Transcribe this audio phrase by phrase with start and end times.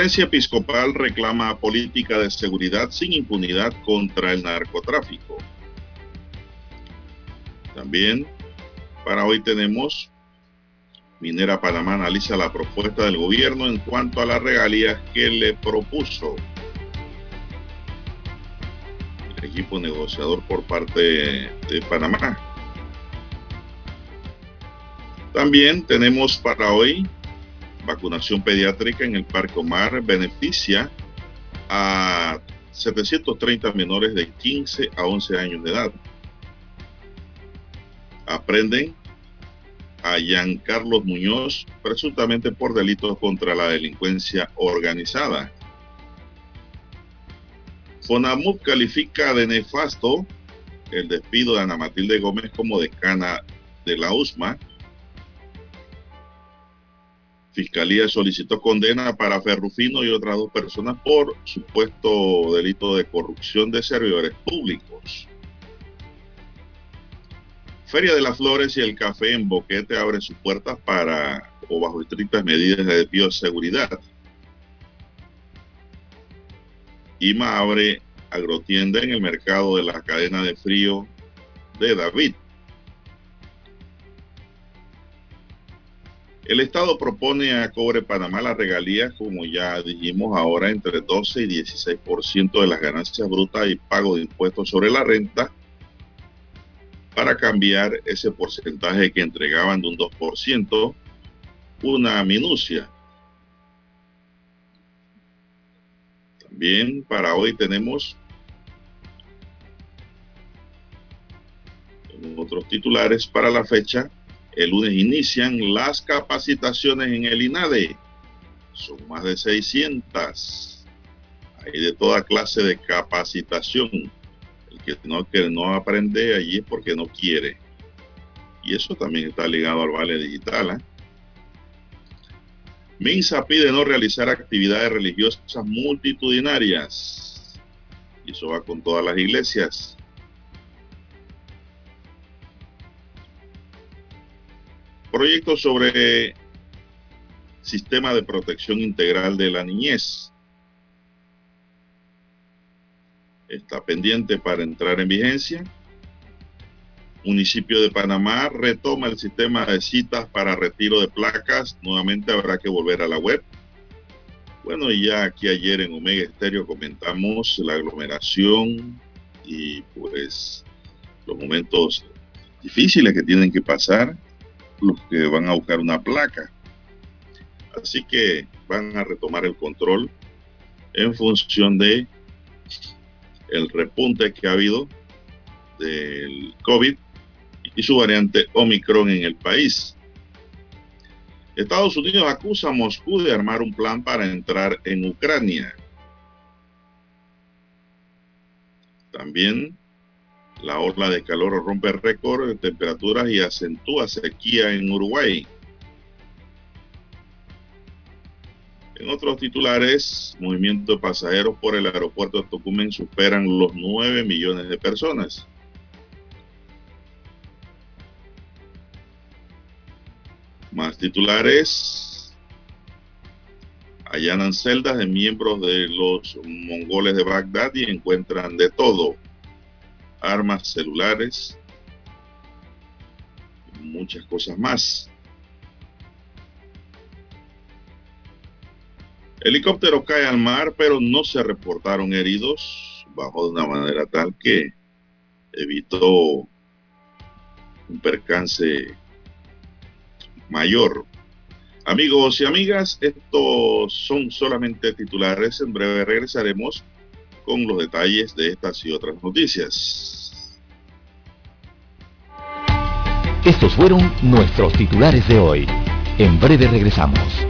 [0.00, 5.36] Conferencia Episcopal reclama política de seguridad sin impunidad contra el narcotráfico.
[7.74, 8.26] También
[9.04, 10.10] para hoy tenemos
[11.20, 16.34] Minera Panamá analiza la propuesta del gobierno en cuanto a las regalías que le propuso
[19.36, 22.38] el equipo negociador por parte de Panamá.
[25.34, 27.06] También tenemos para hoy
[27.94, 30.90] vacunación pediátrica en el Parque Omar beneficia
[31.68, 32.40] a
[32.72, 35.92] 730 menores de 15 a 11 años de edad.
[38.26, 38.94] Aprenden
[40.02, 40.16] a
[40.62, 45.52] Carlos Muñoz presuntamente por delitos contra la delincuencia organizada.
[48.06, 50.26] FONAMUB califica de nefasto
[50.90, 53.42] el despido de Ana Matilde Gómez como decana
[53.84, 54.58] de la USMA
[57.52, 63.82] Fiscalía solicitó condena para Ferrufino y otras dos personas por supuesto delito de corrupción de
[63.82, 65.26] servidores públicos.
[67.86, 72.00] Feria de las Flores y el Café en Boquete abren sus puertas para o bajo
[72.00, 73.98] estrictas medidas de bioseguridad.
[77.18, 78.00] IMA abre
[78.30, 81.06] agrotienda en el mercado de la cadena de frío
[81.80, 82.34] de David.
[86.44, 91.46] El Estado propone a Cobre Panamá las regalías, como ya dijimos ahora, entre 12 y
[91.46, 95.52] 16% de las ganancias brutas y pago de impuestos sobre la renta
[97.14, 100.94] para cambiar ese porcentaje que entregaban de un 2%,
[101.82, 102.88] una minucia.
[106.48, 108.16] También para hoy tenemos
[112.36, 114.10] otros titulares para la fecha
[114.56, 117.96] el lunes inician las capacitaciones en el INADE.
[118.72, 120.86] Son más de 600.
[121.64, 123.90] Hay de toda clase de capacitación.
[124.70, 127.58] El que no, que no aprende allí es porque no quiere.
[128.62, 130.70] Y eso también está ligado al Vale Digital.
[130.70, 130.84] ¿eh?
[132.98, 137.58] MINSA pide no realizar actividades religiosas multitudinarias.
[138.26, 139.96] Y eso va con todas las iglesias.
[145.10, 146.34] Proyecto sobre
[147.62, 150.32] sistema de protección integral de la niñez.
[153.48, 155.64] Está pendiente para entrar en vigencia.
[157.24, 161.76] Municipio de Panamá retoma el sistema de citas para retiro de placas.
[161.82, 163.42] Nuevamente habrá que volver a la web.
[164.62, 169.00] Bueno, y ya aquí ayer en Omega Estéreo comentamos la aglomeración
[169.44, 170.64] y pues
[171.26, 172.04] los momentos
[172.62, 174.16] difíciles que tienen que pasar
[174.80, 176.50] los que van a buscar una placa.
[177.80, 180.10] Así que van a retomar el control
[180.94, 182.06] en función de
[183.50, 184.88] el repunte que ha habido
[185.78, 186.96] del COVID
[187.74, 189.96] y su variante Omicron en el país.
[191.56, 195.74] Estados Unidos acusa a Moscú de armar un plan para entrar en Ucrania.
[199.10, 199.76] También
[200.62, 205.46] la ola de calor rompe récord de temperaturas y acentúa sequía en Uruguay.
[208.96, 214.68] En otros titulares, movimiento de pasajeros por el aeropuerto de Tocumen superan los 9 millones
[214.68, 215.48] de personas.
[220.70, 222.36] Más titulares.
[224.04, 229.16] Allanan celdas de miembros de los mongoles de Bagdad y encuentran de todo.
[230.20, 231.58] Armas celulares.
[233.80, 235.10] Muchas cosas más.
[239.40, 243.06] Helicóptero cae al mar, pero no se reportaron heridos.
[243.14, 244.74] Bajó de una manera tal que
[245.52, 246.46] evitó
[247.88, 248.94] un percance
[250.50, 251.06] mayor.
[251.86, 255.60] Amigos y amigas, estos son solamente titulares.
[255.60, 256.84] En breve regresaremos
[257.50, 260.56] con los detalles de estas y otras noticias.
[263.44, 265.66] Estos fueron nuestros titulares de hoy.
[266.18, 267.49] En breve regresamos.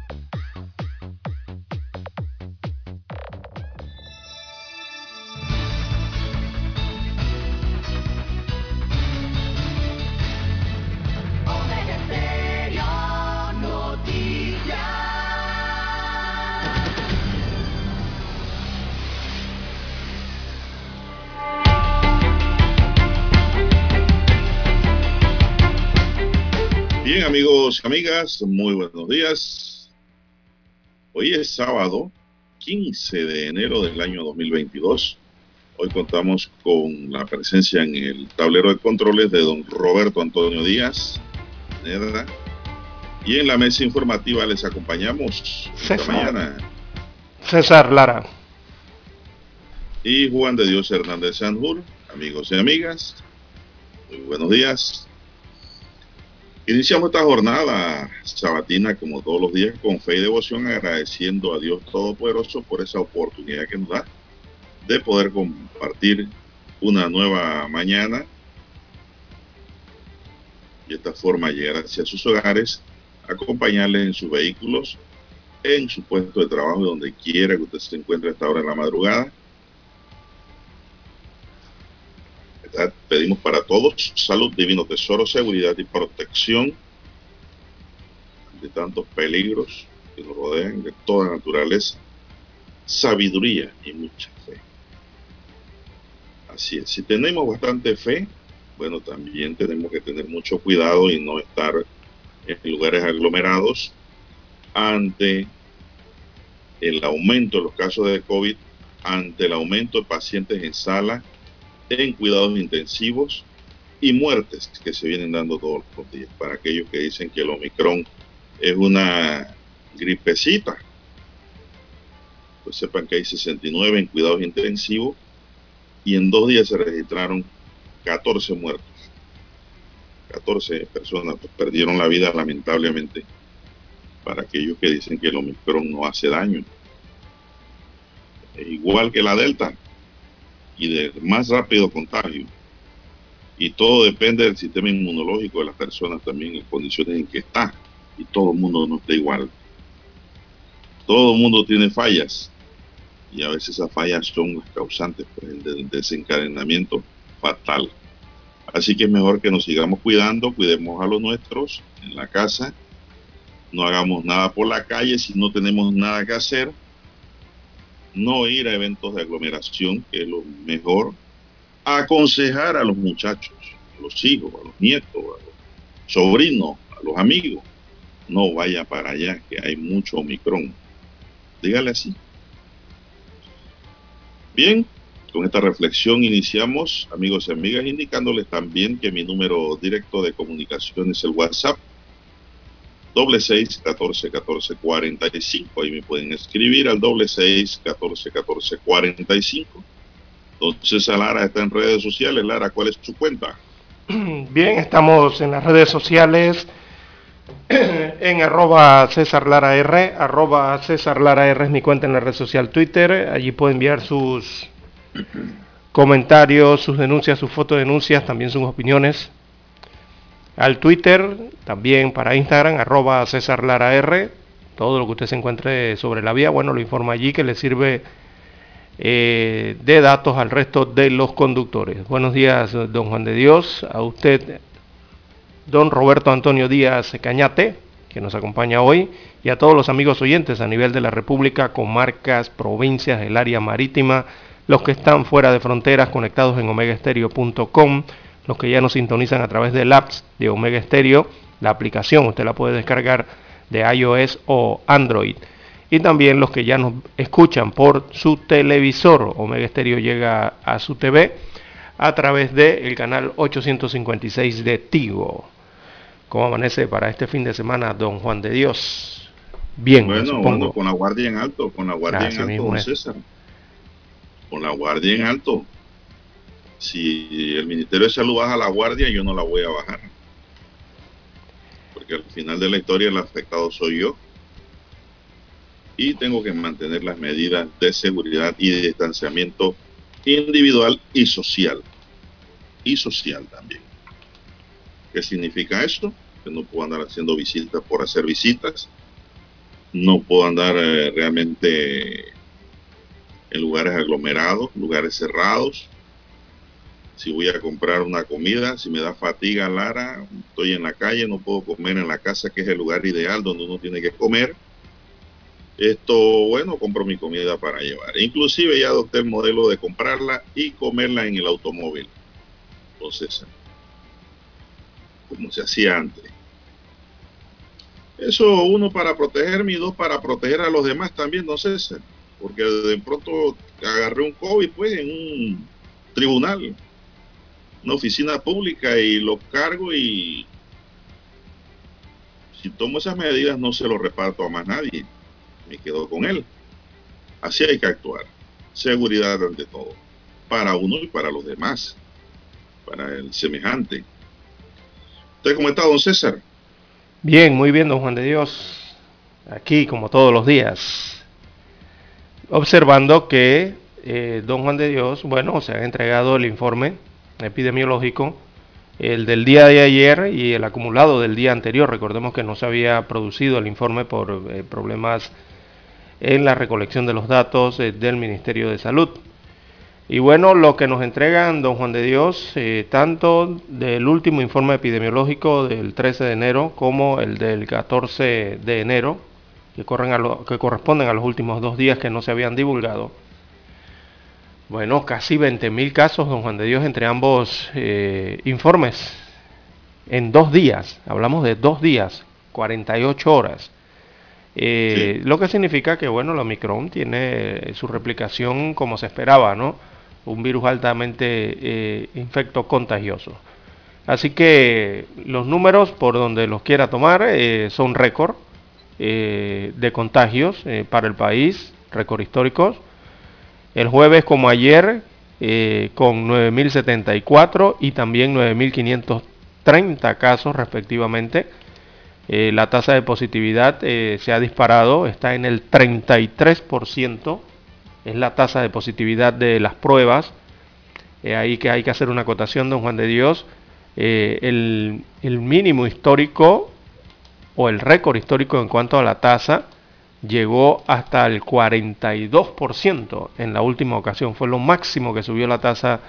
[27.13, 29.91] Bien, amigos y amigas, muy buenos días.
[31.11, 32.09] Hoy es sábado
[32.59, 35.17] 15 de enero del año 2022.
[35.75, 41.19] Hoy contamos con la presencia en el tablero de controles de don Roberto Antonio Díaz.
[43.25, 46.15] Y en la mesa informativa les acompañamos esta César.
[46.15, 46.57] mañana.
[47.45, 48.25] César Lara.
[50.05, 53.21] Y Juan de Dios Hernández Sanjur, amigos y amigas,
[54.09, 55.09] muy buenos días.
[56.71, 61.83] Iniciamos esta jornada sabatina como todos los días con fe y devoción agradeciendo a Dios
[61.91, 64.07] Todopoderoso por esa oportunidad que nos da
[64.87, 66.29] de poder compartir
[66.79, 68.25] una nueva mañana
[70.87, 72.81] y de esta forma llegar hacia sus hogares,
[73.27, 74.97] acompañarles en sus vehículos,
[75.63, 78.67] en su puesto de trabajo, donde quiera que usted se encuentre a esta hora en
[78.67, 79.33] la madrugada.
[82.71, 82.93] ¿Verdad?
[83.07, 86.73] Pedimos para todos salud, divino tesoro, seguridad y protección
[88.61, 91.97] de tantos peligros que nos rodean de toda naturaleza,
[92.85, 94.57] sabiduría y mucha fe.
[96.53, 98.27] Así es, si tenemos bastante fe,
[98.77, 101.73] bueno, también tenemos que tener mucho cuidado y no estar
[102.47, 103.93] en lugares aglomerados
[104.73, 105.47] ante
[106.79, 108.55] el aumento de los casos de COVID,
[109.03, 111.23] ante el aumento de pacientes en sala,
[111.99, 113.43] en cuidados intensivos
[113.99, 116.29] y muertes que se vienen dando todos los días.
[116.37, 118.05] Para aquellos que dicen que el Omicron
[118.59, 119.55] es una
[119.95, 120.77] gripecita,
[122.63, 125.15] pues sepan que hay 69 en cuidados intensivos
[126.03, 127.43] y en dos días se registraron
[128.03, 128.85] 14 muertos.
[130.31, 133.25] 14 personas perdieron la vida lamentablemente
[134.23, 136.63] para aquellos que dicen que el Omicron no hace daño.
[138.55, 139.73] E igual que la Delta
[140.81, 142.47] y de más rápido contagio.
[143.59, 147.71] Y todo depende del sistema inmunológico de las personas también, en condiciones en que está.
[148.17, 149.47] Y todo el mundo no está igual.
[151.05, 152.49] Todo el mundo tiene fallas.
[153.31, 157.03] Y a veces esas fallas son las causantes pues, del desencadenamiento
[157.39, 157.91] fatal.
[158.73, 162.73] Así que es mejor que nos sigamos cuidando, cuidemos a los nuestros en la casa,
[163.71, 166.71] no hagamos nada por la calle si no tenemos nada que hacer
[168.13, 171.13] no ir a eventos de aglomeración, que es lo mejor,
[171.83, 173.55] aconsejar a los muchachos,
[173.97, 175.53] a los hijos, a los nietos, a los
[176.07, 177.63] sobrinos, a los amigos,
[178.27, 180.73] no vaya para allá, que hay mucho Omicron.
[181.61, 182.13] Dígale así.
[184.55, 184.85] Bien,
[185.31, 191.11] con esta reflexión iniciamos, amigos y amigas, indicándoles también que mi número directo de comunicación
[191.11, 191.77] es el WhatsApp
[193.13, 195.81] doble seis catorce catorce cuarenta y cinco.
[195.81, 199.83] Ahí me pueden escribir al doble seis catorce catorce cuarenta y cinco.
[200.53, 202.45] Entonces, Lara está en redes sociales.
[202.45, 203.57] Lara, ¿cuál es su cuenta?
[204.07, 206.67] Bien, estamos en las redes sociales
[207.69, 212.33] en arroba César Lara R, arroba César Lara R es mi cuenta en la red
[212.33, 213.29] social Twitter.
[213.33, 214.67] Allí puede enviar sus
[215.91, 219.31] comentarios, sus denuncias, sus fotodenuncias, también sus opiniones.
[220.61, 224.29] Al Twitter, también para Instagram, arroba César Lara R.
[224.75, 227.55] Todo lo que usted se encuentre sobre la vía, bueno, lo informa allí que le
[227.55, 228.03] sirve
[228.99, 232.07] eh, de datos al resto de los conductores.
[232.07, 233.83] Buenos días, don Juan de Dios.
[233.91, 234.61] A usted,
[235.65, 237.77] don Roberto Antonio Díaz Cañate,
[238.07, 239.09] que nos acompaña hoy,
[239.43, 243.59] y a todos los amigos oyentes a nivel de la República, comarcas, provincias, el área
[243.59, 244.25] marítima,
[244.67, 248.03] los que están fuera de fronteras conectados en omegaestereo.com,
[248.47, 251.27] los que ya nos sintonizan a través del apps de Omega Stereo,
[251.59, 253.25] la aplicación usted la puede descargar
[253.69, 255.35] de iOS o Android.
[255.89, 260.95] Y también los que ya nos escuchan por su televisor, Omega Stereo llega a su
[260.95, 261.35] TV
[261.97, 265.45] a través del canal 856 de Tigo.
[266.29, 269.29] ¿Cómo amanece para este fin de semana, don Juan de Dios?
[269.75, 273.15] Bien, bueno, con la guardia en alto, con la guardia en alto, don César.
[274.49, 275.65] Con la guardia en alto.
[276.81, 279.99] Si el Ministerio de Salud baja la guardia, yo no la voy a bajar.
[281.93, 284.17] Porque al final de la historia el afectado soy yo.
[285.95, 289.75] Y tengo que mantener las medidas de seguridad y de distanciamiento
[290.25, 291.83] individual y social.
[292.83, 293.81] Y social también.
[295.13, 296.11] ¿Qué significa esto?
[296.43, 298.89] Que no puedo andar haciendo visitas por hacer visitas.
[299.93, 302.25] No puedo andar eh, realmente
[303.51, 305.87] en lugares aglomerados, lugares cerrados.
[307.21, 311.27] Si voy a comprar una comida, si me da fatiga, Lara, estoy en la calle,
[311.27, 314.09] no puedo comer en la casa, que es el lugar ideal donde uno tiene que
[314.09, 314.55] comer.
[315.77, 316.15] Esto,
[316.47, 318.17] bueno, compro mi comida para llevar.
[318.17, 322.09] Inclusive ya adopté el modelo de comprarla y comerla en el automóvil.
[322.93, 323.45] Entonces,
[325.29, 326.23] como se hacía antes.
[328.17, 331.77] Eso uno para protegerme y dos para proteger a los demás también, no sé,
[332.39, 335.67] porque de pronto agarré un COVID pues en un
[336.15, 336.75] tribunal,
[337.83, 340.45] una oficina pública y lo cargo y
[342.61, 345.03] si tomo esas medidas no se lo reparto a más nadie,
[345.67, 346.45] me quedo con él.
[347.41, 348.25] Así hay que actuar.
[348.73, 349.95] Seguridad ante todo,
[350.47, 351.95] para uno y para los demás,
[352.85, 354.03] para el semejante.
[355.37, 356.39] ¿Usted cómo está, don César?
[357.23, 358.95] Bien, muy bien, don Juan de Dios.
[359.49, 361.23] Aquí, como todos los días.
[362.49, 363.73] Observando que
[364.03, 366.93] eh, don Juan de Dios, bueno, se ha entregado el informe
[367.43, 368.37] epidemiológico,
[368.99, 371.89] el del día de ayer y el acumulado del día anterior.
[371.89, 375.31] Recordemos que no se había producido el informe por eh, problemas
[376.19, 379.09] en la recolección de los datos eh, del Ministerio de Salud.
[380.07, 384.75] Y bueno, lo que nos entregan, don Juan de Dios, eh, tanto del último informe
[384.75, 389.17] epidemiológico del 13 de enero como el del 14 de enero,
[389.75, 393.11] que, corren a que corresponden a los últimos dos días que no se habían divulgado.
[394.71, 399.13] Bueno, casi 20.000 casos, don Juan de Dios, entre ambos eh, informes
[400.09, 400.97] en dos días.
[401.05, 402.23] Hablamos de dos días,
[402.53, 403.69] 48 horas.
[404.55, 409.75] Eh, lo que significa que, bueno, la Omicron tiene su replicación como se esperaba, ¿no?
[410.25, 413.33] un virus altamente eh, infecto contagioso.
[414.07, 418.35] Así que los números, por donde los quiera tomar, eh, son récord
[418.99, 422.77] eh, de contagios para el país, récord históricos.
[423.75, 425.01] El jueves, como ayer,
[425.95, 431.47] con 9.074 y también 9.530 casos respectivamente.
[432.27, 437.39] la tasa de positividad se ha disparado, está en el 33%
[438.05, 440.31] es la tasa de positividad de las pruebas.
[441.23, 443.45] Eh, ahí que hay que hacer una acotación, don Juan de Dios.
[443.95, 446.71] Eh, el, mínimo histórico
[447.55, 449.65] o el récord histórico en cuanto a la tasa
[450.27, 454.35] llegó hasta el 42% en la última ocasión.
[454.35, 455.99] Fue lo máximo que subió la tasa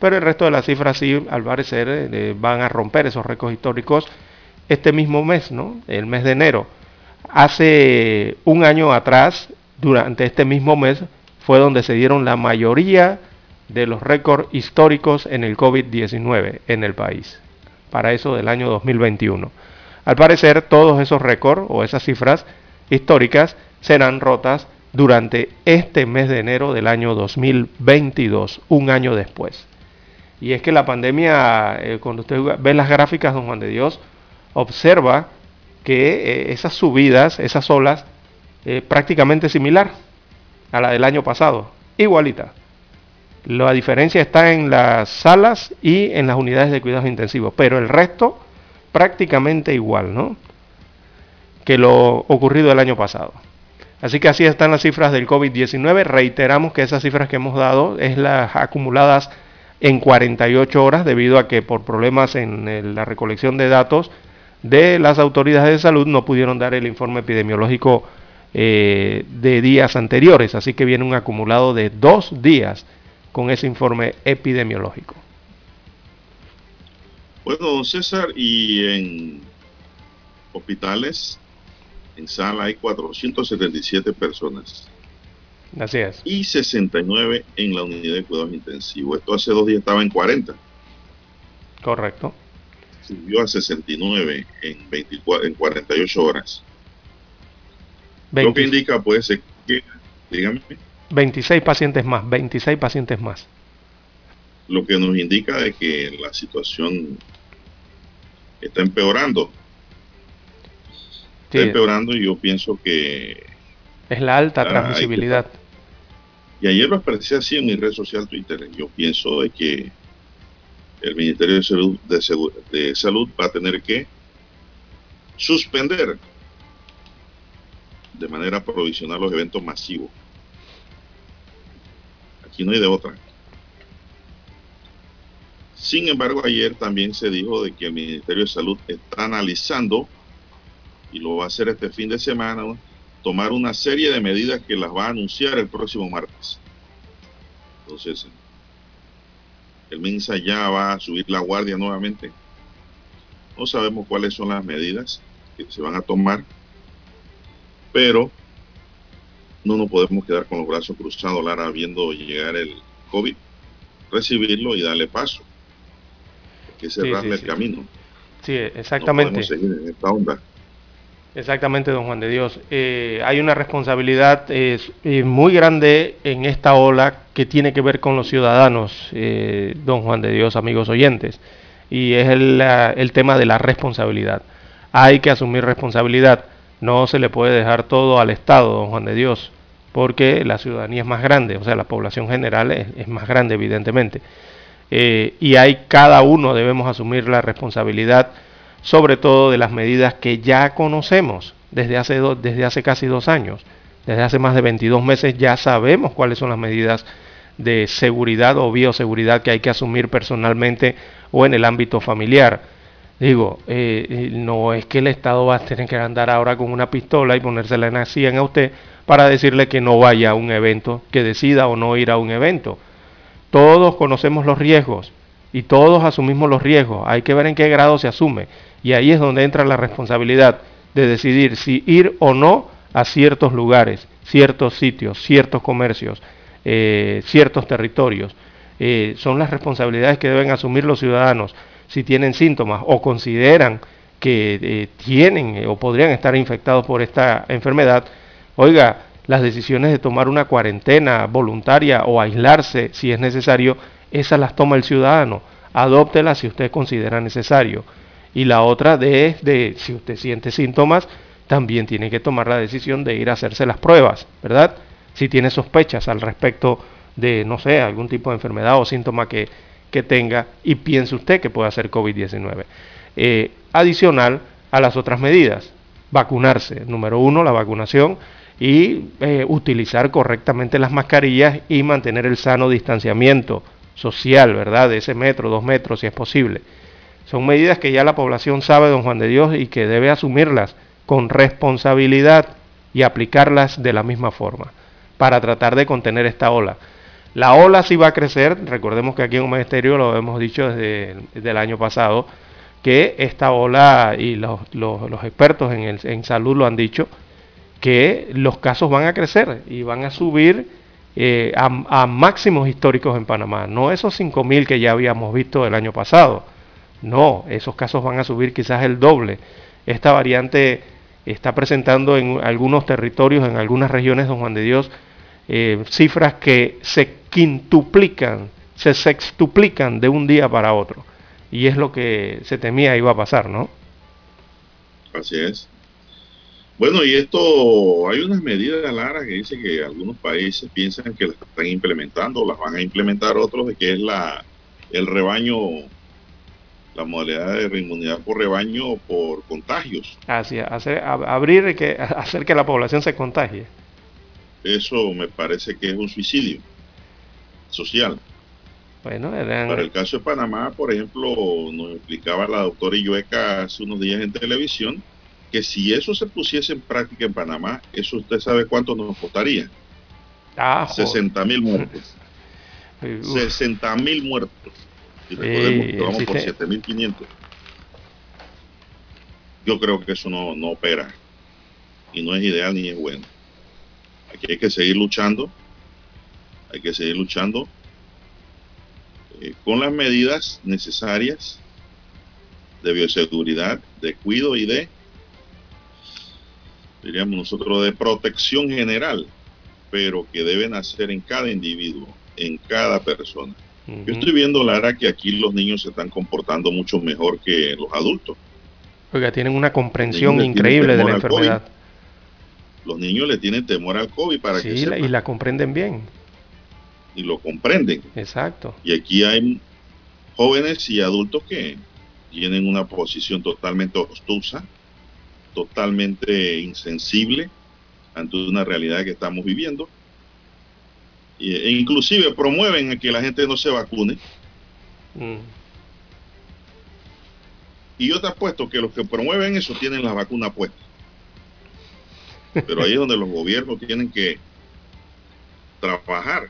[0.00, 3.52] Pero el resto de las cifras sí, al parecer, eh, van a romper esos récords
[3.52, 4.06] históricos
[4.70, 5.76] este mismo mes, ¿no?
[5.86, 6.66] El mes de enero.
[7.28, 11.02] Hace un año atrás, durante este mismo mes
[11.40, 13.18] fue donde se dieron la mayoría
[13.68, 17.40] de los récords históricos en el COVID-19 en el país,
[17.90, 19.50] para eso del año 2021.
[20.04, 22.46] Al parecer, todos esos récords o esas cifras
[22.90, 29.66] históricas serán rotas durante este mes de enero del año 2022, un año después.
[30.40, 34.00] Y es que la pandemia, eh, cuando usted ve las gráficas, don Juan de Dios,
[34.54, 35.28] observa
[35.84, 38.04] que eh, esas subidas, esas olas,
[38.64, 39.90] eh, prácticamente similar
[40.72, 42.52] a la del año pasado, igualita.
[43.44, 47.88] La diferencia está en las salas y en las unidades de cuidados intensivos, pero el
[47.88, 48.38] resto
[48.90, 50.36] prácticamente igual, ¿no?
[51.66, 53.34] Que lo ocurrido el año pasado.
[54.00, 56.04] Así que así están las cifras del COVID-19.
[56.04, 59.28] Reiteramos que esas cifras que hemos dado es las acumuladas
[59.80, 64.10] en 48 horas debido a que por problemas en la recolección de datos
[64.62, 68.04] de las autoridades de salud no pudieron dar el informe epidemiológico
[68.54, 72.86] eh, de días anteriores, así que viene un acumulado de dos días
[73.32, 75.14] con ese informe epidemiológico.
[77.44, 79.40] Bueno, don César, y en
[80.52, 81.38] hospitales,
[82.16, 84.88] en sala hay 477 personas.
[85.72, 86.22] Gracias.
[86.24, 89.18] Y 69 en la unidad de cuidados intensivos.
[89.18, 90.54] Esto hace dos días estaba en 40.
[91.82, 92.34] Correcto.
[93.06, 96.62] Subió a 69 en, 24, en 48 horas.
[98.32, 99.82] Lo que indica puede ser que,
[100.30, 100.60] dígame.
[101.10, 103.46] 26 pacientes más, 26 pacientes más.
[104.68, 107.18] Lo que nos indica de que la situación
[108.60, 109.50] está empeorando.
[111.46, 113.46] Está empeorando y yo pienso que...
[114.08, 115.46] Es la alta transmisibilidad.
[116.60, 118.68] Y ayer lo expresé así en mi red social Twitter.
[118.76, 119.90] Yo pienso de que
[121.02, 121.98] el Ministerio de Salud,
[122.70, 124.06] de Salud va a tener que
[125.36, 126.18] suspender
[128.14, 130.10] de manera provisional los eventos masivos.
[132.46, 133.14] Aquí no hay de otra.
[135.74, 140.08] Sin embargo, ayer también se dijo de que el Ministerio de Salud está analizando,
[141.12, 142.62] y lo va a hacer este fin de semana,
[143.22, 146.58] tomar una serie de medidas que las va a anunciar el próximo martes.
[147.84, 148.26] Entonces,
[149.90, 152.32] el MINSA ya va a subir la guardia nuevamente.
[153.56, 155.20] No sabemos cuáles son las medidas
[155.56, 156.44] que se van a tomar,
[157.92, 158.30] pero
[159.64, 162.74] no nos podemos quedar con los brazos cruzados, Lara, viendo llegar el
[163.10, 163.34] COVID,
[164.12, 165.42] recibirlo y darle paso.
[166.78, 167.84] que cerrarle el camino.
[168.42, 169.42] Sí, exactamente.
[169.42, 170.40] seguir en esta onda.
[171.36, 172.58] Exactamente, don Juan de Dios.
[172.70, 174.78] Eh, hay una responsabilidad eh,
[175.22, 180.22] muy grande en esta ola que tiene que ver con los ciudadanos, eh, don Juan
[180.22, 181.38] de Dios, amigos oyentes,
[181.90, 184.40] y es el, tema de la responsabilidad.
[184.92, 186.46] Hay que asumir responsabilidad,
[186.80, 189.52] no se le puede dejar todo al Estado, don Juan de Dios,
[189.92, 193.56] porque la ciudadanía es más grande, o sea, la población general es, es más grande,
[193.56, 194.22] evidentemente.
[194.88, 198.30] y hay cada uno debemos asumir la responsabilidad
[198.86, 203.66] sobre todo de las medidas que ya conocemos desde hace, desde hace casi dos años.
[204.06, 207.04] Desde hace más de 22 meses ya sabemos cuáles son las medidas
[207.58, 210.94] de seguridad o bioseguridad que hay que asumir personalmente
[211.32, 212.60] o en el ámbito familiar.
[213.18, 216.70] Digo, eh, eh, no es que el Estado va a tener que andar ahora con
[216.70, 218.70] una pistola y ponérsela en la sien a usted
[219.04, 222.30] para decirle que no vaya a un evento, que decida o no ir a un
[222.30, 222.78] evento.
[223.50, 225.12] Todos conocemos los riesgos
[225.52, 227.02] y todos asumimos los riesgos.
[227.06, 228.46] Hay que ver en qué grado se asume.
[228.86, 230.60] Y ahí es donde entra la responsabilidad
[230.94, 236.22] de decidir si ir o no a ciertos lugares, ciertos sitios, ciertos comercios,
[236.64, 238.36] eh, ciertos territorios.
[238.78, 241.52] Eh, son las responsabilidades que deben asumir los ciudadanos
[241.88, 243.80] si tienen síntomas o consideran
[244.20, 248.04] que eh, tienen o podrían estar infectados por esta enfermedad.
[248.54, 253.78] Oiga, las decisiones de tomar una cuarentena voluntaria o aislarse si es necesario,
[254.12, 255.42] esas las toma el ciudadano.
[255.72, 257.84] Adóptelas si usted considera necesario.
[258.36, 261.08] Y la otra de, de si usted siente síntomas,
[261.46, 264.74] también tiene que tomar la decisión de ir a hacerse las pruebas, ¿verdad?
[265.14, 266.78] Si tiene sospechas al respecto
[267.16, 269.48] de, no sé, algún tipo de enfermedad o síntoma que,
[269.90, 272.64] que tenga y piense usted que puede ser COVID-19.
[273.16, 275.72] Eh, adicional a las otras medidas,
[276.10, 276.84] vacunarse.
[276.84, 278.18] Número uno, la vacunación
[278.60, 283.62] y eh, utilizar correctamente las mascarillas y mantener el sano distanciamiento
[283.94, 284.90] social, ¿verdad?
[284.90, 286.60] De ese metro, dos metros, si es posible.
[287.26, 290.76] Son medidas que ya la población sabe, don Juan de Dios, y que debe asumirlas
[291.06, 292.56] con responsabilidad
[292.94, 294.72] y aplicarlas de la misma forma
[295.18, 296.76] para tratar de contener esta ola.
[297.34, 300.68] La ola sí va a crecer, recordemos que aquí en un ministerio lo hemos dicho
[300.68, 302.26] desde, el año pasado,
[302.82, 304.60] que esta ola, y los,
[305.24, 307.08] expertos en, el, en, salud lo han dicho,
[307.80, 310.68] que los casos van a crecer y van a subir
[311.16, 311.66] eh, a,
[312.02, 316.55] a, máximos históricos en Panamá, no esos 5.000 que ya habíamos visto el año pasado
[317.06, 319.38] no, esos casos van a subir quizás el doble.
[319.86, 320.82] Esta variante
[321.24, 324.90] está presentando en algunos territorios, en algunas regiones, don Juan de Dios,
[325.48, 331.04] eh, cifras que se quintuplican, se sextuplican de un día para otro.
[331.52, 333.70] Y es lo que se temía iba a pasar, ¿no?
[335.12, 335.68] Así es.
[336.76, 341.36] Bueno, y esto, hay unas medidas, Lara, que dice que algunos países piensan que las
[341.40, 344.44] están implementando, las van a implementar otros, de que es la,
[344.90, 345.56] el rebaño
[346.96, 350.18] la modalidad de inmunidad por rebaño o por contagios.
[350.26, 353.66] Así, hacer, abrir que hacer que la población se contagie.
[354.64, 356.60] Eso me parece que es un suicidio
[357.70, 358.18] social.
[359.04, 361.30] Bueno, Para el caso de Panamá, por ejemplo,
[361.72, 365.00] nos explicaba la doctora Illueca hace unos días en televisión
[365.52, 369.70] que si eso se pusiese en práctica en Panamá, eso usted sabe cuánto nos costaría.
[370.56, 372.14] Ah, 60 mil muertos.
[373.22, 374.72] 60 mil muertos.
[375.28, 377.14] Y recordemos que vamos por 7.500.
[379.64, 381.12] Yo creo que eso no, no opera.
[382.12, 383.26] Y no es ideal ni es bueno.
[384.32, 385.50] Aquí hay que seguir luchando.
[386.72, 387.68] Hay que seguir luchando
[389.40, 391.58] eh, con las medidas necesarias
[392.82, 394.88] de bioseguridad, de cuido y de,
[397.02, 399.26] diríamos nosotros, de protección general,
[399.90, 403.54] pero que deben hacer en cada individuo, en cada persona.
[403.86, 407.92] Yo estoy viendo, Lara, que aquí los niños se están comportando mucho mejor que los
[407.92, 408.36] adultos.
[409.12, 411.62] Oiga, tienen una comprensión increíble de la enfermedad.
[412.84, 415.04] Los niños le tienen temor al COVID para que sepan.
[415.04, 416.02] y la comprenden bien.
[417.14, 418.02] Y lo comprenden.
[418.14, 418.74] Exacto.
[418.84, 419.60] Y aquí hay
[420.36, 421.76] jóvenes y adultos que
[422.30, 424.64] tienen una posición totalmente obtusa,
[425.54, 427.48] totalmente insensible
[428.14, 429.88] ante una realidad que estamos viviendo
[431.38, 434.18] e inclusive promueven que la gente no se vacune.
[435.14, 435.36] Mm.
[437.98, 440.76] Y yo te apuesto que los que promueven eso tienen la vacuna puesta.
[442.52, 444.38] Pero ahí es donde los gobiernos tienen que
[445.80, 446.48] trabajar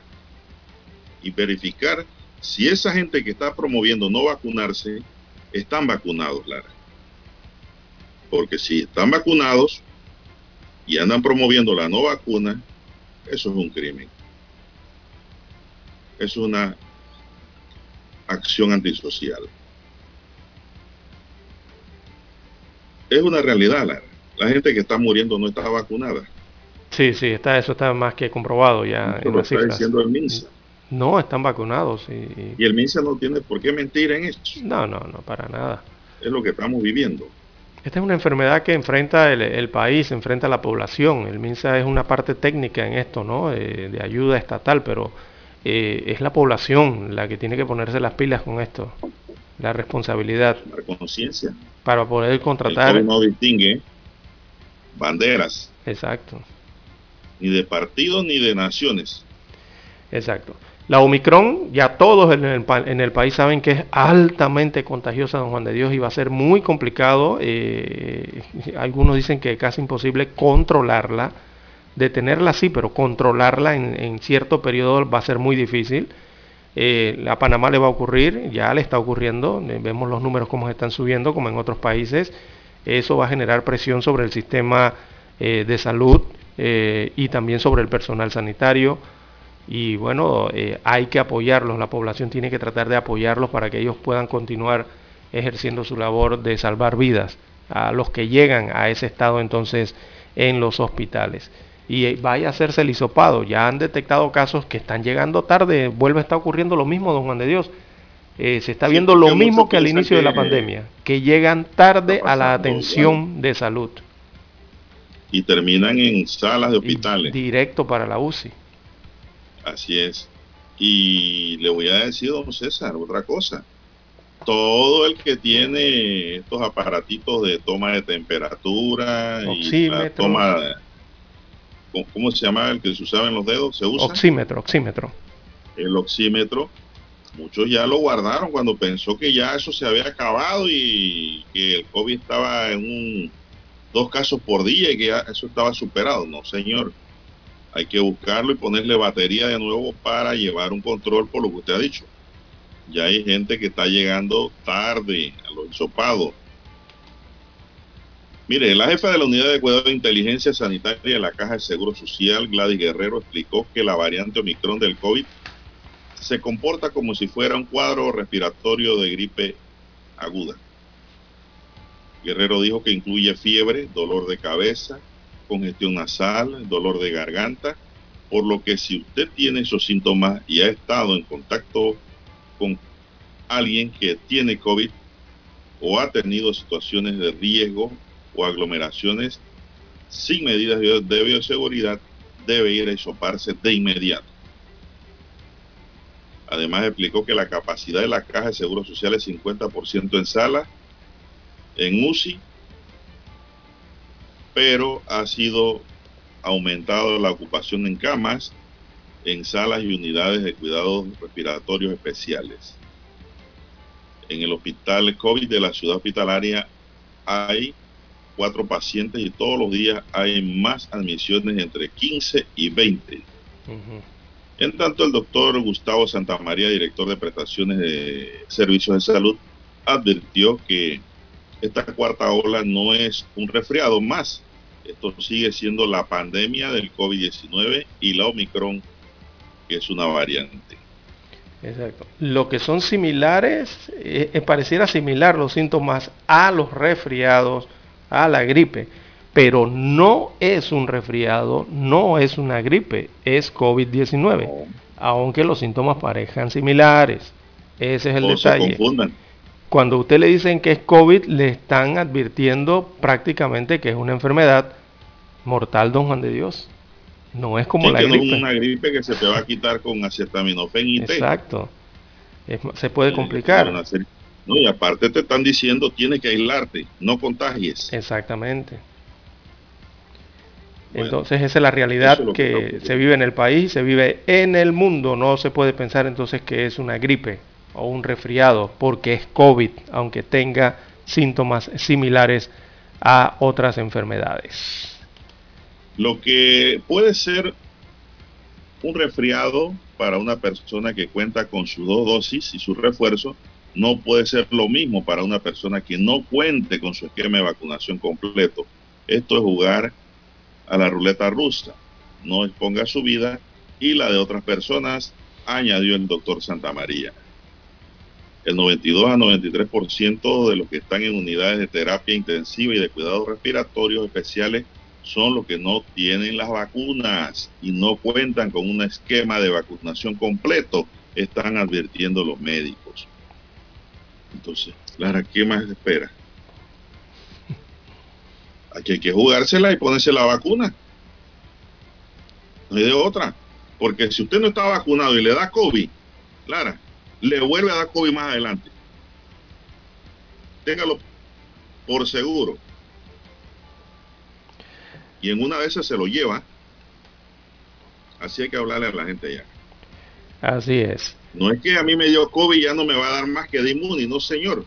[1.21, 2.05] y verificar
[2.39, 5.01] si esa gente que está promoviendo no vacunarse
[5.51, 6.69] están vacunados, Lara.
[8.29, 9.81] Porque si están vacunados
[10.85, 12.61] y andan promoviendo la no vacuna,
[13.25, 14.07] eso es un crimen.
[16.19, 16.75] Es una
[18.27, 19.41] acción antisocial.
[23.09, 24.01] Es una realidad, Lara.
[24.37, 26.27] La gente que está muriendo no está vacunada.
[26.91, 30.47] Sí, sí, está, eso está más que comprobado ya en las está diciendo el MINSA.
[30.89, 32.07] No, están vacunados.
[32.07, 34.39] Y, y el MINSA no tiene por qué mentir en eso.
[34.63, 35.83] No, no, no, para nada.
[36.21, 37.27] Es lo que estamos viviendo.
[37.83, 41.27] Esta es una enfermedad que enfrenta el, país, enfrenta la población.
[41.27, 43.49] El MINSA es una parte técnica en esto, ¿no?
[43.49, 45.11] De, ayuda estatal, pero
[45.69, 48.93] eh, es la población la que tiene que ponerse las pilas con esto.
[49.59, 50.55] La responsabilidad.
[50.73, 51.53] La conciencia.
[51.83, 52.95] Para poder contratar.
[52.95, 53.81] El no distingue
[54.97, 55.69] banderas.
[55.85, 56.39] Exacto.
[57.41, 59.25] Ni de partidos ni de naciones.
[60.09, 60.55] Exacto.
[60.87, 62.45] La Omicron, ya todos en
[63.01, 66.29] el, país saben que es altamente contagiosa, don Juan de Dios, y va a ser
[66.29, 67.39] muy complicado.
[67.41, 68.41] Eh,
[68.77, 71.33] algunos dicen que es casi imposible controlarla,
[71.97, 76.07] detenerla sí, pero controlarla en, cierto periodo va a ser muy difícil.
[76.75, 80.47] Eh, a Panamá le va a ocurrir, ya le está ocurriendo, eh, vemos los números
[80.47, 82.31] como están subiendo, como en otros países.
[82.85, 84.93] Eso va a generar presión sobre el sistema
[85.39, 86.21] de salud
[86.57, 88.97] y también sobre el personal sanitario
[89.67, 93.79] y bueno, eh, hay que apoyarlos, la población tiene que tratar de apoyarlos para que
[93.79, 94.85] ellos puedan continuar
[95.33, 97.37] ejerciendo su labor de salvar vidas
[97.69, 99.93] a los que llegan a ese estado entonces
[100.37, 101.51] en los hospitales.
[101.89, 106.19] Y vaya a hacerse el hisopado, ya han detectado casos que están llegando tarde, vuelve
[106.19, 107.69] a estar ocurriendo lo mismo, don Juan de Dios.
[108.37, 112.21] Eh, se está viendo lo mismo que al inicio de la pandemia, que llegan tarde
[112.23, 113.89] a la atención de salud.
[115.31, 117.33] Y terminan en salas de hospitales.
[117.33, 118.51] directo para la UCI.
[119.63, 120.29] Así es.
[120.77, 123.63] Y le voy a decir, don César, otra cosa.
[124.45, 130.57] Todo el que tiene estos aparatitos de toma de temperatura y la toma,
[132.13, 133.77] ¿cómo se llama el que se usaba en los dedos?
[133.77, 134.05] ¿Se usa?
[134.05, 135.11] Oxímetro, oxímetro.
[135.75, 136.69] El oxímetro,
[137.37, 141.85] muchos ya lo guardaron cuando pensó que ya eso se había acabado y que el
[141.85, 143.31] COVID estaba en un
[143.93, 146.25] dos casos por día y que ya eso estaba superado.
[146.25, 146.91] No, señor
[147.77, 151.57] hay que buscarlo y ponerle batería de nuevo para llevar un control por lo que
[151.57, 152.05] usted ha dicho.
[152.89, 156.31] Ya hay gente que está llegando tarde a los hisopados.
[158.49, 161.59] Mire, la jefa de la Unidad de Cuidado de Inteligencia Sanitaria de la Caja de
[161.59, 165.27] Seguro Social, Gladys Guerrero, explicó que la variante Omicron del COVID
[166.13, 169.61] se comporta como si fuera un cuadro respiratorio de gripe
[170.15, 170.61] aguda.
[172.21, 175.03] Guerrero dijo que incluye fiebre, dolor de cabeza,
[175.45, 177.77] congestión nasal, dolor de garganta,
[178.29, 182.01] por lo que si usted tiene esos síntomas y ha estado en contacto
[182.57, 182.79] con
[183.49, 184.91] alguien que tiene COVID
[185.79, 188.01] o ha tenido situaciones de riesgo
[188.37, 189.41] o aglomeraciones
[190.07, 191.99] sin medidas de bioseguridad,
[192.45, 194.23] debe ir a isoparse de inmediato.
[196.47, 200.69] Además explicó que la capacidad de la caja de seguro social es 50% en sala,
[201.75, 202.39] en UCI
[204.57, 205.83] pero ha sido
[206.41, 208.51] aumentado la ocupación en camas,
[209.23, 212.73] en salas y unidades de cuidados respiratorios especiales.
[214.27, 216.67] En el hospital COVID de la ciudad hospitalaria
[217.23, 217.75] hay
[218.37, 223.21] cuatro pacientes y todos los días hay más admisiones entre 15 y 20.
[224.59, 229.35] En tanto, el doctor Gustavo Santamaría, director de prestaciones de servicios de salud,
[229.85, 231.01] advirtió que
[231.61, 234.41] esta cuarta ola no es un resfriado más,
[234.85, 238.81] esto sigue siendo la pandemia del COVID-19 y la Omicron,
[239.67, 240.77] que es una variante.
[241.61, 242.05] Exacto.
[242.19, 247.67] Lo que son similares, eh, eh, pareciera similar los síntomas a los resfriados,
[248.09, 248.87] a la gripe,
[249.33, 254.49] pero no es un resfriado, no es una gripe, es COVID-19,
[254.97, 257.33] aunque los síntomas parejan similares.
[257.79, 258.77] Ese es el detalle.
[259.69, 264.73] Cuando usted le dicen que es COVID, le están advirtiendo prácticamente que es una enfermedad
[265.43, 266.69] mortal, don Juan de Dios.
[267.33, 268.17] No es como la gripe.
[268.17, 271.69] No es una gripe que se te va a quitar con acetaminofén y Exacto.
[272.75, 273.71] se puede complicar.
[274.47, 277.91] No, y aparte te están diciendo tienes que aislarte, no contagies.
[277.91, 278.79] Exactamente.
[280.93, 284.71] entonces esa es la realidad que, se vive en el país, se vive en el
[284.71, 285.17] mundo.
[285.17, 287.39] No se puede pensar entonces que es una gripe
[287.73, 292.49] o un resfriado porque es COVID, aunque tenga síntomas similares
[293.01, 294.95] a otras enfermedades.
[295.97, 297.53] Lo que puede ser
[298.81, 303.35] un resfriado para una persona que cuenta con sus dos dosis y su refuerzo
[303.77, 307.43] no puede ser lo mismo para una persona que no cuente con su esquema de
[307.43, 308.65] vacunación completo.
[309.07, 309.93] Esto es jugar
[310.65, 311.75] a la ruleta rusa.
[312.23, 313.39] No exponga su vida
[313.79, 315.13] y la de otras personas,
[315.45, 317.13] añadió el doctor Santa María.
[318.45, 322.89] El 92 a 93% de los que están en unidades de terapia intensiva y de
[322.89, 324.65] cuidados respiratorios especiales
[325.03, 330.15] son los que no tienen las vacunas y no cuentan con un esquema de vacunación
[330.15, 333.07] completo, están advirtiendo los médicos.
[334.33, 336.11] Entonces, Lara, ¿qué más espera?
[338.75, 340.73] Aquí hay que jugársela y ponerse la vacuna.
[342.69, 343.33] No hay de otra.
[343.79, 345.89] Porque si usted no está vacunado y le da COVID,
[346.47, 346.79] Lara,
[347.21, 348.69] le vuelve a dar COVID más adelante.
[350.63, 350.99] Téngalo
[351.85, 352.57] por seguro
[355.21, 356.41] y en una vez se lo lleva.
[358.19, 359.43] Así hay que hablarle a la gente ya.
[360.41, 361.16] Así es.
[361.37, 363.27] No es que a mí me dio COVID y ya no me va a dar
[363.27, 364.65] más que de inmune, no señor.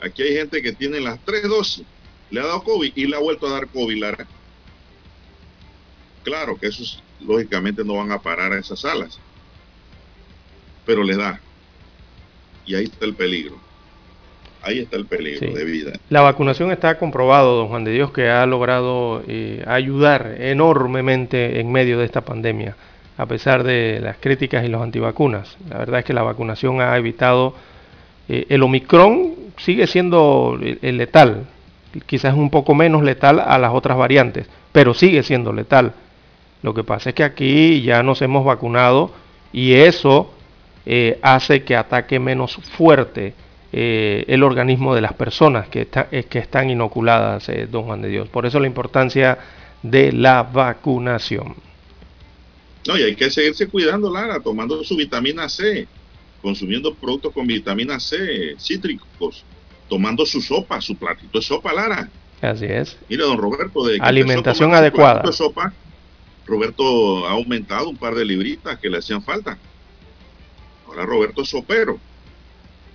[0.00, 1.84] Aquí hay gente que tiene las tres dosis,
[2.30, 4.26] le ha dado COVID y le ha vuelto a dar COVID, Lara.
[6.24, 9.18] Claro que esos lógicamente no van a parar a esas alas,
[10.84, 11.40] pero le da.
[12.66, 13.60] Y ahí está el peligro
[14.62, 15.92] ahí está el peligro de vida.
[16.08, 21.70] La vacunación está comprobado, don Juan de Dios, que ha logrado eh, ayudar enormemente en
[21.70, 22.76] medio de esta pandemia,
[23.16, 25.56] a pesar de las críticas y los antivacunas.
[25.68, 27.54] La verdad es que la vacunación ha evitado,
[28.28, 31.46] eh, el Omicron sigue siendo el letal,
[32.06, 35.92] quizás un poco menos letal a las otras variantes, pero sigue siendo letal.
[36.62, 39.12] Lo que pasa es que aquí ya nos hemos vacunado
[39.52, 40.32] y eso
[40.86, 43.34] eh, hace que ataque menos fuerte
[43.74, 48.08] eh, el organismo de las personas que, eh, que están inoculadas, eh, don Juan de
[48.08, 48.28] Dios.
[48.28, 49.38] Por eso la importancia
[49.82, 51.54] de la vacunación.
[52.86, 55.86] No, y hay que seguirse cuidando, Lara, tomando su vitamina C,
[56.40, 59.44] consumiendo productos con vitamina C, cítricos,
[59.88, 62.10] tomando su sopa, su platito de sopa, Lara.
[62.40, 62.98] Así es.
[63.08, 65.22] Mira, don Roberto, de alimentación adecuada.
[65.22, 65.72] De sopa,
[66.44, 69.56] Roberto ha aumentado un par de libritas que le hacían falta.
[70.86, 72.00] Ahora Roberto es sopero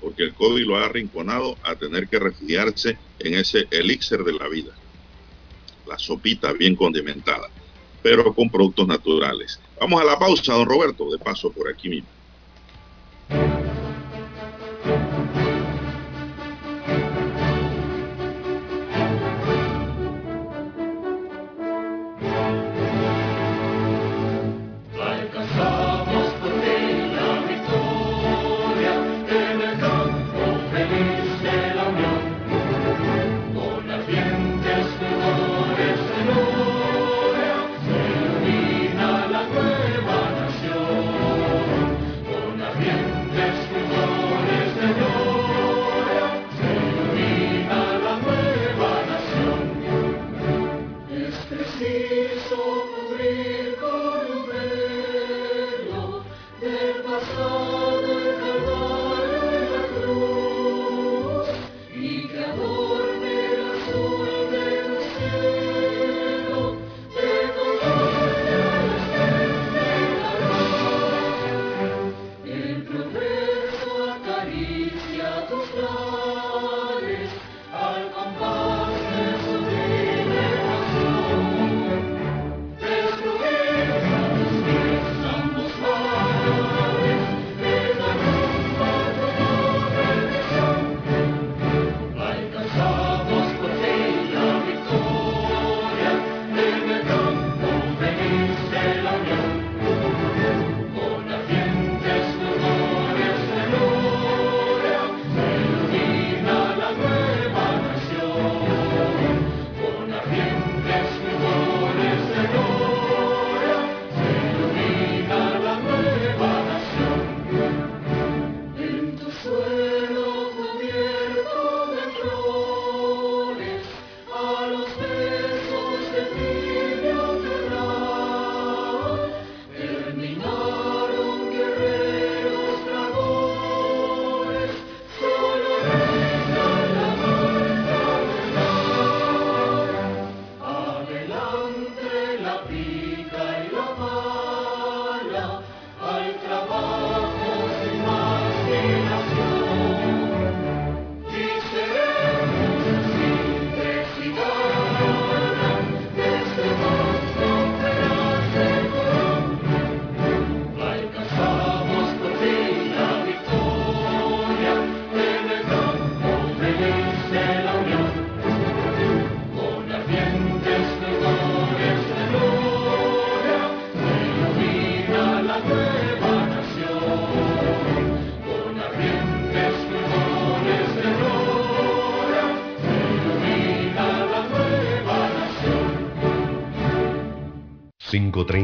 [0.01, 4.47] porque el COVID lo ha arrinconado a tener que refugiarse en ese elixir de la
[4.47, 4.71] vida,
[5.87, 7.49] la sopita bien condimentada,
[8.01, 9.59] pero con productos naturales.
[9.79, 12.09] Vamos a la pausa, don Roberto, de paso por aquí mismo.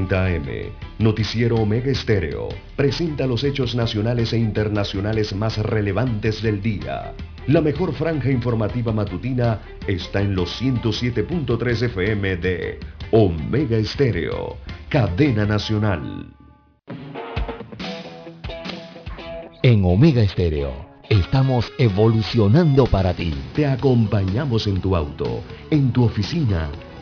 [0.07, 7.13] 5.30 AM, Noticiero Omega Estéreo, presenta los hechos nacionales e internacionales más relevantes del día.
[7.47, 12.79] La mejor franja informativa matutina está en los 107.3 FM de
[13.11, 14.57] Omega Estéreo,
[14.89, 16.33] cadena nacional.
[19.61, 23.33] En Omega Estéreo estamos evolucionando para ti.
[23.55, 26.69] Te acompañamos en tu auto, en tu oficina,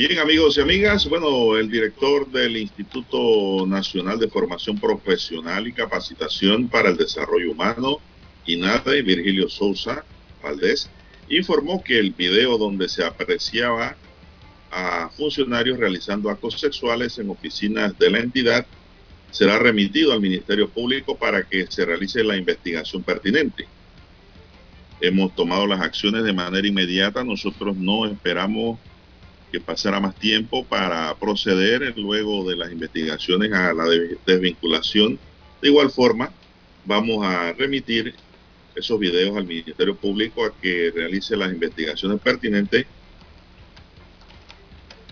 [0.00, 6.68] Bien, amigos y amigas, bueno, el director del Instituto Nacional de Formación Profesional y Capacitación
[6.68, 7.98] para el Desarrollo Humano,
[8.46, 10.02] INADE, Virgilio Sousa
[10.42, 10.88] Valdés,
[11.28, 13.94] informó que el video donde se apreciaba
[14.70, 18.66] a funcionarios realizando actos sexuales en oficinas de la entidad
[19.30, 23.68] será remitido al Ministerio Público para que se realice la investigación pertinente.
[25.02, 28.78] Hemos tomado las acciones de manera inmediata, nosotros no esperamos
[29.50, 33.84] que pasara más tiempo para proceder luego de las investigaciones a la
[34.26, 35.18] desvinculación.
[35.60, 36.32] De igual forma,
[36.84, 38.14] vamos a remitir
[38.74, 42.86] esos videos al Ministerio Público a que realice las investigaciones pertinentes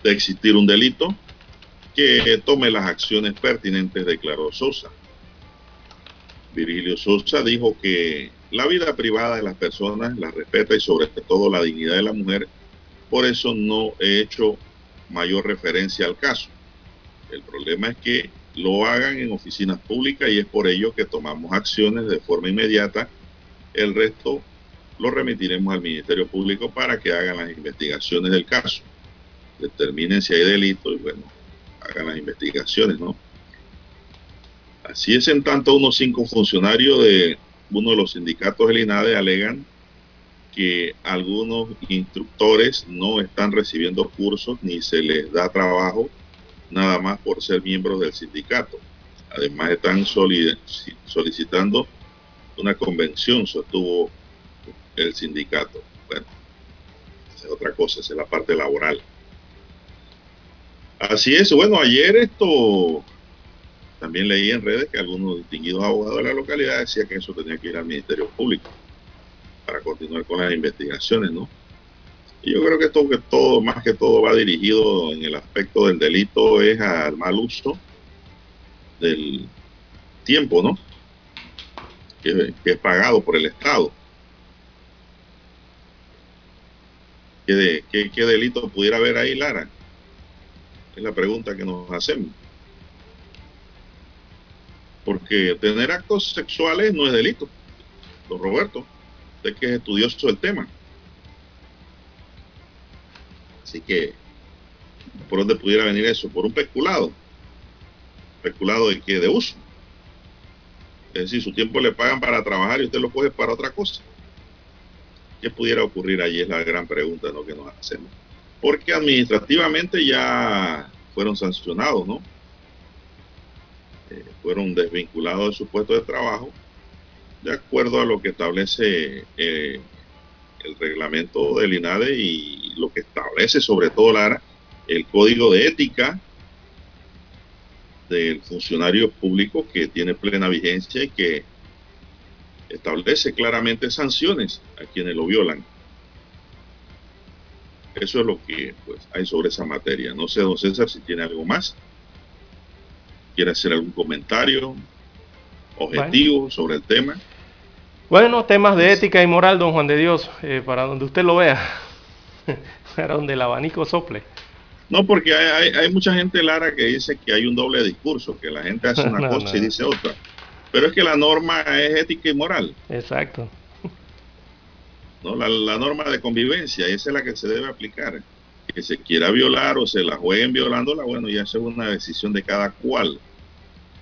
[0.03, 1.13] de existir un delito,
[1.93, 4.89] que tome las acciones pertinentes, declaró Sosa.
[6.55, 11.51] Virgilio Sosa dijo que la vida privada de las personas la respeta y sobre todo
[11.51, 12.47] la dignidad de la mujer
[13.09, 14.57] por eso no he hecho
[15.09, 16.49] mayor referencia al caso.
[17.31, 21.51] El problema es que lo hagan en oficinas públicas y es por ello que tomamos
[21.53, 23.09] acciones de forma inmediata.
[23.73, 24.41] El resto
[24.99, 28.81] lo remitiremos al Ministerio Público para que hagan las investigaciones del caso.
[29.59, 31.23] Determinen si hay delito y bueno,
[31.81, 33.15] hagan las investigaciones, ¿no?
[34.83, 37.37] Así es, en tanto unos cinco funcionarios de
[37.71, 39.65] uno de los sindicatos del INADE alegan
[40.59, 46.09] que algunos instructores no están recibiendo cursos ni se les da trabajo
[46.69, 48.77] nada más por ser miembros del sindicato.
[49.29, 51.87] Además están solicitando
[52.57, 54.11] una convención, sostuvo
[54.97, 55.81] el sindicato.
[56.09, 56.25] Bueno,
[57.33, 58.99] es otra cosa, es la parte laboral.
[60.99, 63.01] Así es, bueno, ayer esto
[64.01, 67.57] también leí en redes que algunos distinguidos abogados de la localidad decían que eso tenía
[67.57, 68.69] que ir al Ministerio Público
[69.69, 71.47] para continuar con las investigaciones, ¿no?
[72.41, 75.85] Y yo creo que esto que todo, más que todo, va dirigido en el aspecto
[75.85, 77.77] del delito es al mal uso
[78.99, 79.47] del
[80.23, 80.77] tiempo, ¿no?
[82.23, 83.91] Que, es pagado por el Estado.
[87.45, 89.69] ¿Qué, ¿Qué delito pudiera haber ahí, Lara?
[90.95, 92.29] Es la pregunta que nos hacemos.
[95.05, 97.47] Porque tener actos sexuales no es delito,
[98.27, 98.85] don Roberto
[99.39, 100.67] usted que es estudioso del tema.
[103.63, 104.13] Así que,
[105.29, 106.29] ¿por dónde pudiera venir eso?
[106.29, 107.11] Por un peculado.
[108.41, 109.19] ¿Peculado de qué?
[109.19, 109.55] De uso.
[111.13, 114.01] Es decir, su tiempo le pagan para trabajar y usted lo coge para otra cosa.
[115.41, 116.41] ¿Qué pudiera ocurrir allí?
[116.41, 117.45] Es la gran pregunta ¿no?
[117.45, 118.11] que nos hacemos.
[118.61, 122.21] Porque administrativamente ya fueron sancionados, ¿no?
[124.09, 126.51] Eh, fueron desvinculados de su puesto de trabajo
[127.41, 129.79] de acuerdo a lo que establece eh,
[130.63, 134.41] el reglamento del INADE y lo que establece sobre todo Lara,
[134.87, 136.19] el código de ética
[138.09, 141.45] del funcionario público que tiene plena vigencia y que
[142.67, 145.63] establece claramente sanciones a quienes lo violan.
[147.95, 150.13] Eso es lo que pues, hay sobre esa materia.
[150.13, 151.75] No sé, don César, si tiene algo más.
[153.35, 154.75] ¿Quiere hacer algún comentario
[155.79, 157.15] objetivo sobre el tema?
[158.09, 161.35] Bueno, temas de ética y moral, don Juan de Dios, eh, para donde usted lo
[161.35, 161.59] vea,
[162.95, 164.23] para donde el abanico sople.
[164.89, 168.63] No, porque hay, mucha gente, Lara, que dice que hay un doble discurso, que la
[168.63, 170.15] gente hace una cosa y dice otra.
[170.71, 172.73] Pero es que la norma es ética y moral.
[172.89, 173.47] Exacto.
[175.23, 175.35] ¿no?
[175.35, 178.21] La, la, norma de convivencia, esa es la que se debe aplicar.
[178.73, 182.43] Que se quiera violar o se la jueguen violándola, bueno, ya es una decisión de
[182.43, 183.19] cada cual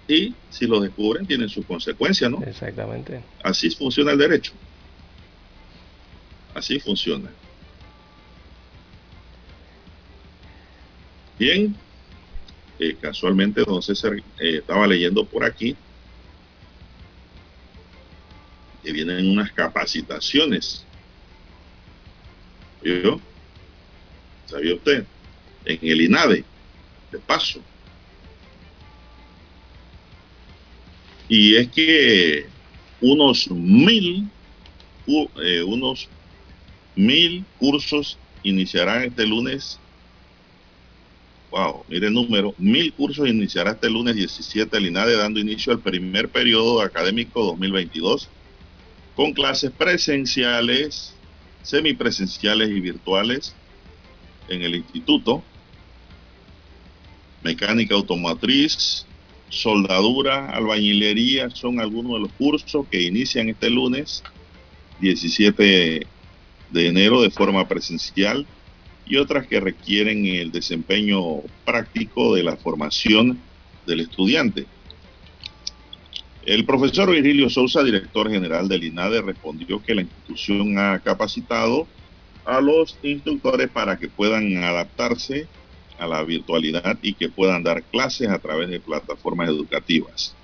[0.07, 2.41] y si lo descubren tienen sus consecuencias, ¿no?
[2.43, 3.21] Exactamente.
[3.43, 4.53] Así funciona el derecho.
[6.53, 7.29] Así funciona.
[11.37, 11.75] Bien,
[12.79, 14.23] eh, casualmente don César eh,
[14.57, 15.75] estaba leyendo por aquí
[18.83, 20.85] que vienen unas capacitaciones.
[22.81, 23.19] ¿Yo?
[24.45, 25.05] ¿Sabía usted?
[25.65, 26.45] En el INADE,
[27.11, 27.61] de paso.
[31.30, 32.45] Y es que
[33.01, 34.30] unos mil,
[35.07, 36.07] eh, unos
[36.95, 39.80] mil cursos iniciarán este lunes.
[41.51, 42.53] Wow, mire el número.
[42.57, 48.30] Mil cursos iniciará este lunes 17 el INADE dando inicio al primer periodo académico 2022
[49.17, 51.15] con clases presenciales,
[51.63, 53.55] semipresenciales y virtuales
[54.47, 55.43] en el instituto.
[57.41, 59.06] Mecánica automotriz,
[59.49, 64.23] soldadura, albañilería son algunos de los cursos que inician este lunes
[64.99, 66.07] 17
[66.71, 68.45] de enero de forma presencial
[69.05, 73.39] y otras que requieren el desempeño práctico de la formación
[73.85, 74.65] del estudiante.
[76.45, 81.87] El profesor Virgilio Sousa, director general del INADE, respondió que la institución ha capacitado
[82.45, 85.47] a los instructores para que puedan adaptarse
[85.97, 90.35] a la virtualidad y que puedan dar clases a través de plataformas educativas.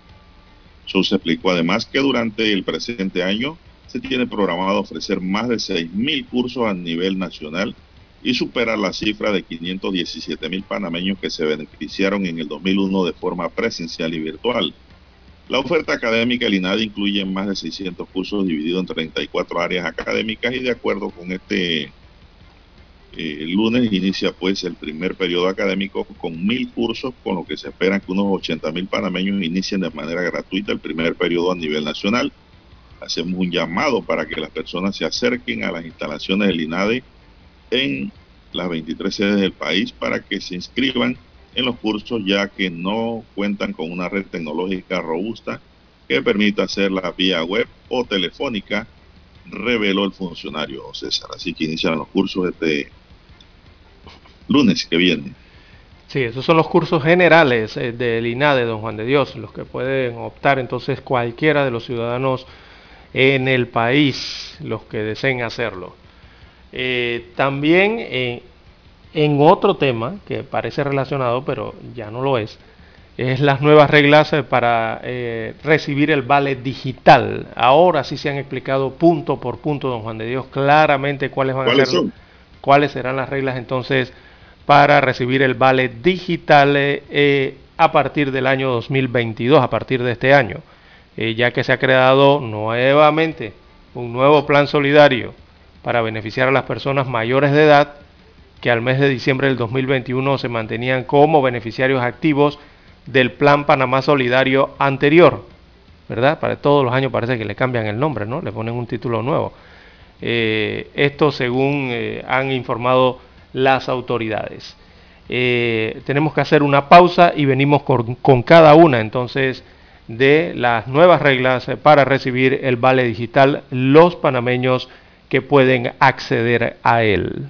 [0.85, 6.27] Sousa explicó además que durante el presente año se tiene programado ofrecer más de 6.000
[6.27, 7.75] cursos a nivel nacional
[8.23, 13.49] y superar la cifra de 517.000 panameños que se beneficiaron en el 2001 de forma
[13.49, 14.73] presencial y virtual.
[15.49, 20.53] La oferta académica del INADE incluye más de 600 cursos divididos en 34 áreas académicas
[20.53, 21.91] y de acuerdo con este
[23.15, 27.69] el lunes inicia pues el primer periodo académico con mil cursos, con lo que se
[27.69, 31.83] espera que unos 80 mil panameños inicien de manera gratuita el primer periodo a nivel
[31.83, 32.31] nacional.
[33.01, 37.03] Hacemos un llamado para que las personas se acerquen a las instalaciones del INADE
[37.69, 38.11] en
[38.51, 41.17] las 23 sedes del país para que se inscriban
[41.55, 45.61] en los cursos ya que no cuentan con una red tecnológica robusta
[46.07, 48.87] que permita hacerla vía web o telefónica,
[49.45, 51.29] reveló el funcionario César.
[51.35, 52.91] Así que inician los cursos este
[54.47, 55.33] lunes que viene.
[56.13, 59.65] Sí, esos son los cursos generales eh, del INADE, don Juan de Dios, los que
[59.65, 62.45] pueden optar entonces cualquiera de los ciudadanos
[63.15, 65.95] en el país, los que deseen hacerlo.
[66.71, 68.43] Eh, también eh,
[69.15, 72.59] en otro tema que parece relacionado, pero ya no lo es,
[73.17, 75.01] es las nuevas reglas para
[75.63, 77.47] recibir el vale digital.
[77.55, 81.69] Ahora sí se han explicado punto por punto, don Juan de Dios, claramente cuáles van
[81.69, 82.03] a ser,
[82.61, 84.13] cuáles serán las reglas entonces
[84.65, 90.33] para recibir el vale digital eh, a partir del año 2022, a partir de este
[90.33, 90.57] año,
[91.17, 93.53] eh, ya que se ha creado nuevamente
[93.93, 95.33] un nuevo plan solidario
[95.81, 97.95] para beneficiar a las personas mayores de edad
[98.61, 102.57] que al mes de diciembre del 2021 se mantenían como beneficiarios activos
[103.05, 105.43] del plan Panamá Solidario anterior,
[106.07, 106.39] ¿verdad?
[106.39, 108.41] Para todos los años parece que le cambian el nombre, ¿no?
[108.41, 109.51] Le ponen un título nuevo.
[110.21, 111.93] Eh, esto según
[112.25, 113.19] han informado
[113.53, 114.75] las autoridades.
[115.29, 119.63] Eh, tenemos que hacer una pausa y venimos con, con, cada una entonces
[120.07, 124.89] de las nuevas reglas para recibir el vale digital los panameños
[125.29, 127.49] que pueden acceder a él.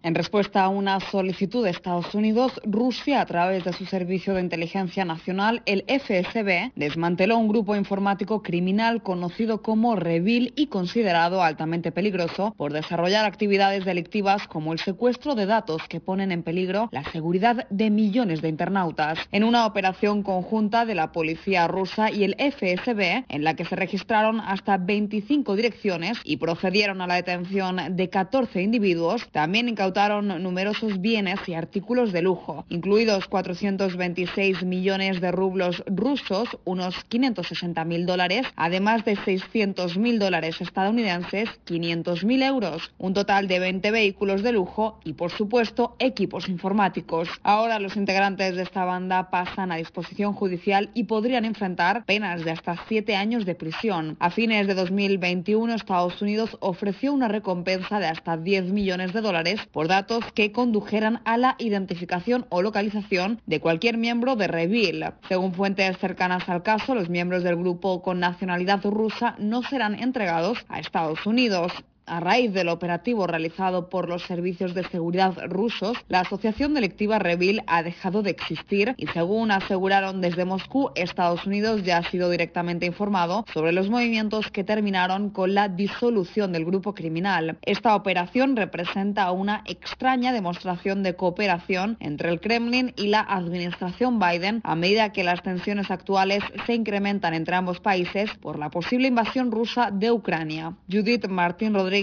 [0.00, 4.40] En respuesta a una solicitud de Estados Unidos, Rusia, a través de su Servicio de
[4.40, 11.90] Inteligencia Nacional, el FSB, desmanteló un grupo informático criminal conocido como Revil y considerado altamente
[11.90, 17.02] peligroso por desarrollar actividades delictivas como el secuestro de datos que ponen en peligro la
[17.10, 19.18] seguridad de millones de internautas.
[19.32, 23.74] En una operación conjunta de la policía rusa y el FSB, en la que se
[23.74, 30.42] registraron hasta 25 direcciones y procedieron a la detención de 14 individuos, también incautaron incautaron
[30.42, 38.04] numerosos bienes y artículos de lujo, incluidos 426 millones de rublos rusos, unos 560 mil
[38.04, 44.42] dólares, además de 600 mil dólares estadounidenses, 500 mil euros, un total de 20 vehículos
[44.42, 47.30] de lujo y, por supuesto, equipos informáticos.
[47.42, 52.50] Ahora los integrantes de esta banda pasan a disposición judicial y podrían enfrentar penas de
[52.50, 54.18] hasta siete años de prisión.
[54.20, 59.60] A fines de 2021, Estados Unidos ofreció una recompensa de hasta 10 millones de dólares
[59.78, 65.04] por datos que condujeran a la identificación o localización de cualquier miembro de Revil.
[65.28, 70.66] Según fuentes cercanas al caso, los miembros del grupo con nacionalidad rusa no serán entregados
[70.68, 71.70] a Estados Unidos.
[72.08, 77.62] A raíz del operativo realizado por los servicios de seguridad rusos, la asociación delictiva Revil
[77.66, 82.86] ha dejado de existir y según aseguraron desde Moscú, Estados Unidos ya ha sido directamente
[82.86, 87.58] informado sobre los movimientos que terminaron con la disolución del grupo criminal.
[87.60, 94.62] Esta operación representa una extraña demostración de cooperación entre el Kremlin y la administración Biden
[94.64, 99.50] a medida que las tensiones actuales se incrementan entre ambos países por la posible invasión
[99.50, 100.72] rusa de Ucrania.
[100.90, 101.97] Judith Martín Rodríguez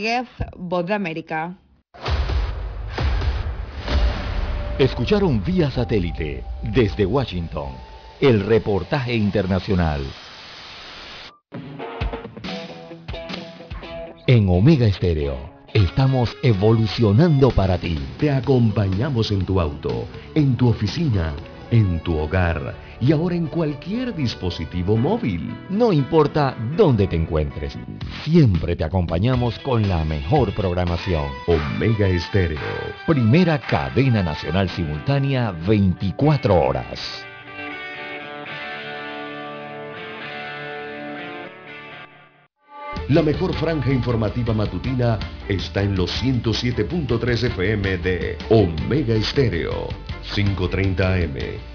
[0.57, 1.55] Voz de América.
[4.77, 7.69] Escucharon vía satélite desde Washington
[8.19, 10.01] el reportaje internacional.
[14.27, 15.37] En Omega Estéreo
[15.73, 17.97] estamos evolucionando para ti.
[18.19, 21.33] Te acompañamos en tu auto, en tu oficina,
[21.71, 25.55] en tu hogar y ahora en cualquier dispositivo móvil.
[25.69, 27.77] No importa dónde te encuentres,
[28.23, 31.25] siempre te acompañamos con la mejor programación.
[31.47, 32.59] Omega Estéreo.
[33.05, 37.25] Primera cadena nacional simultánea 24 horas.
[43.09, 49.89] La mejor franja informativa matutina está en los 107.3 FM de Omega Estéreo,
[50.33, 51.74] 530 AM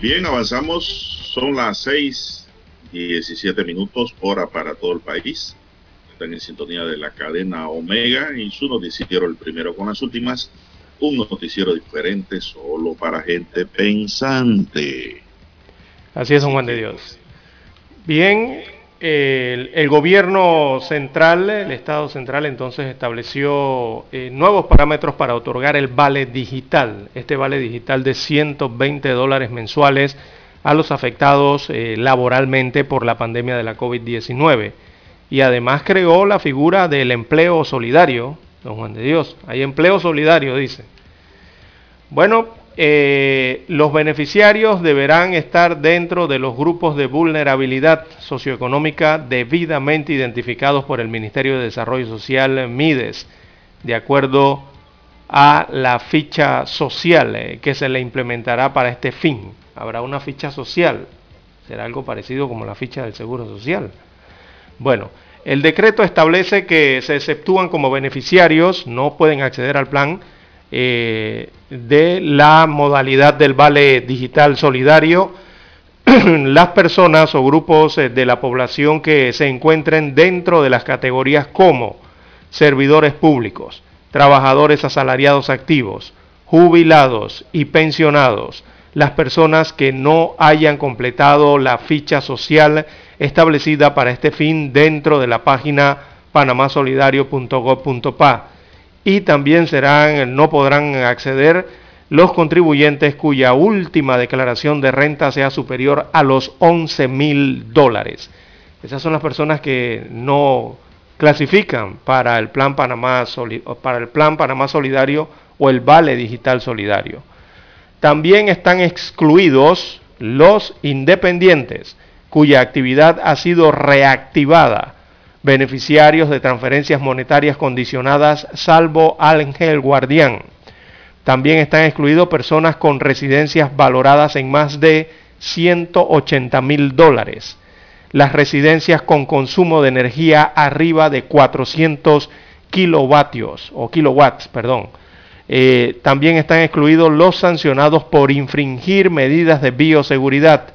[0.00, 1.30] Bien, avanzamos.
[1.34, 2.46] Son las 6
[2.90, 5.54] y 17 minutos, hora para todo el país.
[6.10, 10.50] Están en sintonía de la cadena Omega y su noticiero, el primero con las últimas.
[11.00, 15.22] Un noticiero diferente solo para gente pensante.
[16.14, 17.18] Así es, don Juan de Dios.
[18.06, 18.62] Bien,
[19.00, 26.26] el, gobierno central, el Estado central, entonces estableció eh, nuevos parámetros para otorgar el vale
[26.26, 30.16] digital, este vale digital de 120 dólares mensuales
[30.62, 34.72] a los afectados eh, laboralmente por la pandemia de la COVID-19.
[35.30, 39.36] Y además creó la figura del empleo solidario, don Juan de Dios.
[39.46, 40.84] Hay empleo solidario, dice.
[42.10, 42.48] Bueno,
[42.82, 50.98] eh, los beneficiarios deberán estar dentro de los grupos de vulnerabilidad socioeconómica debidamente identificados por
[50.98, 53.28] el Ministerio de Desarrollo Social MIDES,
[53.82, 54.62] de acuerdo
[55.28, 59.52] a la ficha social eh, que se le implementará para este fin.
[59.74, 61.06] Habrá una ficha social,
[61.68, 63.90] será algo parecido como la ficha del Seguro Social.
[64.78, 65.10] Bueno,
[65.44, 70.20] el decreto establece que se exceptúan como beneficiarios, no pueden acceder al plan,
[70.72, 75.32] eh, de la modalidad del vale digital solidario.
[76.04, 81.48] Las personas o grupos eh, de la población que se encuentren dentro de las categorías
[81.48, 81.96] como
[82.50, 86.12] servidores públicos, trabajadores asalariados activos,
[86.46, 92.86] jubilados y pensionados, las personas que no hayan completado la ficha social
[93.20, 95.98] establecida para este fin dentro de la página
[96.32, 98.48] panamasolidario.gov.pa
[99.04, 101.66] y también serán, no podrán acceder
[102.10, 108.30] los contribuyentes cuya última declaración de renta sea superior a los 11 mil dólares.
[108.82, 110.76] Esas son las personas que no
[111.16, 113.24] clasifican para el plan Panamá,
[113.82, 115.28] para el plan Panamá Solidario
[115.58, 117.22] o el Vale Digital Solidario.
[118.00, 121.96] También están excluidos los independientes
[122.28, 124.94] cuya actividad ha sido reactivada
[125.42, 130.42] beneficiarios de transferencias monetarias condicionadas, salvo Ángel Guardián.
[131.24, 137.56] También están excluidos personas con residencias valoradas en más de 180 mil dólares.
[138.12, 142.28] Las residencias con consumo de energía arriba de 400
[142.70, 144.88] kilovatios o kilowatts, perdón.
[145.48, 150.74] Eh, también están excluidos los sancionados por infringir medidas de bioseguridad,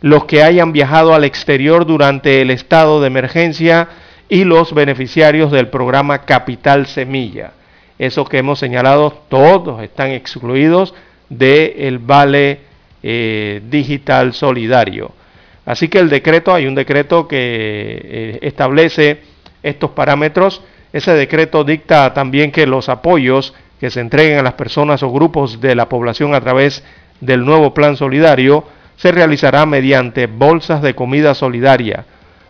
[0.00, 3.88] los que hayan viajado al exterior durante el estado de emergencia
[4.32, 7.52] y los beneficiarios del programa Capital Semilla.
[7.98, 10.94] Esos que hemos señalado, todos están excluidos
[11.28, 12.60] del vale
[13.02, 15.12] eh, digital solidario.
[15.66, 19.20] Así que el decreto, hay un decreto que eh, establece
[19.62, 20.62] estos parámetros.
[20.94, 25.60] Ese decreto dicta también que los apoyos que se entreguen a las personas o grupos
[25.60, 26.82] de la población a través
[27.20, 28.64] del nuevo plan solidario
[28.96, 32.06] se realizará mediante bolsas de comida solidaria,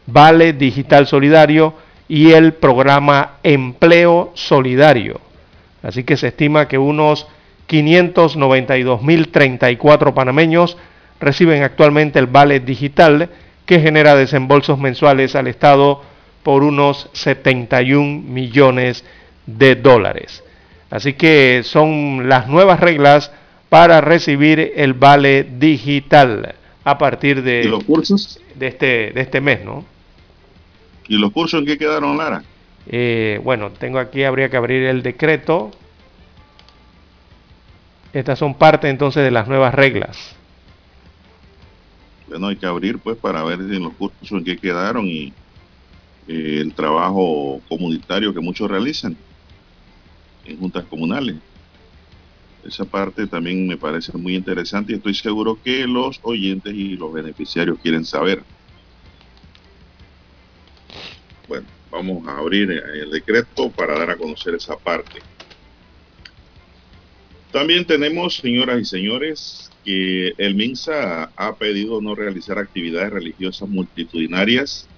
[0.07, 1.75] vale digital solidario
[2.09, 5.21] y el programa empleo solidario.
[5.83, 7.27] Así que se estima que unos
[7.69, 10.79] 592.034 panameños
[11.21, 13.29] reciben actualmente el vale digital
[13.67, 16.03] que genera desembolsos mensuales al Estado
[16.43, 19.05] por unos 71 millones
[19.47, 20.43] de dólares.
[20.91, 23.33] Así que son las nuevas reglas
[23.69, 28.39] para recibir el vale digital a partir de, los cursos?
[28.55, 29.85] de, este, de este mes, ¿no?
[31.13, 32.43] ¿Y los cursos en qué quedaron, Lara?
[32.87, 35.71] Eh, bueno, tengo aquí, habría que abrir el decreto.
[38.15, 40.35] Estas son parte entonces de las nuevas reglas.
[42.29, 45.35] Bueno, hay que abrir pues para ver en los cursos en qué quedaron y
[46.29, 49.15] eh, el trabajo comunitario que muchos realizan
[50.47, 51.37] en juntas comunales.
[52.65, 57.13] Esa parte también me parece muy interesante y estoy seguro que los oyentes y los
[57.13, 58.43] beneficiarios quieren saber.
[61.53, 65.21] Bueno, vamos a abrir el decreto para dar a conocer esa parte.
[67.53, 74.89] También tenemos, señoras y señores, que el MINSA ha pedido no realizar actividades religiosas multitudinarias.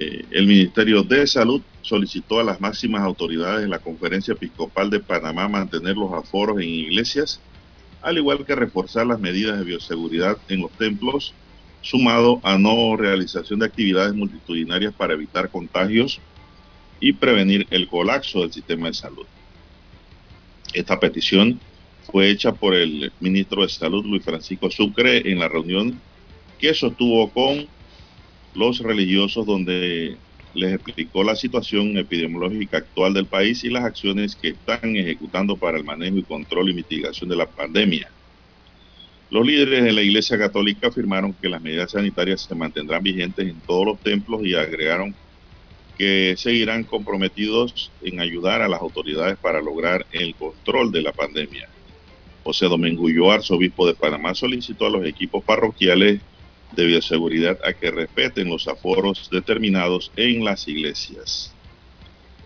[0.00, 4.98] Eh, el Ministerio de Salud solicitó a las máximas autoridades de la Conferencia Episcopal de
[4.98, 7.40] Panamá mantener los aforos en iglesias,
[8.00, 11.32] al igual que reforzar las medidas de bioseguridad en los templos,
[11.82, 16.20] sumado a no realización de actividades multitudinarias para evitar contagios
[17.00, 19.26] y prevenir el colapso del sistema de salud.
[20.72, 21.60] Esta petición
[22.10, 26.00] fue hecha por el ministro de Salud, Luis Francisco Sucre, en la reunión
[26.58, 27.66] que sostuvo con
[28.54, 30.16] los religiosos donde
[30.54, 35.78] les explicó la situación epidemiológica actual del país y las acciones que están ejecutando para
[35.78, 38.10] el manejo y control y mitigación de la pandemia.
[39.32, 43.58] Los líderes de la Iglesia Católica afirmaron que las medidas sanitarias se mantendrán vigentes en
[43.60, 45.14] todos los templos y agregaron
[45.96, 51.66] que seguirán comprometidos en ayudar a las autoridades para lograr el control de la pandemia.
[52.44, 56.20] José Domingo Ulloa, arzobispo de Panamá, solicitó a los equipos parroquiales
[56.72, 61.54] de bioseguridad a que respeten los aforos determinados en las iglesias.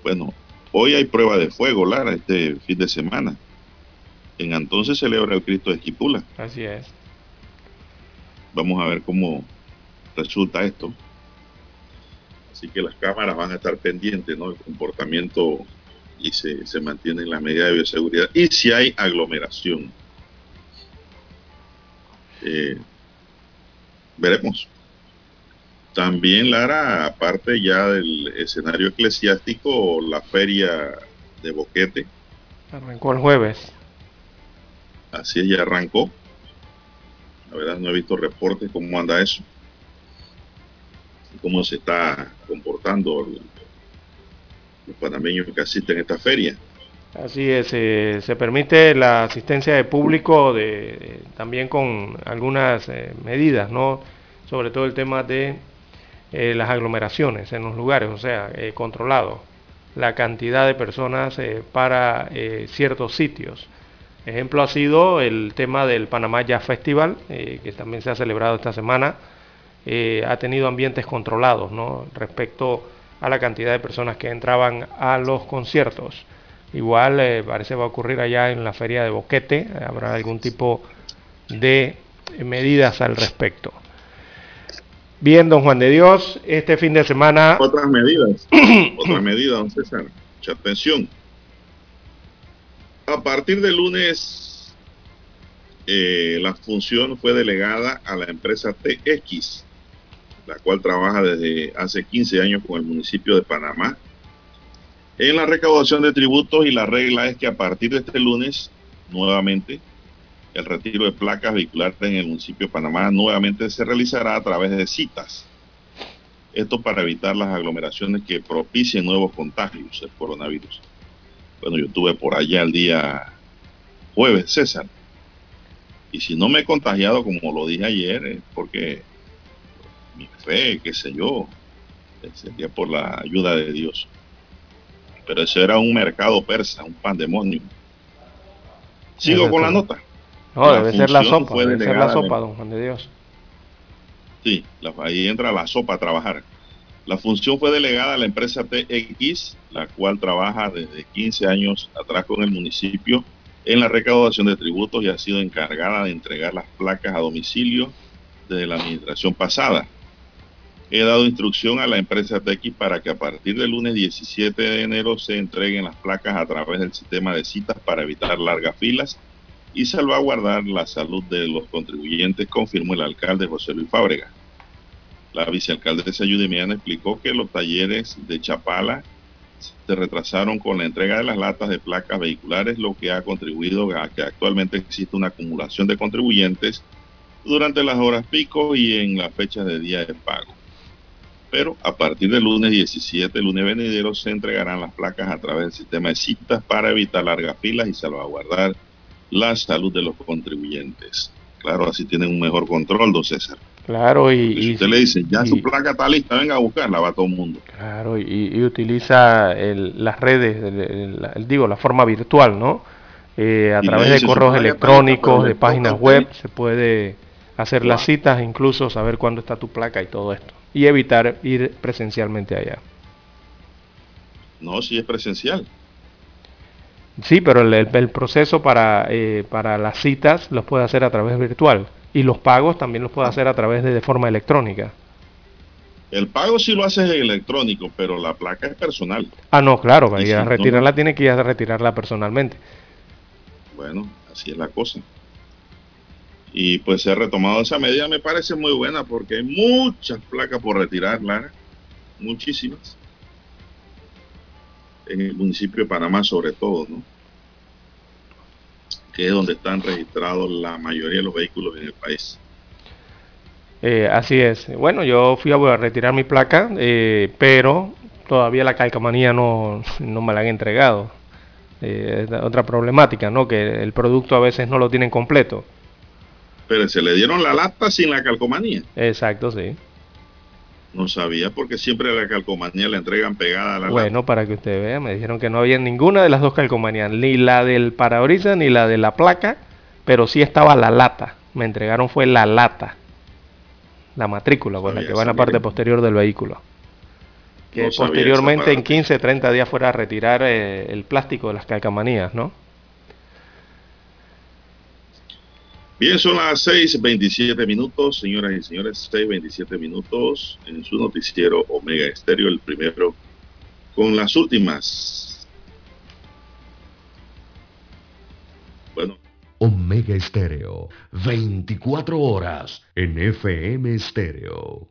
[0.04, 0.32] Bueno,
[0.70, 3.36] hoy hay prueba de fuego, Lara, este fin de semana.
[4.38, 6.22] En entonces celebra el Cristo de Esquipula.
[6.36, 6.86] Así es.
[8.52, 9.44] Vamos a ver cómo
[10.16, 10.92] resulta esto.
[12.52, 14.50] Así que las cámaras van a estar pendientes, ¿no?
[14.50, 15.60] El comportamiento
[16.18, 18.30] y se, se mantienen las medidas de bioseguridad.
[18.32, 19.90] Y si hay aglomeración.
[22.42, 22.78] Eh,
[24.16, 24.68] veremos.
[25.94, 30.98] También, Lara, aparte ya del escenario eclesiástico, la feria
[31.42, 32.06] de Boquete.
[32.70, 33.72] Arrancó el jueves.
[35.20, 36.10] Así es, ya arrancó.
[37.50, 39.42] La verdad no he visto reportes cómo anda eso.
[41.40, 43.26] Cómo se está comportando
[44.86, 46.56] los panameños que asisten a esta feria.
[47.14, 53.70] Así es, eh, se permite la asistencia de público de, también con algunas eh, medidas,
[53.70, 54.02] ¿no?
[54.50, 55.54] Sobre todo el tema de
[56.32, 59.40] eh, las aglomeraciones en los lugares, o sea, controlado
[59.94, 61.40] la cantidad de personas
[61.72, 62.28] para
[62.68, 63.66] ciertos sitios.
[64.26, 68.72] Ejemplo ha sido el tema del Panamá Jazz Festival, que también se ha celebrado esta
[68.72, 69.14] semana.
[70.26, 72.06] ha tenido ambientes controlados, ¿no?
[72.12, 72.82] Respecto
[73.20, 76.24] a la cantidad de personas que entraban a los conciertos.
[76.72, 80.82] Igual eh, parece va a ocurrir allá en la feria de Boquete, habrá algún tipo
[81.48, 81.96] de
[82.38, 83.72] medidas al respecto.
[85.20, 87.56] Bien, don Juan de Dios, este fin de semana...
[87.58, 88.46] Otras medidas,
[88.98, 90.04] otras medidas, don César,
[90.36, 91.08] mucha atención.
[93.06, 94.74] A partir del lunes,
[95.86, 99.64] eh, la función fue delegada a la empresa TX,
[100.46, 103.96] la cual trabaja desde hace 15 años con el municipio de Panamá
[105.18, 108.70] en la recaudación de tributos y la regla es que a partir de este lunes,
[109.10, 109.80] nuevamente,
[110.52, 114.72] el retiro de placas vehiculares en el municipio de Panamá nuevamente se realizará a través
[114.72, 115.46] de citas.
[116.52, 120.82] Esto para evitar las aglomeraciones que propicien nuevos contagios del coronavirus.
[121.60, 123.32] Bueno, yo estuve por allá el día
[124.14, 124.86] jueves, César.
[126.12, 129.02] Y si no me he contagiado, como lo dije ayer, es porque
[130.16, 131.48] mi fe, qué sé yo,
[132.34, 134.08] sería por la ayuda de Dios.
[135.26, 137.60] Pero ese era un mercado persa, un pandemonio.
[139.18, 139.98] Sigo con la nota.
[140.54, 143.08] No, debe ser la sopa, debe ser la sopa, don Juan de Dios.
[144.42, 144.64] Sí,
[145.02, 146.42] ahí entra la sopa a trabajar.
[147.06, 152.24] La función fue delegada a la empresa TX, la cual trabaja desde 15 años atrás
[152.24, 153.24] con el municipio
[153.64, 157.92] en la recaudación de tributos y ha sido encargada de entregar las placas a domicilio
[158.48, 159.86] desde la administración pasada.
[160.90, 164.82] He dado instrucción a la empresa TX para que a partir del lunes 17 de
[164.82, 169.16] enero se entreguen las placas a través del sistema de citas para evitar largas filas
[169.74, 174.30] y salvaguardar la salud de los contribuyentes, confirmó el alcalde José Luis Fábrega.
[175.36, 179.04] La vicealcaldesa Yudimiana explicó que los talleres de Chapala
[179.86, 183.96] se retrasaron con la entrega de las latas de placas vehiculares, lo que ha contribuido
[183.96, 186.82] a que actualmente existe una acumulación de contribuyentes
[187.44, 190.56] durante las horas pico y en la fecha de día de pago
[191.56, 195.72] pero a partir del lunes 17, lunes venidero, se entregarán las placas a través del
[195.72, 198.76] sistema de citas para evitar largas filas y salvaguardar
[199.30, 201.32] la salud de los contribuyentes.
[201.66, 203.58] Claro, así tienen un mejor control, don César.
[203.84, 204.62] Claro, y...
[204.62, 207.32] Si usted le dice, ya su placa está lista, venga a buscarla, va todo el
[207.32, 207.60] mundo.
[207.76, 212.82] Claro, y, utiliza las redes, digo, la forma virtual, ¿no?
[213.36, 217.16] Eh, a través de correos electrónicos, de páginas web, se puede
[217.56, 221.72] hacer las citas, incluso saber cuándo está tu placa y todo esto y evitar ir
[221.80, 222.78] presencialmente allá.
[224.60, 225.66] No, si es presencial.
[227.22, 231.86] Sí, pero el, proceso para, eh, para las citas los puede hacer a través virtual
[232.12, 234.92] y los pagos también los puede hacer a través de, de forma electrónica.
[236.10, 239.26] El pago sí lo haces electrónico, pero la placa es personal.
[239.50, 242.56] Ah, no, claro, para ir a retirarla tiene que ir a retirarla personalmente.
[243.76, 245.00] Bueno, así es la cosa
[246.58, 250.58] y pues se ha retomado esa medida me parece muy buena porque hay muchas placas
[250.58, 251.52] por retirar, Lara,
[252.18, 252.96] muchísimas,
[255.06, 257.02] en el municipio de Panamá sobre todo, ¿no?
[259.14, 262.38] Que es donde están registrados la mayoría de los vehículos en el país.
[263.82, 264.66] Eh, así es.
[264.76, 267.94] Bueno, yo fui a retirar mi placa, eh, pero
[268.28, 271.10] todavía la calcamanía no, no me la han entregado.
[271.82, 273.46] Eh, otra problemática, ¿no?
[273.46, 275.64] Que el producto a veces no lo tienen completo.
[276.68, 278.82] Pero se le dieron la lata sin la calcomanía.
[278.96, 279.76] Exacto, sí.
[280.96, 284.82] No sabía porque siempre la calcomanía la entregan pegada a la Bueno, para que usted
[284.82, 288.56] vea, me dijeron que no había ninguna de las dos calcomanías, ni la del parabrisas
[288.56, 289.58] ni la de la placa,
[290.06, 291.34] pero sí estaba la lata.
[291.52, 292.96] Me entregaron fue la lata,
[294.16, 296.62] la matrícula, con la que va en la parte posterior del vehículo.
[297.70, 302.34] Que posteriormente en 15, 30 días fuera a retirar eh, el plástico de las calcomanías,
[302.34, 302.52] ¿no?
[305.98, 312.48] Bien, son las 6.27 minutos, señoras y señores, 6.27 minutos en su noticiero Omega Estéreo,
[312.48, 313.14] el primero
[313.94, 315.48] con las últimas.
[318.94, 319.16] Bueno.
[319.56, 320.90] Omega Estéreo,
[321.24, 324.90] 24 horas en FM Estéreo.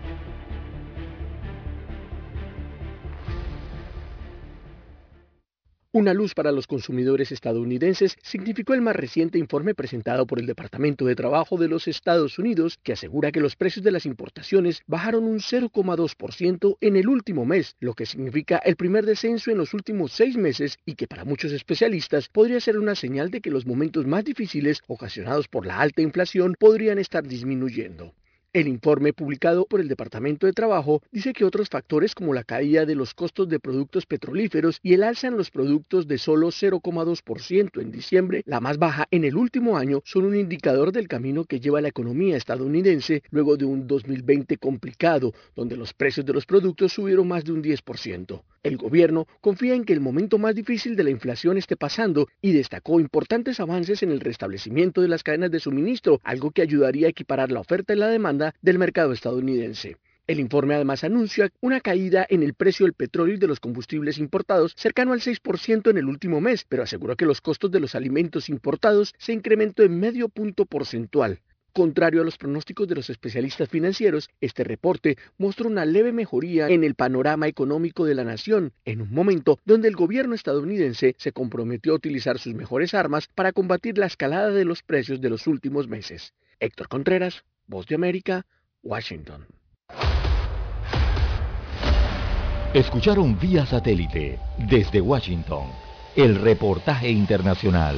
[5.93, 11.03] Una luz para los consumidores estadounidenses significó el más reciente informe presentado por el Departamento
[11.03, 15.25] de Trabajo de los Estados Unidos, que asegura que los precios de las importaciones bajaron
[15.25, 20.13] un 0,2% en el último mes, lo que significa el primer descenso en los últimos
[20.13, 24.07] seis meses y que para muchos especialistas podría ser una señal de que los momentos
[24.07, 28.13] más difíciles ocasionados por la alta inflación podrían estar disminuyendo.
[28.53, 32.85] El informe publicado por el Departamento de Trabajo dice que otros factores como la caída
[32.85, 37.81] de los costos de productos petrolíferos y el alza en los productos de solo 0,2%
[37.81, 41.61] en diciembre, la más baja en el último año, son un indicador del camino que
[41.61, 46.91] lleva la economía estadounidense luego de un 2020 complicado, donde los precios de los productos
[46.91, 48.41] subieron más de un 10%.
[48.63, 52.51] El gobierno confía en que el momento más difícil de la inflación esté pasando y
[52.51, 57.09] destacó importantes avances en el restablecimiento de las cadenas de suministro, algo que ayudaría a
[57.09, 59.97] equiparar la oferta y la demanda del mercado estadounidense.
[60.27, 64.19] El informe además anuncia una caída en el precio del petróleo y de los combustibles
[64.19, 67.95] importados cercano al 6% en el último mes, pero aseguró que los costos de los
[67.95, 71.39] alimentos importados se incrementó en medio punto porcentual.
[71.73, 76.83] Contrario a los pronósticos de los especialistas financieros, este reporte muestra una leve mejoría en
[76.83, 81.93] el panorama económico de la nación, en un momento donde el gobierno estadounidense se comprometió
[81.93, 85.87] a utilizar sus mejores armas para combatir la escalada de los precios de los últimos
[85.87, 86.33] meses.
[86.59, 88.45] Héctor Contreras, Voz de América,
[88.83, 89.45] Washington.
[92.73, 95.67] Escucharon vía satélite desde Washington
[96.15, 97.97] el reportaje internacional.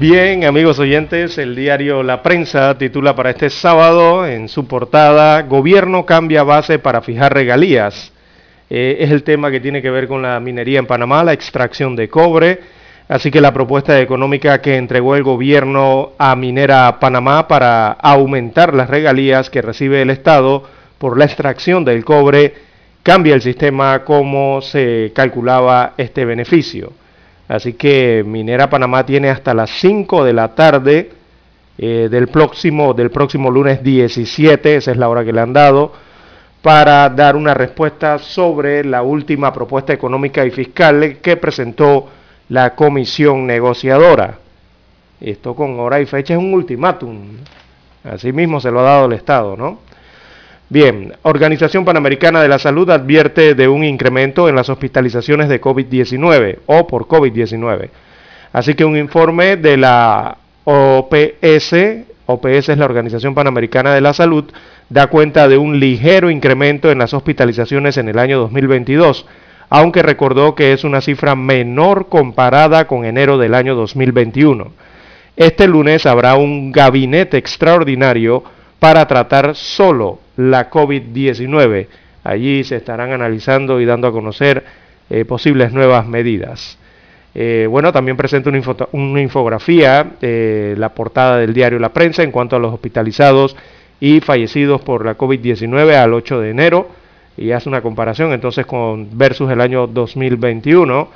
[0.00, 6.06] Bien, amigos oyentes, el diario La Prensa titula para este sábado en su portada Gobierno
[6.06, 8.12] cambia base para fijar regalías.
[8.70, 11.96] Eh, es el tema que tiene que ver con la minería en Panamá, la extracción
[11.96, 12.60] de cobre.
[13.08, 18.88] Así que la propuesta económica que entregó el gobierno a Minera Panamá para aumentar las
[18.88, 20.62] regalías que recibe el Estado
[20.98, 22.54] por la extracción del cobre
[23.02, 26.92] cambia el sistema como se calculaba este beneficio.
[27.48, 31.10] Así que Minera Panamá tiene hasta las 5 de la tarde
[31.78, 35.92] eh, del, próximo, del próximo lunes 17, esa es la hora que le han dado,
[36.60, 42.08] para dar una respuesta sobre la última propuesta económica y fiscal que presentó
[42.50, 44.38] la comisión negociadora.
[45.20, 47.38] Esto con hora y fecha es un ultimátum.
[48.04, 49.87] Así mismo se lo ha dado el Estado, ¿no?
[50.70, 56.58] Bien, Organización Panamericana de la Salud advierte de un incremento en las hospitalizaciones de COVID-19
[56.66, 57.88] o por COVID-19.
[58.52, 61.74] Así que un informe de la OPS,
[62.26, 64.44] OPS es la Organización Panamericana de la Salud,
[64.90, 69.24] da cuenta de un ligero incremento en las hospitalizaciones en el año 2022,
[69.70, 74.70] aunque recordó que es una cifra menor comparada con enero del año 2021.
[75.34, 78.44] Este lunes habrá un gabinete extraordinario
[78.78, 81.86] para tratar solo la COVID-19.
[82.24, 84.64] Allí se estarán analizando y dando a conocer
[85.10, 86.78] eh, posibles nuevas medidas.
[87.34, 88.50] Eh, bueno, también presenta
[88.92, 93.56] una, infografía, eh, la portada del diario La Prensa en cuanto a los hospitalizados
[94.00, 96.88] y fallecidos por la COVID-19 al 8 de enero
[97.36, 101.08] y hace una comparación entonces con versus el año 2021.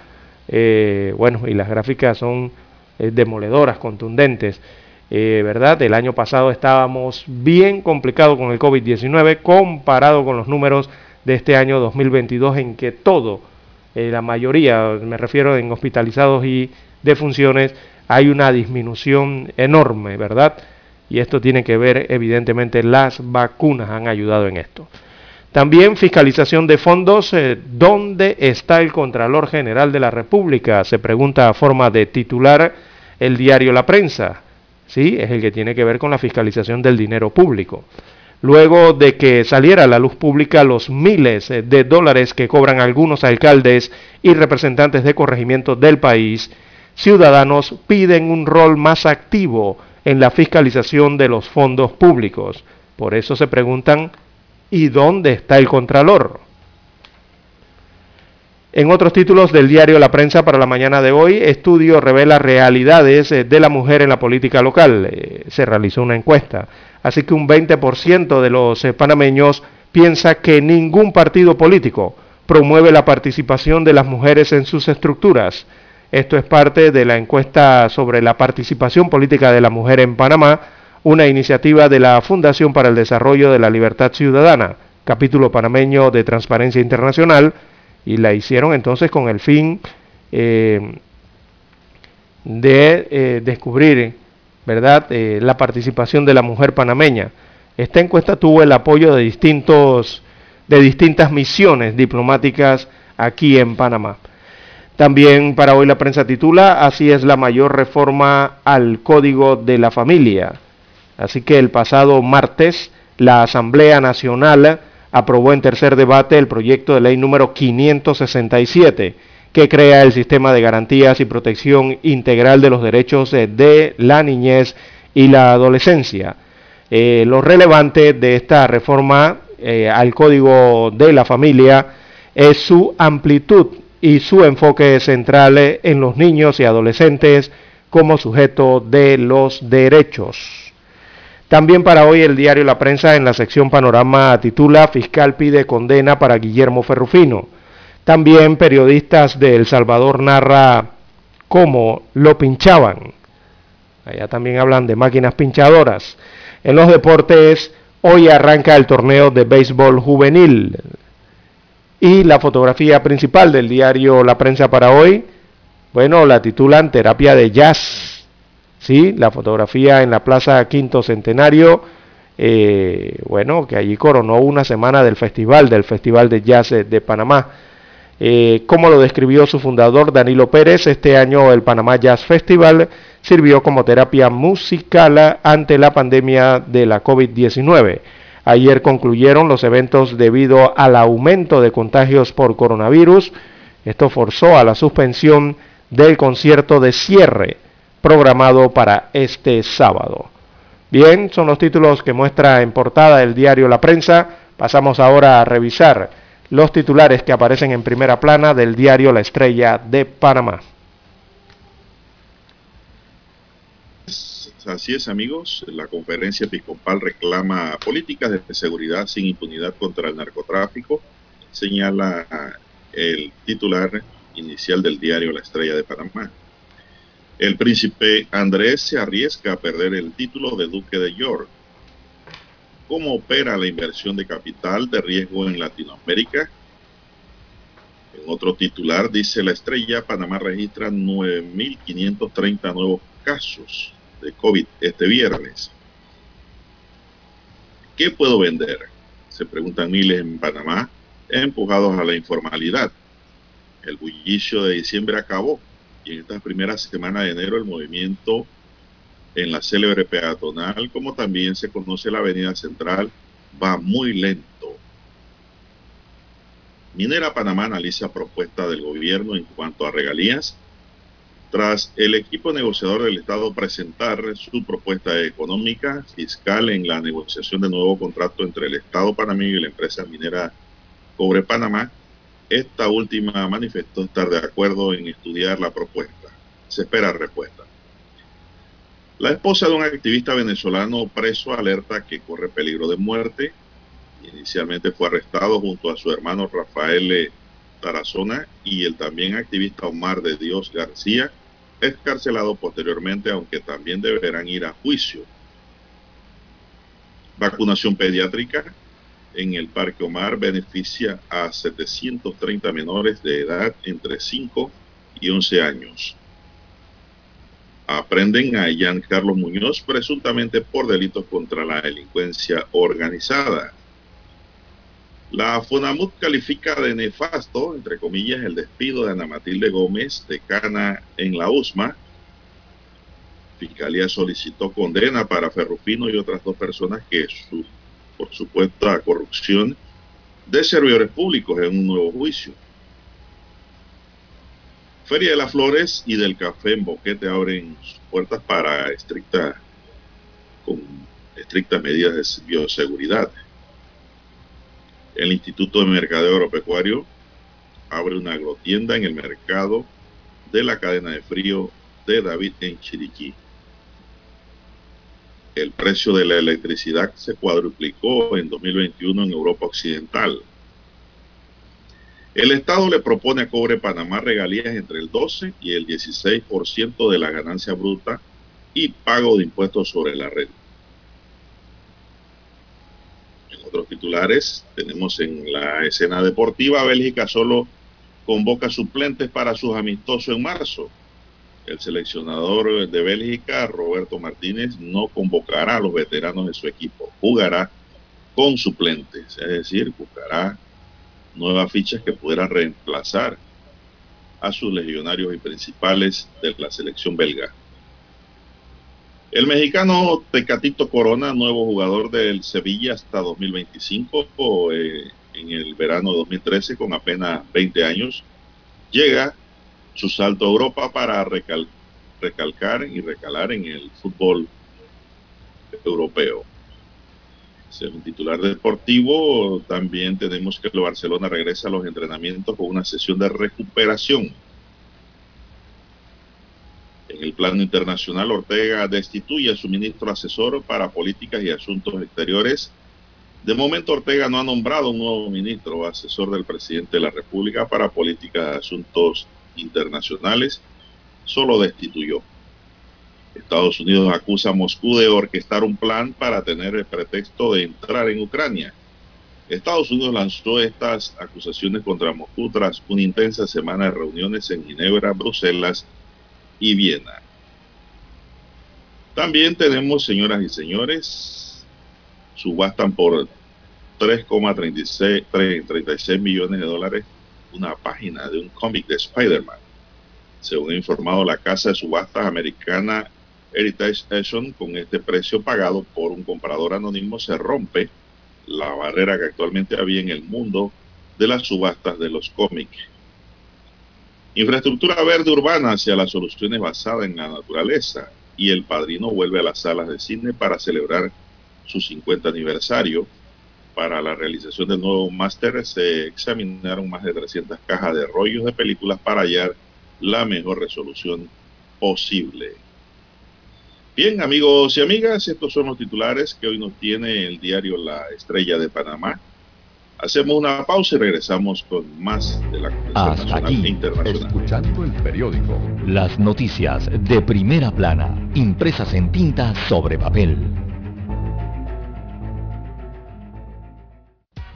[1.16, 2.50] bueno, y las gráficas son
[2.98, 4.60] demoledoras, contundentes.
[5.10, 5.80] Eh, ¿verdad?
[5.82, 10.88] El año pasado estábamos bien complicados con el COVID-19 comparado con los números
[11.24, 13.40] de este año 2022 en que todo,
[13.94, 16.70] eh, la mayoría, me refiero en hospitalizados y
[17.02, 17.74] defunciones,
[18.08, 20.54] hay una disminución enorme, ¿verdad?
[21.10, 24.88] Y esto tiene que ver, evidentemente, las vacunas han ayudado en esto.
[25.52, 27.34] También fiscalización de fondos.
[27.34, 30.82] Eh, ¿Dónde está el Contralor General de la República?
[30.82, 32.74] Se pregunta a forma de titular
[33.20, 34.40] el diario La Prensa.
[34.92, 35.16] ¿Sí?
[35.18, 37.84] es el que tiene que ver con la fiscalización del dinero público.
[38.42, 43.24] Luego de que saliera a la luz pública los miles de dólares que cobran algunos
[43.24, 43.90] alcaldes
[44.20, 46.50] y representantes de corregimiento del país,
[46.94, 52.64] ciudadanos piden un rol más activo en la fiscalización de los fondos públicos.
[52.96, 54.10] Por eso se preguntan,
[54.70, 56.40] ¿y dónde está el Contralor?
[58.74, 63.30] En otros títulos del diario La Prensa para la mañana de hoy, estudio revela realidades
[63.30, 65.10] eh, de la mujer en la política local.
[65.12, 66.68] Eh, se realizó una encuesta.
[67.02, 69.62] Así que un 20% de los eh, panameños
[69.92, 72.14] piensa que ningún partido político
[72.46, 75.66] promueve la participación de las mujeres en sus estructuras.
[76.10, 80.60] Esto es parte de la encuesta sobre la participación política de la mujer en Panamá,
[81.02, 86.24] una iniciativa de la Fundación para el Desarrollo de la Libertad Ciudadana, capítulo panameño de
[86.24, 87.52] Transparencia Internacional,
[88.04, 89.80] y la hicieron entonces con el fin
[90.30, 90.98] eh,
[92.44, 94.14] de eh, descubrir
[94.64, 95.06] ¿verdad?
[95.10, 97.30] Eh, la participación de la mujer panameña.
[97.76, 100.22] Esta encuesta tuvo el apoyo de, distintos,
[100.68, 104.16] de distintas misiones diplomáticas aquí en Panamá.
[104.96, 109.90] También para hoy la prensa titula, así es la mayor reforma al Código de la
[109.90, 110.52] Familia.
[111.16, 114.80] Así que el pasado martes la Asamblea Nacional
[115.12, 119.14] aprobó en tercer debate el proyecto de ley número 567,
[119.52, 124.74] que crea el sistema de garantías y protección integral de los derechos de la niñez
[125.14, 126.36] y la adolescencia.
[126.90, 131.86] Eh, lo relevante de esta reforma eh, al Código de la Familia
[132.34, 133.66] es su amplitud
[134.00, 137.52] y su enfoque central en los niños y adolescentes
[137.88, 140.71] como sujeto de los derechos.
[141.52, 146.18] También para hoy el diario La Prensa en la sección Panorama titula Fiscal pide condena
[146.18, 147.46] para Guillermo Ferrufino.
[148.04, 150.92] También periodistas de El Salvador narra
[151.48, 153.12] cómo lo pinchaban.
[154.06, 156.16] Allá también hablan de máquinas pinchadoras.
[156.64, 160.78] En los deportes, hoy arranca el torneo de béisbol juvenil.
[162.00, 165.26] Y la fotografía principal del diario La Prensa para hoy,
[165.92, 168.11] bueno, la titulan Terapia de Jazz.
[168.82, 171.84] Sí, la fotografía en la Plaza Quinto Centenario,
[172.36, 177.46] eh, bueno, que allí coronó una semana del festival, del Festival de Jazz de Panamá.
[178.18, 182.88] Eh, como lo describió su fundador Danilo Pérez, este año el Panamá Jazz Festival
[183.20, 188.00] sirvió como terapia musical ante la pandemia de la COVID-19.
[188.44, 193.32] Ayer concluyeron los eventos debido al aumento de contagios por coronavirus.
[193.84, 195.54] Esto forzó a la suspensión
[195.88, 197.58] del concierto de cierre
[198.02, 200.28] programado para este sábado.
[200.90, 204.28] Bien, son los títulos que muestra en portada el diario La Prensa.
[204.58, 206.10] Pasamos ahora a revisar
[206.50, 210.60] los titulares que aparecen en primera plana del diario La Estrella de Panamá.
[214.66, 215.64] Así es, amigos.
[215.68, 221.00] La conferencia episcopal reclama políticas de seguridad sin impunidad contra el narcotráfico,
[221.50, 222.26] señala
[222.92, 224.02] el titular
[224.34, 226.30] inicial del diario La Estrella de Panamá.
[227.42, 231.48] El príncipe Andrés se arriesga a perder el título de duque de York.
[232.86, 236.48] ¿Cómo opera la inversión de capital de riesgo en Latinoamérica?
[238.14, 245.72] En otro titular dice La Estrella, Panamá registra 9.530 nuevos casos de COVID este viernes.
[247.96, 248.78] ¿Qué puedo vender?
[249.30, 250.88] Se preguntan miles en Panamá,
[251.28, 252.92] empujados a la informalidad.
[253.82, 255.58] El bullicio de diciembre acabó
[256.04, 258.46] y en estas primeras semanas de enero el movimiento
[259.34, 263.10] en la célebre peatonal, como también se conoce la avenida central,
[263.62, 264.76] va muy lento.
[266.94, 270.56] Minera Panamá analiza propuesta del gobierno en cuanto a regalías
[271.50, 277.68] tras el equipo negociador del Estado presentar su propuesta económica fiscal en la negociación de
[277.68, 280.50] nuevo contrato entre el Estado panameño y la empresa minera
[281.14, 281.90] Cobre Panamá,
[282.52, 286.28] esta última manifestó estar de acuerdo en estudiar la propuesta.
[286.68, 287.62] Se espera respuesta.
[289.18, 293.52] La esposa de un activista venezolano preso alerta que corre peligro de muerte.
[294.32, 297.32] Inicialmente fue arrestado junto a su hermano Rafael
[297.80, 301.32] Tarazona y el también activista Omar de Dios García
[301.80, 305.22] escarcelado posteriormente, aunque también deberán ir a juicio.
[307.38, 308.72] Vacunación pediátrica
[309.34, 314.70] en el Parque Omar beneficia a 730 menores de edad entre 5
[315.20, 316.16] y 11 años.
[317.86, 323.72] Aprenden a Ian Carlos Muñoz presuntamente por delitos contra la delincuencia organizada.
[325.32, 331.38] La FONAMUT califica de nefasto, entre comillas, el despido de Ana Matilde Gómez, decana en
[331.38, 331.96] la USMA.
[333.58, 337.64] Fiscalía solicitó condena para Ferrufino y otras dos personas que, su,
[338.16, 339.76] por supuesta corrupción
[340.46, 342.52] de servidores públicos en un nuevo juicio.
[345.04, 349.60] Feria de las Flores y del Café en Boquete abren sus puertas para estricta,
[350.64, 350.80] con
[351.36, 353.30] estrictas medidas de bioseguridad.
[355.14, 357.04] El Instituto de Mercadeo Agropecuario
[357.90, 359.84] abre una agrotienda en el mercado
[360.50, 361.70] de la cadena de frío
[362.06, 363.34] de David en Chiriquí.
[365.54, 370.40] El precio de la electricidad se cuadruplicó en 2021 en Europa Occidental.
[372.34, 377.18] El Estado le propone a Cobre Panamá regalías entre el 12 y el 16% de
[377.18, 378.20] la ganancia bruta
[378.72, 380.62] y pago de impuestos sobre la renta.
[383.72, 387.66] otros titulares tenemos en la escena deportiva, Bélgica solo
[388.26, 390.90] convoca suplentes para sus amistosos en marzo.
[391.66, 397.70] El seleccionador de Bélgica, Roberto Martínez, no convocará a los veteranos de su equipo, jugará
[398.34, 400.58] con suplentes, es decir, buscará
[401.34, 403.38] nuevas fichas que pudieran reemplazar
[404.40, 407.52] a sus legionarios y principales de la selección belga.
[409.30, 416.76] El mexicano Tecatito Corona, nuevo jugador del Sevilla hasta 2025, eh, en el verano 2013,
[416.76, 418.24] con apenas 20 años,
[418.90, 419.34] llega
[419.94, 421.24] su salto a Europa para
[422.20, 424.48] recalcar y recalar en el fútbol
[425.84, 426.44] europeo.
[427.70, 433.18] Según titular deportivo, también tenemos que el Barcelona regresa a los entrenamientos con una sesión
[433.18, 434.34] de recuperación
[437.12, 442.70] en el plano internacional, Ortega destituye a su ministro asesor para políticas y asuntos exteriores.
[443.44, 447.66] De momento, Ortega no ha nombrado un nuevo ministro asesor del presidente de la República
[447.68, 449.26] para políticas y asuntos
[449.56, 450.60] internacionales,
[451.24, 452.22] solo destituyó.
[453.34, 458.10] Estados Unidos acusa a Moscú de orquestar un plan para tener el pretexto de entrar
[458.10, 458.74] en Ucrania.
[459.48, 465.12] Estados Unidos lanzó estas acusaciones contra Moscú tras una intensa semana de reuniones en Ginebra,
[465.12, 465.86] Bruselas
[466.58, 467.22] y Viena.
[469.14, 471.64] También tenemos, señoras y señores,
[472.34, 473.28] subastan por
[473.98, 477.04] 3,36 millones de dólares
[477.52, 479.58] una página de un cómic de Spider-Man.
[480.40, 483.08] Según ha informado la casa de subastas americana
[483.52, 487.88] Heritage Action, con este precio pagado por un comprador anónimo se rompe
[488.46, 490.72] la barrera que actualmente había en el mundo
[491.18, 492.92] de las subastas de los cómics
[494.34, 498.10] Infraestructura verde urbana hacia las soluciones basadas en la naturaleza.
[498.34, 501.12] Y el padrino vuelve a las salas de cine para celebrar
[501.66, 503.06] su 50 aniversario.
[503.74, 508.52] Para la realización del nuevo máster se examinaron más de 300 cajas de rollos de
[508.52, 509.54] películas para hallar
[510.00, 511.28] la mejor resolución
[511.80, 512.52] posible.
[513.96, 518.02] Bien, amigos y amigas, estos son los titulares que hoy nos tiene el diario La
[518.16, 519.20] Estrella de Panamá.
[519.98, 524.26] Hacemos una pausa y regresamos con más de la Hasta aquí, internacional.
[524.26, 525.60] escuchando el periódico.
[525.86, 530.36] Las noticias de primera plana, impresas en tinta sobre papel.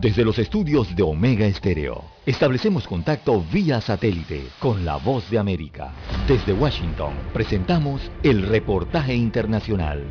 [0.00, 5.92] Desde los estudios de Omega Stereo, establecemos contacto vía satélite con la voz de América.
[6.26, 10.02] Desde Washington, presentamos el reportaje internacional.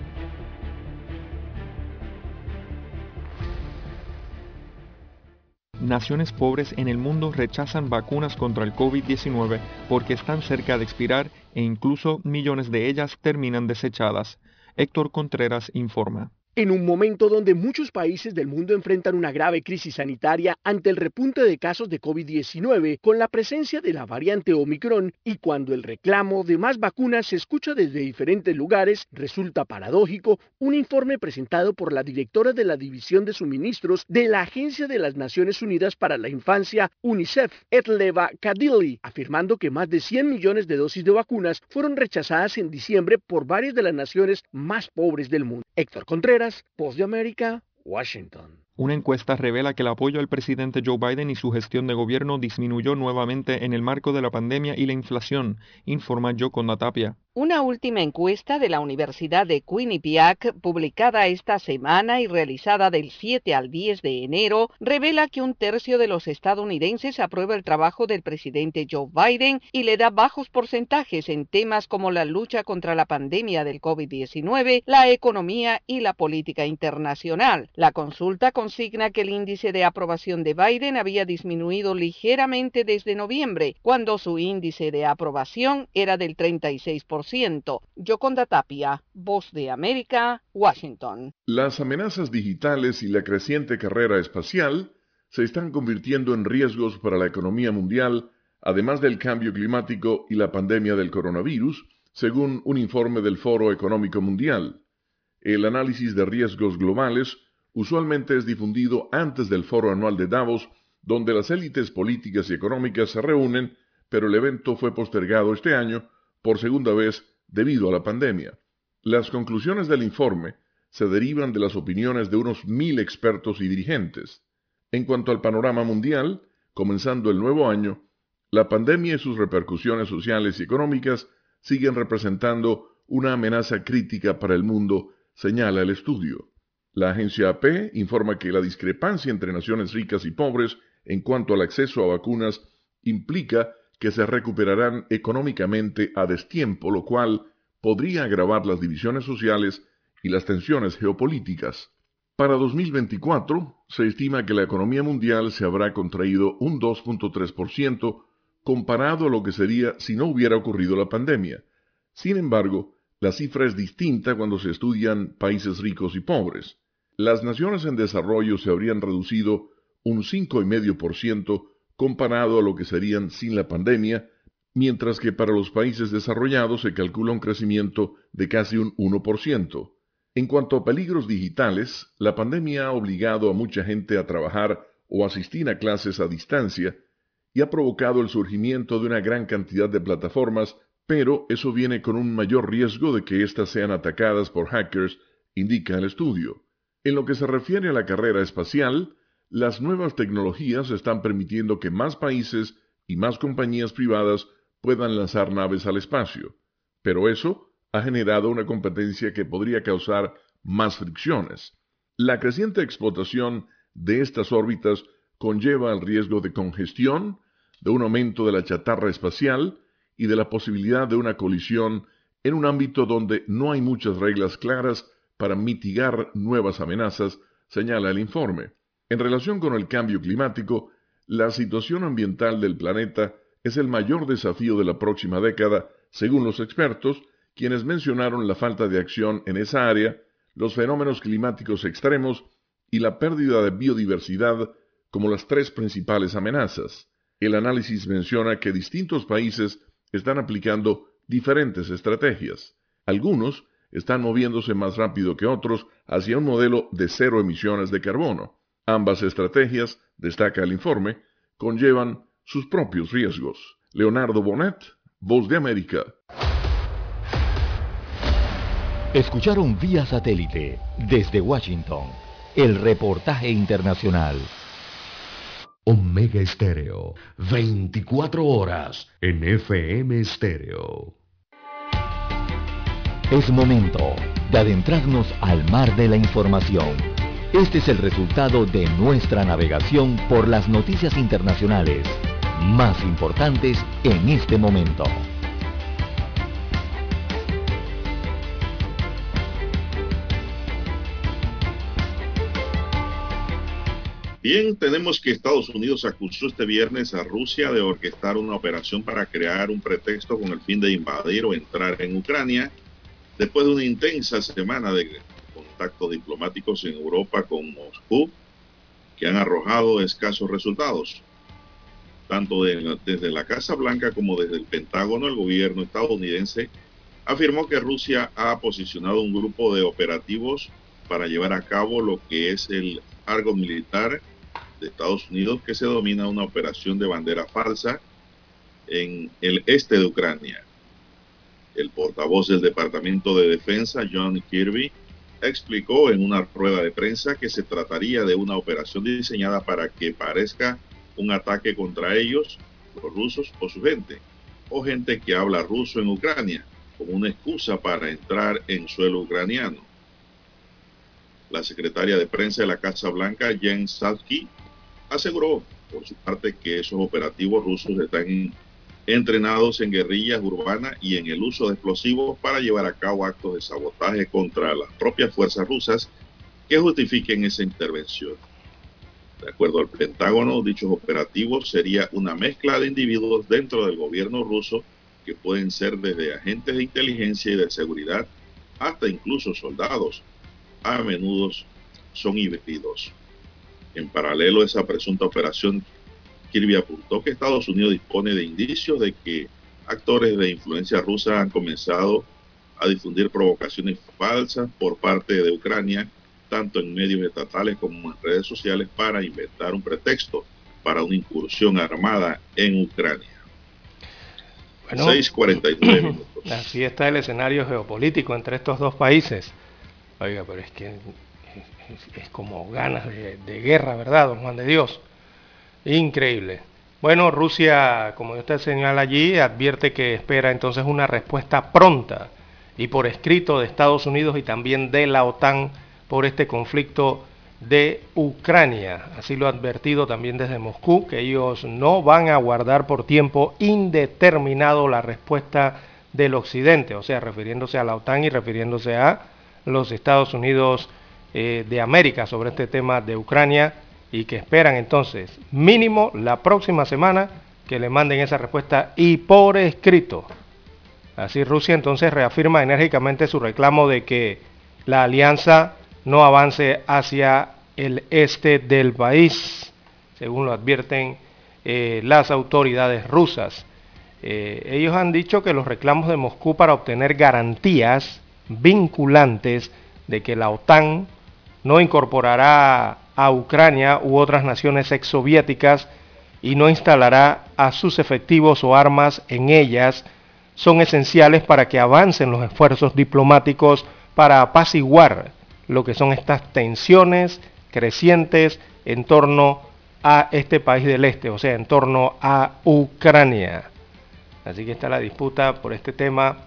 [5.82, 11.32] naciones pobres en el mundo rechazan vacunas contra el COVID-19 porque están cerca de expirar
[11.56, 14.38] e incluso millones de ellas terminan desechadas.
[14.76, 16.32] Héctor Contreras informa.
[16.56, 20.98] En un momento donde muchos países del mundo enfrentan una grave crisis sanitaria ante el
[20.98, 25.84] repunte de casos de COVID-19 con la presencia de la variante Omicron y cuando el
[25.84, 31.94] reclamo de más vacunas se escucha desde diferentes lugares, resulta paradójico un informe presentado por
[31.94, 36.18] la directora de la División de Suministros de la Agencia de las Naciones Unidas para
[36.18, 41.62] la Infancia, UNICEF, Etleva Kadili, afirmando que más de 100 millones de dosis de vacunas
[41.70, 45.64] fueron rechazadas en diciembre por varias de las naciones más pobres del mundo.
[45.76, 46.39] Héctor Contreras,
[46.78, 48.64] Voz de América, Washington.
[48.78, 52.38] Una encuesta revela que el apoyo al presidente Joe Biden y su gestión de gobierno
[52.38, 57.18] disminuyó nuevamente en el marco de la pandemia y la inflación, informa Joconda Tapia.
[57.36, 63.54] Una última encuesta de la Universidad de Quinnipiac, publicada esta semana y realizada del 7
[63.54, 68.24] al 10 de enero, revela que un tercio de los estadounidenses aprueba el trabajo del
[68.24, 73.06] presidente Joe Biden y le da bajos porcentajes en temas como la lucha contra la
[73.06, 77.70] pandemia del COVID-19, la economía y la política internacional.
[77.76, 83.76] La consulta consigna que el índice de aprobación de Biden había disminuido ligeramente desde noviembre,
[83.84, 87.19] cuando su índice de aprobación era del 36%.
[87.24, 87.82] 10%.
[87.96, 91.34] Yoconda Tapia, Voz de América, Washington.
[91.46, 94.92] Las amenazas digitales y la creciente carrera espacial
[95.30, 98.32] se están convirtiendo en riesgos para la economía mundial,
[98.62, 104.22] además del cambio climático y la pandemia del coronavirus, según un informe del Foro Económico
[104.22, 104.82] Mundial.
[105.42, 107.38] El análisis de riesgos globales
[107.74, 110.68] usualmente es difundido antes del foro anual de Davos,
[111.02, 113.78] donde las élites políticas y económicas se reúnen,
[114.10, 116.10] pero el evento fue postergado este año
[116.42, 118.58] por segunda vez debido a la pandemia.
[119.02, 120.56] Las conclusiones del informe
[120.90, 124.44] se derivan de las opiniones de unos mil expertos y dirigentes.
[124.92, 126.42] En cuanto al panorama mundial,
[126.74, 128.04] comenzando el nuevo año,
[128.52, 131.28] la pandemia y sus repercusiones sociales y económicas
[131.62, 136.52] siguen representando una amenaza crítica para el mundo señala el estudio.
[136.94, 141.62] La agencia AP informa que la discrepancia entre naciones ricas y pobres en cuanto al
[141.62, 142.62] acceso a vacunas
[143.04, 147.44] implica que se recuperarán económicamente a destiempo, lo cual
[147.82, 149.86] podría agravar las divisiones sociales
[150.24, 151.92] y las tensiones geopolíticas.
[152.36, 158.24] Para 2024 se estima que la economía mundial se habrá contraído un 2.3%
[158.64, 161.64] comparado a lo que sería si no hubiera ocurrido la pandemia.
[162.14, 166.78] Sin embargo, la cifra es distinta cuando se estudian países ricos y pobres.
[167.18, 169.72] Las naciones en desarrollo se habrían reducido
[170.04, 171.68] un 5,5%
[172.00, 174.30] comparado a lo que serían sin la pandemia,
[174.74, 179.92] mientras que para los países desarrollados se calcula un crecimiento de casi un 1%.
[180.34, 185.26] En cuanto a peligros digitales, la pandemia ha obligado a mucha gente a trabajar o
[185.26, 186.96] asistir a clases a distancia
[187.54, 190.78] y ha provocado el surgimiento de una gran cantidad de plataformas
[191.10, 195.18] pero eso viene con un mayor riesgo de que éstas sean atacadas por hackers,
[195.56, 196.62] indica el estudio.
[197.04, 199.16] En lo que se refiere a la carrera espacial,
[199.50, 202.76] las nuevas tecnologías están permitiendo que más países
[203.08, 204.48] y más compañías privadas
[204.82, 206.56] puedan lanzar naves al espacio,
[207.02, 211.74] pero eso ha generado una competencia que podría causar más fricciones.
[212.18, 215.04] La creciente explotación de estas órbitas
[215.38, 217.40] conlleva el riesgo de congestión,
[217.82, 219.80] de un aumento de la chatarra espacial,
[220.20, 222.06] y de la posibilidad de una colisión
[222.44, 227.40] en un ámbito donde no hay muchas reglas claras para mitigar nuevas amenazas,
[227.70, 228.74] señala el informe.
[229.10, 230.92] En relación con el cambio climático,
[231.26, 236.60] la situación ambiental del planeta es el mayor desafío de la próxima década, según los
[236.60, 237.22] expertos,
[237.56, 240.16] quienes mencionaron la falta de acción en esa área,
[240.54, 242.46] los fenómenos climáticos extremos
[242.92, 244.72] y la pérdida de biodiversidad
[245.10, 247.10] como las tres principales amenazas.
[247.40, 249.80] El análisis menciona que distintos países
[250.12, 252.76] están aplicando diferentes estrategias.
[253.06, 258.59] Algunos están moviéndose más rápido que otros hacia un modelo de cero emisiones de carbono.
[258.90, 261.18] Ambas estrategias, destaca el informe,
[261.58, 263.60] conllevan sus propios riesgos.
[263.94, 264.78] Leonardo Bonet,
[265.20, 266.00] Voz de América.
[269.14, 272.08] Escucharon vía satélite desde Washington
[272.56, 274.38] el reportaje internacional.
[275.84, 277.14] Omega Estéreo,
[277.52, 281.14] 24 horas en FM Estéreo.
[283.30, 284.16] Es momento
[284.52, 287.19] de adentrarnos al mar de la información.
[287.54, 292.06] Este es el resultado de nuestra navegación por las noticias internacionales
[292.62, 295.04] más importantes en este momento.
[304.44, 309.26] Bien, tenemos que Estados Unidos acusó este viernes a Rusia de orquestar una operación para
[309.26, 312.70] crear un pretexto con el fin de invadir o entrar en Ucrania,
[313.40, 315.10] después de una intensa semana de
[315.80, 318.30] contactos diplomáticos en Europa con Moscú,
[319.18, 321.22] que han arrojado escasos resultados.
[322.28, 326.70] Tanto desde la Casa Blanca como desde el Pentágono, el gobierno estadounidense
[327.26, 330.70] afirmó que Rusia ha posicionado un grupo de operativos
[331.08, 334.22] para llevar a cabo lo que es el algo militar
[334.82, 338.02] de Estados Unidos que se domina una operación de bandera falsa
[338.88, 340.62] en el este de Ucrania.
[341.76, 344.92] El portavoz del Departamento de Defensa, John Kirby,
[345.42, 350.14] explicó en una rueda de prensa que se trataría de una operación diseñada para que
[350.14, 350.78] parezca
[351.16, 352.58] un ataque contra ellos,
[352.96, 354.20] los rusos o su gente,
[354.70, 356.66] o gente que habla ruso en Ucrania,
[356.98, 359.82] como una excusa para entrar en suelo ucraniano.
[361.50, 364.48] La secretaria de prensa de la Casa Blanca, Jen Psaki,
[365.10, 368.54] aseguró por su parte que esos operativos rusos están
[369.14, 373.56] entrenados en guerrillas urbanas y en el uso de explosivos para llevar a cabo actos
[373.56, 376.10] de sabotaje contra las propias fuerzas rusas
[376.68, 378.36] que justifiquen esa intervención.
[379.42, 384.84] De acuerdo al Pentágono, dichos operativos sería una mezcla de individuos dentro del gobierno ruso
[385.26, 388.28] que pueden ser desde agentes de inteligencia y de seguridad
[388.78, 390.22] hasta incluso soldados.
[390.84, 391.50] A menudo
[392.14, 393.12] son híbridos.
[393.96, 395.84] En paralelo esa presunta operación,
[396.52, 399.48] Kirby apuntó que Estados Unidos dispone de indicios de que
[399.88, 402.24] actores de influencia rusa han comenzado
[402.80, 406.08] a difundir provocaciones falsas por parte de Ucrania,
[406.50, 410.46] tanto en medios estatales como en redes sociales, para inventar un pretexto
[410.84, 413.28] para una incursión armada en Ucrania.
[414.90, 416.52] Bueno, 6.49 minutos.
[416.52, 419.52] Así está el escenario geopolítico entre estos dos países.
[420.20, 424.66] Oiga, pero es que es, es como ganas de, de, guerra, ¿verdad, don Juan de
[424.66, 425.00] Dios?
[425.90, 426.60] Increíble.
[427.02, 432.28] Bueno, Rusia, como usted señala allí, advierte que espera entonces una respuesta pronta
[432.78, 435.72] y por escrito de Estados Unidos y también de la OTAN
[436.08, 437.26] por este conflicto
[437.60, 439.06] de Ucrania.
[439.18, 443.56] Así lo ha advertido también desde Moscú, que ellos no van a guardar por tiempo
[443.58, 445.80] indeterminado la respuesta
[446.14, 449.22] del Occidente, o sea, refiriéndose a la OTAN y refiriéndose a
[449.66, 450.88] los Estados Unidos
[451.34, 453.74] eh, de América sobre este tema de Ucrania
[454.12, 457.30] y que esperan entonces mínimo la próxima semana
[457.68, 460.26] que le manden esa respuesta y por escrito.
[461.16, 464.40] Así Rusia entonces reafirma enérgicamente su reclamo de que
[464.86, 465.74] la alianza
[466.06, 469.72] no avance hacia el este del país,
[470.18, 471.18] según lo advierten
[471.64, 473.66] eh, las autoridades rusas.
[474.24, 479.72] Eh, ellos han dicho que los reclamos de Moscú para obtener garantías vinculantes
[480.08, 481.08] de que la OTAN
[481.64, 485.90] no incorporará a Ucrania u otras naciones exsoviéticas
[486.42, 490.06] y no instalará a sus efectivos o armas en ellas
[490.56, 493.86] son esenciales para que avancen los esfuerzos diplomáticos
[494.16, 495.34] para apaciguar
[495.68, 497.42] lo que son estas tensiones
[497.72, 499.64] crecientes en torno
[500.02, 503.66] a este país del este, o sea, en torno a Ucrania.
[504.46, 506.38] Así que está la disputa por este tema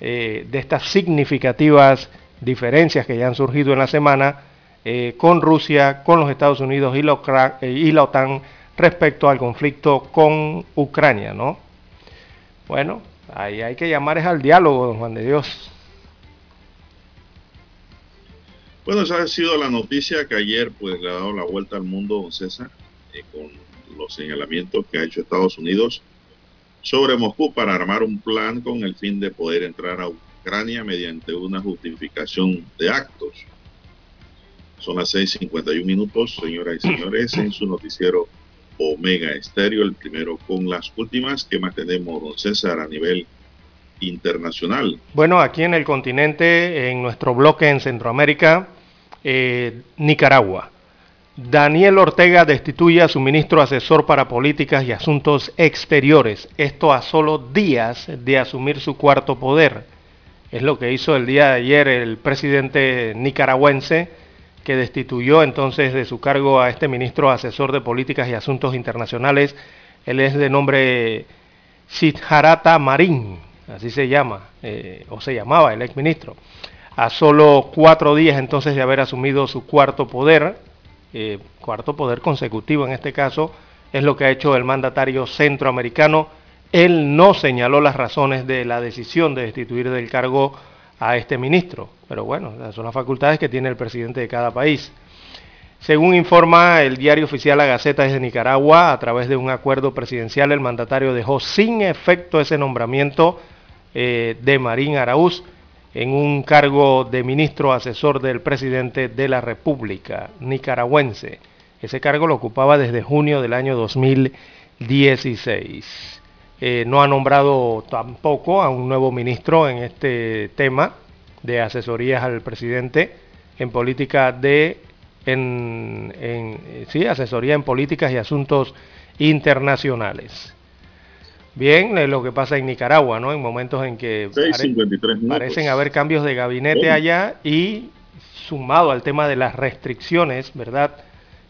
[0.00, 4.47] eh, de estas significativas diferencias que ya han surgido en la semana
[4.84, 8.42] eh, con Rusia, con los Estados Unidos y la, eh, y la OTAN
[8.76, 11.58] respecto al conflicto con Ucrania, ¿no?
[12.66, 13.02] Bueno,
[13.34, 15.70] ahí hay que llamar es al diálogo, don Juan de Dios.
[18.84, 21.82] Bueno, esa ha sido la noticia que ayer pues le ha dado la vuelta al
[21.82, 22.70] mundo, don César,
[23.12, 23.50] eh, con
[23.98, 26.00] los señalamientos que ha hecho Estados Unidos
[26.82, 31.34] sobre Moscú para armar un plan con el fin de poder entrar a Ucrania mediante
[31.34, 33.34] una justificación de actos.
[34.78, 38.28] Son las 6.51 minutos, señoras y señores, en su noticiero
[38.78, 43.26] Omega Estéreo, el primero con las últimas que más tenemos, don César, a nivel
[44.00, 44.98] internacional.
[45.14, 48.68] Bueno, aquí en el continente, en nuestro bloque en Centroamérica,
[49.24, 50.70] eh, Nicaragua.
[51.36, 56.48] Daniel Ortega destituye a su ministro asesor para políticas y asuntos exteriores.
[56.56, 59.84] Esto a solo días de asumir su cuarto poder.
[60.50, 64.10] Es lo que hizo el día de ayer el presidente nicaragüense,
[64.68, 69.56] que destituyó entonces de su cargo a este ministro asesor de políticas y asuntos internacionales.
[70.04, 71.24] Él es de nombre
[71.86, 73.38] Sidharata Marín,
[73.74, 76.36] así se llama, eh, o se llamaba el exministro
[76.96, 80.58] a solo cuatro días entonces de haber asumido su cuarto poder,
[81.14, 83.54] eh, cuarto poder consecutivo en este caso,
[83.90, 86.28] es lo que ha hecho el mandatario centroamericano.
[86.72, 90.52] Él no señaló las razones de la decisión de destituir del cargo
[91.00, 94.92] a este ministro, pero bueno, son las facultades que tiene el presidente de cada país.
[95.80, 100.50] Según informa el diario oficial La Gaceta desde Nicaragua, a través de un acuerdo presidencial,
[100.50, 103.40] el mandatario dejó sin efecto ese nombramiento
[103.94, 105.44] eh, de Marín Araúz,
[105.94, 111.38] en un cargo de ministro asesor del presidente de la República nicaragüense.
[111.80, 116.20] Ese cargo lo ocupaba desde junio del año 2016.
[116.60, 120.94] Eh, no ha nombrado tampoco a un nuevo ministro en este tema
[121.42, 123.14] de asesorías al presidente
[123.58, 124.78] en política de
[125.24, 128.74] en, en sí, asesoría en políticas y asuntos
[129.18, 130.54] internacionales.
[131.54, 133.32] Bien, lo que pasa en Nicaragua, ¿no?
[133.32, 134.30] En momentos en que
[135.28, 137.90] parecen haber cambios de gabinete allá y
[138.46, 140.92] sumado al tema de las restricciones, ¿verdad?,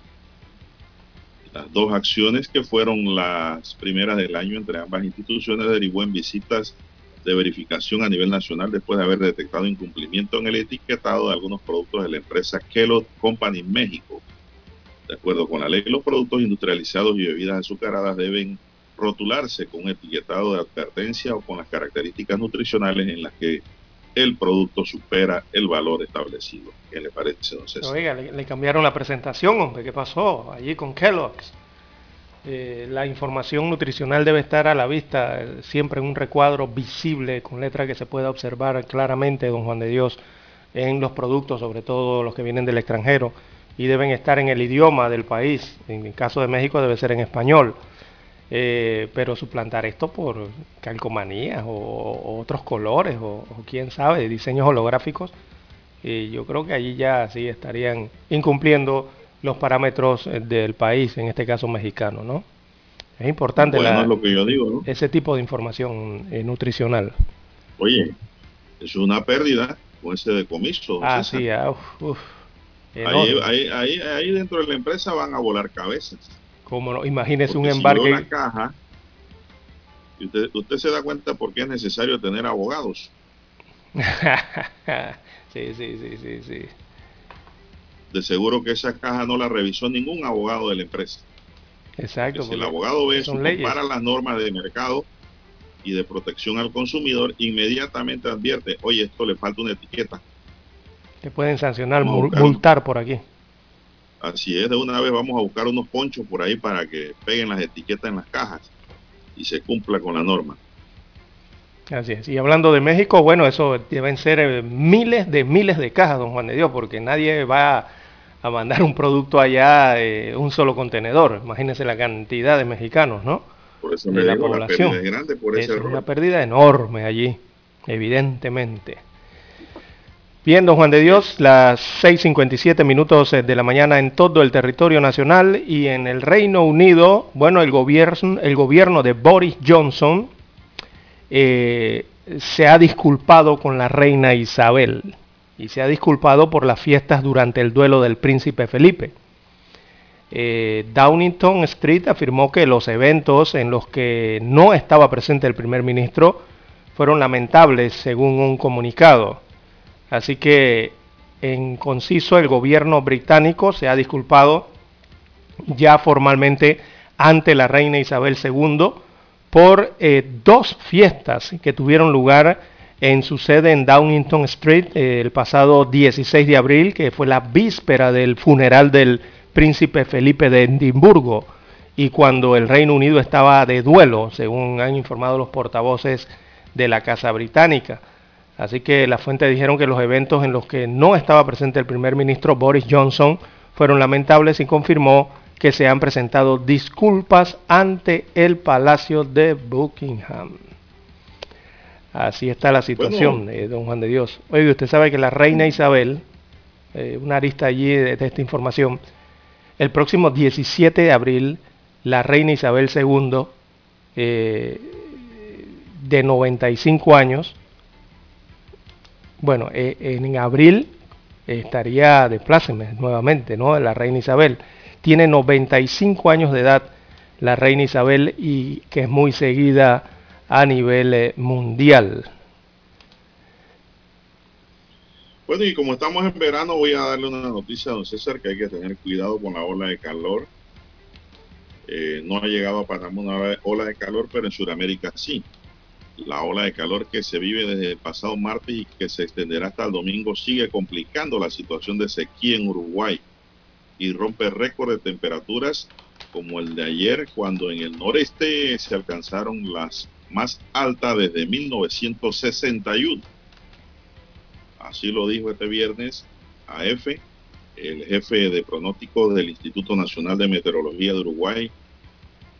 [1.55, 6.75] Las dos acciones que fueron las primeras del año entre ambas instituciones derivó en visitas
[7.23, 11.61] de verificación a nivel nacional después de haber detectado incumplimiento en el etiquetado de algunos
[11.61, 14.21] productos de la empresa Kellogg Company México.
[15.07, 18.59] De acuerdo con la ley, los productos industrializados y bebidas azucaradas deben
[18.97, 23.61] rotularse con un etiquetado de advertencia o con las características nutricionales en las que
[24.15, 26.71] el producto supera el valor establecido.
[26.89, 27.93] ¿Qué le parece, don César?
[27.93, 29.83] Oiga, le, cambiaron la presentación, hombre.
[29.83, 31.53] ¿Qué pasó allí con Kellogg's?
[32.47, 37.41] Eh, la información nutricional debe estar a la vista, eh, siempre en un recuadro visible,
[37.41, 40.17] con letra que se pueda observar claramente, don Juan de Dios,
[40.73, 43.33] en los productos, sobre todo los que vienen del extranjero,
[43.77, 45.75] y deben estar en el idioma del país.
[45.87, 47.75] En el caso de México debe ser en español.
[48.51, 50.47] Eh, pero suplantar esto por
[50.81, 55.31] calcomanías o, o otros colores o, o, quién sabe, diseños holográficos,
[56.03, 59.09] eh, yo creo que allí ya sí estarían incumpliendo
[59.41, 62.43] los parámetros eh, del país, en este caso mexicano, ¿no?
[63.19, 64.83] Es importante Bueno, la- es lo que yo digo, ¿no?
[64.85, 67.13] ese tipo de información eh, nutricional.
[67.79, 68.13] Oye,
[68.79, 70.99] es una pérdida con ese decomiso.
[71.03, 71.39] Ah, César.
[71.41, 72.19] sí, ah, uf, uf,
[72.95, 76.29] ahí, ahí, ahí, ahí dentro de la empresa van a volar cabezas.
[76.65, 78.03] Cómo no, imagínese un si embarque.
[78.03, 78.73] yo la caja,
[80.19, 83.11] usted, usted se da cuenta por qué es necesario tener abogados.
[85.53, 86.65] sí, sí, sí, sí, sí.
[88.11, 91.19] De seguro que esa caja no la revisó ningún abogado de la empresa.
[91.97, 92.43] Exacto.
[92.43, 95.05] Si el abogado ve eso, compara las normas de mercado
[95.83, 100.19] y de protección al consumidor, inmediatamente advierte, oye, esto le falta una etiqueta.
[101.21, 103.19] Te pueden sancionar, multar por aquí.
[104.25, 107.49] Así es, de una vez vamos a buscar unos ponchos por ahí para que peguen
[107.49, 108.71] las etiquetas en las cajas
[109.35, 110.59] y se cumpla con la norma.
[111.91, 112.27] Así es.
[112.27, 116.31] Y hablando de México, bueno, eso deben ser eh, miles de miles de cajas, don
[116.31, 117.87] Juan de Dios, porque nadie va
[118.41, 121.41] a mandar un producto allá, eh, un solo contenedor.
[121.43, 123.43] Imagínense la cantidad de mexicanos, ¿no?
[123.79, 124.67] Por eso De me la digo, la población.
[124.67, 125.85] pérdida es grande por Es ese error.
[125.85, 127.39] una pérdida enorme allí,
[127.87, 129.04] evidentemente.
[130.45, 134.51] Bien, don Juan de Dios, las 6.57 minutos eh, de la mañana en todo el
[134.51, 140.29] territorio nacional y en el Reino Unido, bueno, el gobierno, el gobierno de Boris Johnson
[141.31, 142.05] eh,
[142.37, 145.15] se ha disculpado con la reina Isabel
[145.57, 149.13] y se ha disculpado por las fiestas durante el duelo del príncipe Felipe.
[150.29, 155.81] Eh, Downington Street afirmó que los eventos en los que no estaba presente el primer
[155.81, 156.43] ministro
[156.93, 159.43] fueron lamentables según un comunicado.
[160.15, 160.93] Así que,
[161.41, 164.67] en conciso, el gobierno británico se ha disculpado
[165.67, 166.79] ya formalmente
[167.17, 168.91] ante la reina Isabel II
[169.49, 172.59] por eh, dos fiestas que tuvieron lugar
[172.99, 177.39] en su sede en Downington Street eh, el pasado 16 de abril, que fue la
[177.39, 179.21] víspera del funeral del
[179.53, 181.45] príncipe Felipe de Edimburgo
[181.95, 186.27] y cuando el Reino Unido estaba de duelo, según han informado los portavoces
[186.73, 188.01] de la Casa Británica.
[188.57, 191.85] Así que las fuentes dijeron que los eventos en los que no estaba presente el
[191.85, 193.37] primer ministro Boris Johnson
[193.73, 195.29] fueron lamentables y confirmó
[195.59, 200.51] que se han presentado disculpas ante el Palacio de Buckingham.
[202.13, 204.39] Así está la situación, eh, don Juan de Dios.
[204.49, 206.21] Oye, usted sabe que la reina Isabel,
[206.93, 209.01] eh, una arista allí de, de esta información,
[209.79, 211.57] el próximo 17 de abril,
[212.05, 213.47] la reina Isabel II,
[214.15, 214.79] eh,
[216.03, 217.55] de 95 años,
[219.45, 220.87] bueno, eh, en abril
[221.47, 222.41] estaría de
[222.99, 223.79] nuevamente, ¿no?
[223.79, 224.57] La reina Isabel.
[225.01, 226.83] Tiene 95 años de edad
[227.39, 230.03] la reina Isabel y que es muy seguida
[230.47, 232.29] a nivel eh, mundial.
[235.47, 238.49] Bueno, y como estamos en verano, voy a darle una noticia a don César que
[238.49, 240.47] hay que tener cuidado con la ola de calor.
[241.87, 245.43] Eh, no ha llegado a Panamá una ola de calor, pero en Sudamérica sí.
[246.17, 249.67] La ola de calor que se vive desde el pasado martes y que se extenderá
[249.67, 253.19] hasta el domingo sigue complicando la situación de sequía en Uruguay
[253.99, 255.89] y rompe récord de temperaturas
[256.31, 263.21] como el de ayer cuando en el noreste se alcanzaron las más altas desde 1961.
[264.79, 266.25] Así lo dijo este viernes
[266.67, 267.07] AF,
[267.75, 271.71] el jefe de pronóstico del Instituto Nacional de Meteorología de Uruguay,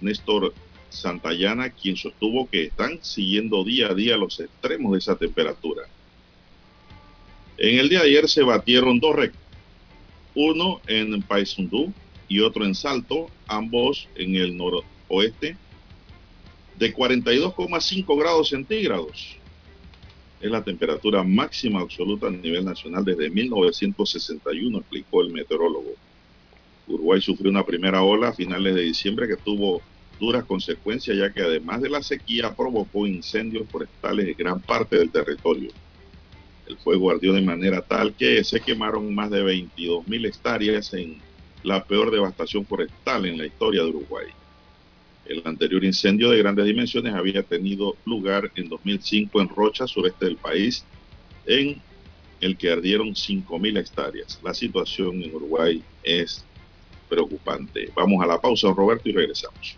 [0.02, 0.54] Néstor
[0.96, 5.84] Santayana, quien sostuvo que están siguiendo día a día los extremos de esa temperatura.
[7.58, 9.40] En el día de ayer se batieron dos récords,
[10.34, 11.94] uno en Paysundú
[12.28, 15.58] y otro en Salto, ambos en el noroeste,
[16.78, 19.38] de 42,5 grados centígrados.
[20.42, 25.94] Es la temperatura máxima absoluta a nivel nacional desde 1961, explicó el meteorólogo.
[26.88, 29.82] Uruguay sufrió una primera ola a finales de diciembre que tuvo
[30.20, 35.12] duras consecuencias ya que además de la sequía provocó incendios forestales en gran parte del
[35.12, 35.72] territorio.
[36.68, 41.20] El fuego ardió de manera tal que se quemaron más de 22 mil hectáreas en
[41.64, 44.28] la peor devastación forestal en la historia de Uruguay.
[45.26, 50.38] El anterior incendio de grandes dimensiones había tenido lugar en 2005 en Rocha, sureste del
[50.38, 50.86] país,
[51.48, 51.82] en
[52.42, 54.40] el que ardieron 5.000 hectáreas.
[54.44, 56.46] La situación en Uruguay es
[57.10, 57.92] preocupante.
[57.96, 59.78] Vamos a la pausa, Roberto, y regresamos.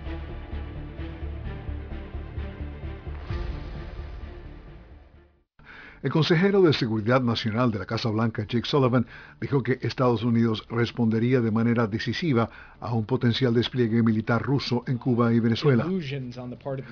[6.03, 9.05] El consejero de Seguridad Nacional de la Casa Blanca, Jake Sullivan,
[9.39, 12.49] dijo que Estados Unidos respondería de manera decisiva
[12.79, 15.85] a un potencial despliegue militar ruso en Cuba y Venezuela.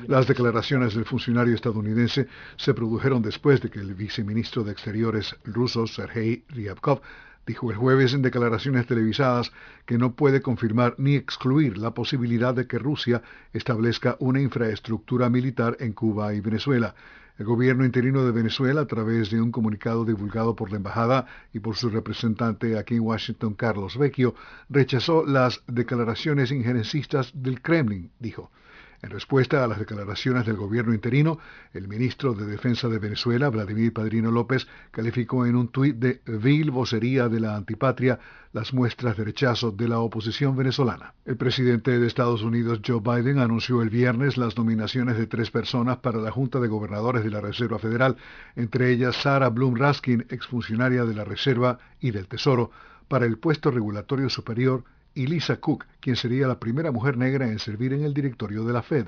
[0.07, 5.87] Las declaraciones del funcionario estadounidense se produjeron después de que el viceministro de Exteriores ruso,
[5.87, 7.01] Sergei Ryabkov,
[7.47, 9.51] dijo el jueves en declaraciones televisadas
[9.87, 13.23] que no puede confirmar ni excluir la posibilidad de que Rusia
[13.53, 16.93] establezca una infraestructura militar en Cuba y Venezuela.
[17.39, 21.59] El gobierno interino de Venezuela, a través de un comunicado divulgado por la embajada y
[21.61, 24.35] por su representante aquí en Washington, Carlos Vecchio,
[24.67, 28.51] rechazó las declaraciones injerencistas del Kremlin, dijo.
[29.01, 31.39] En respuesta a las declaraciones del gobierno interino,
[31.73, 36.69] el ministro de Defensa de Venezuela, Vladimir Padrino López, calificó en un tuit de vil
[36.69, 38.19] vocería de la antipatria
[38.51, 41.13] las muestras de rechazo de la oposición venezolana.
[41.23, 45.97] El presidente de Estados Unidos, Joe Biden, anunció el viernes las nominaciones de tres personas
[45.99, 48.17] para la Junta de Gobernadores de la Reserva Federal,
[48.57, 52.71] entre ellas Sarah Bloom Raskin, exfuncionaria de la Reserva y del Tesoro,
[53.07, 54.83] para el puesto regulatorio superior
[55.13, 58.73] y Lisa Cook, quien sería la primera mujer negra en servir en el directorio de
[58.73, 59.07] la Fed.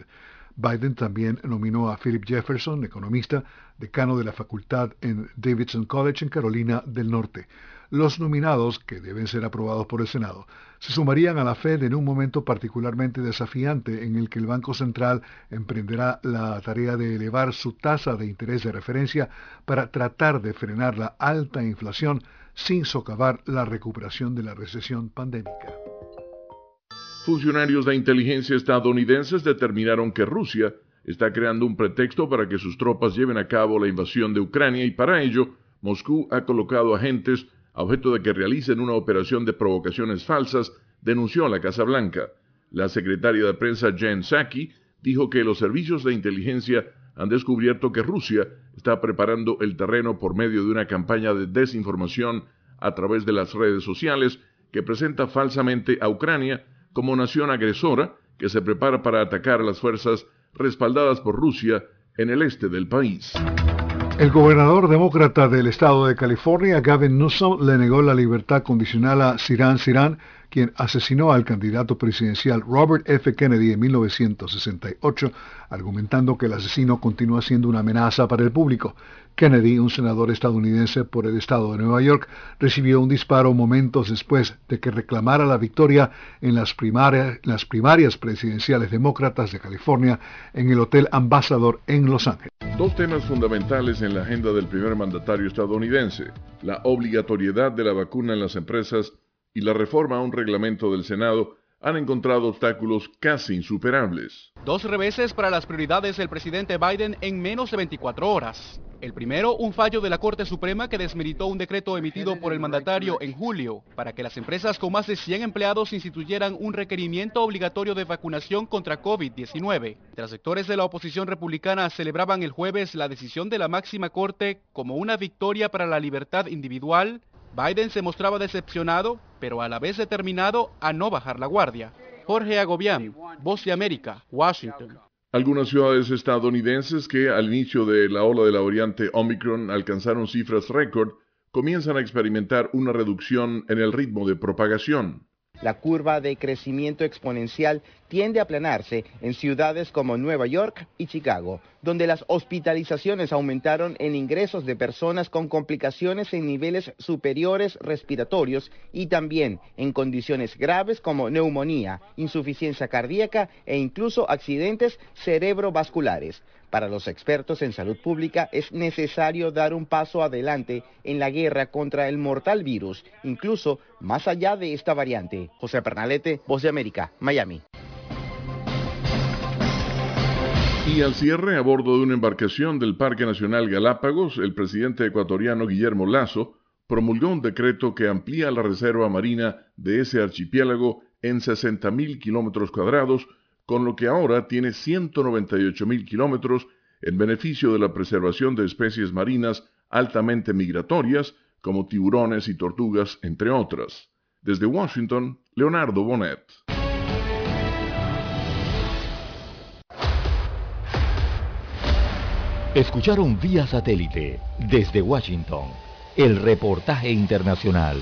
[0.56, 3.44] Biden también nominó a Philip Jefferson, economista,
[3.78, 7.48] decano de la facultad en Davidson College en Carolina del Norte.
[7.90, 10.48] Los nominados, que deben ser aprobados por el Senado,
[10.80, 14.74] se sumarían a la Fed en un momento particularmente desafiante en el que el Banco
[14.74, 19.30] Central emprenderá la tarea de elevar su tasa de interés de referencia
[19.66, 22.24] para tratar de frenar la alta inflación
[22.54, 25.91] sin socavar la recuperación de la recesión pandémica.
[27.24, 30.74] Funcionarios de inteligencia estadounidenses determinaron que Rusia
[31.04, 34.84] está creando un pretexto para que sus tropas lleven a cabo la invasión de Ucrania
[34.86, 35.50] y para ello
[35.82, 40.72] Moscú ha colocado agentes a objeto de que realicen una operación de provocaciones falsas,
[41.04, 42.30] denunció la Casa Blanca.
[42.72, 44.72] La secretaria de prensa Jen Psaki
[45.04, 50.36] dijo que los servicios de inteligencia han descubierto que Rusia está preparando el terreno por
[50.36, 52.46] medio de una campaña de desinformación
[52.80, 54.40] a través de las redes sociales
[54.72, 59.80] que presenta falsamente a Ucrania como nación agresora que se prepara para atacar a las
[59.80, 61.84] fuerzas respaldadas por Rusia
[62.18, 63.34] en el este del país.
[64.20, 69.38] El gobernador demócrata del estado de California, Gavin Newsom, le negó la libertad condicional a
[69.38, 70.20] Siran Siran,
[70.52, 73.34] quien asesinó al candidato presidencial Robert F.
[73.34, 75.32] Kennedy en 1968,
[75.70, 78.94] argumentando que el asesino continúa siendo una amenaza para el público.
[79.36, 82.28] Kennedy, un senador estadounidense por el estado de Nueva York,
[82.60, 86.12] recibió un disparo momentos después de que reclamara la victoria
[86.42, 90.20] en las, primarias presidenciales demócratas de California
[90.54, 92.52] en el Hotel Ambassador en Los Ángeles.
[92.78, 96.26] Dos temas fundamentales en la agenda del primer mandatario estadounidense,
[96.62, 99.14] la obligatoriedad de la vacuna en las empresas
[99.54, 104.52] y la reforma a un reglamento del Senado han encontrado obstáculos casi insuperables.
[104.66, 108.80] Dos reveses para las prioridades del presidente Biden en menos de 24 horas.
[109.02, 112.60] El primero, un fallo de la Corte Suprema que desmeritó un decreto emitido por el
[112.60, 117.42] mandatario en julio para que las empresas con más de 100 empleados instituyeran un requerimiento
[117.42, 119.98] obligatorio de vacunación contra COVID-19.
[120.16, 124.62] Los sectores de la oposición republicana celebraban el jueves la decisión de la máxima corte
[124.72, 127.22] como una victoria para la libertad individual.
[127.56, 131.92] Biden se mostraba decepcionado, pero a la vez determinado a no bajar la guardia.
[132.26, 134.98] Jorge Agobián, Voz de América, Washington.
[135.34, 140.70] Algunas ciudades estadounidenses que al inicio de la ola de la variante Omicron alcanzaron cifras
[140.70, 141.14] récord
[141.52, 145.28] comienzan a experimentar una reducción en el ritmo de propagación.
[145.62, 151.62] La curva de crecimiento exponencial tiende a aplanarse en ciudades como Nueva York y Chicago,
[151.84, 159.06] donde las hospitalizaciones aumentaron en ingresos de personas con complicaciones en niveles superiores respiratorios y
[159.06, 166.42] también en condiciones graves como neumonía, insuficiencia cardíaca e incluso accidentes cerebrovasculares.
[166.72, 171.66] Para los expertos en salud pública es necesario dar un paso adelante en la guerra
[171.66, 175.50] contra el mortal virus, incluso más allá de esta variante.
[175.60, 177.62] José Pernalete, Voz de América, Miami.
[180.88, 185.68] Y al cierre a bordo de una embarcación del Parque Nacional Galápagos, el presidente ecuatoriano
[185.68, 186.58] Guillermo Lazo
[186.88, 193.28] promulgó un decreto que amplía la reserva marina de ese archipiélago en 60.000 kilómetros cuadrados,
[193.72, 196.68] con lo que ahora tiene 198.000 kilómetros
[197.02, 203.50] en beneficio de la preservación de especies marinas altamente migratorias, como tiburones y tortugas, entre
[203.50, 204.10] otras.
[204.42, 206.44] Desde Washington, Leonardo Bonet.
[212.76, 215.70] Escucharon vía satélite desde Washington
[216.18, 218.02] el reportaje internacional.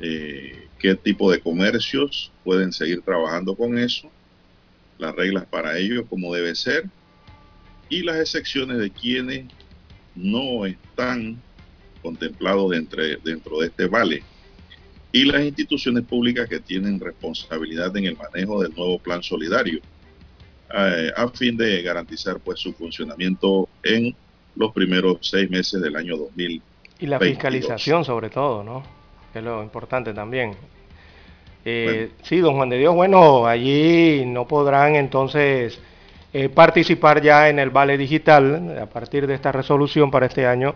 [0.00, 4.10] eh, qué tipo de comercios pueden seguir trabajando con eso,
[4.98, 6.88] las reglas para ello, como debe ser,
[7.88, 9.46] y las excepciones de quienes
[10.14, 11.40] no están
[12.02, 14.22] contemplados dentro, dentro de este vale,
[15.12, 19.80] y las instituciones públicas que tienen responsabilidad en el manejo del nuevo plan solidario,
[20.74, 24.16] eh, a fin de garantizar pues su funcionamiento en
[24.56, 26.62] los primeros seis meses del año 2000.
[27.00, 28.82] Y la fiscalización sobre todo, ¿no?
[29.32, 30.54] Que es lo importante también.
[31.64, 35.78] Eh, Sí, don Juan de Dios, bueno, allí no podrán entonces
[36.32, 40.74] eh, participar ya en el vale digital a partir de esta resolución para este año.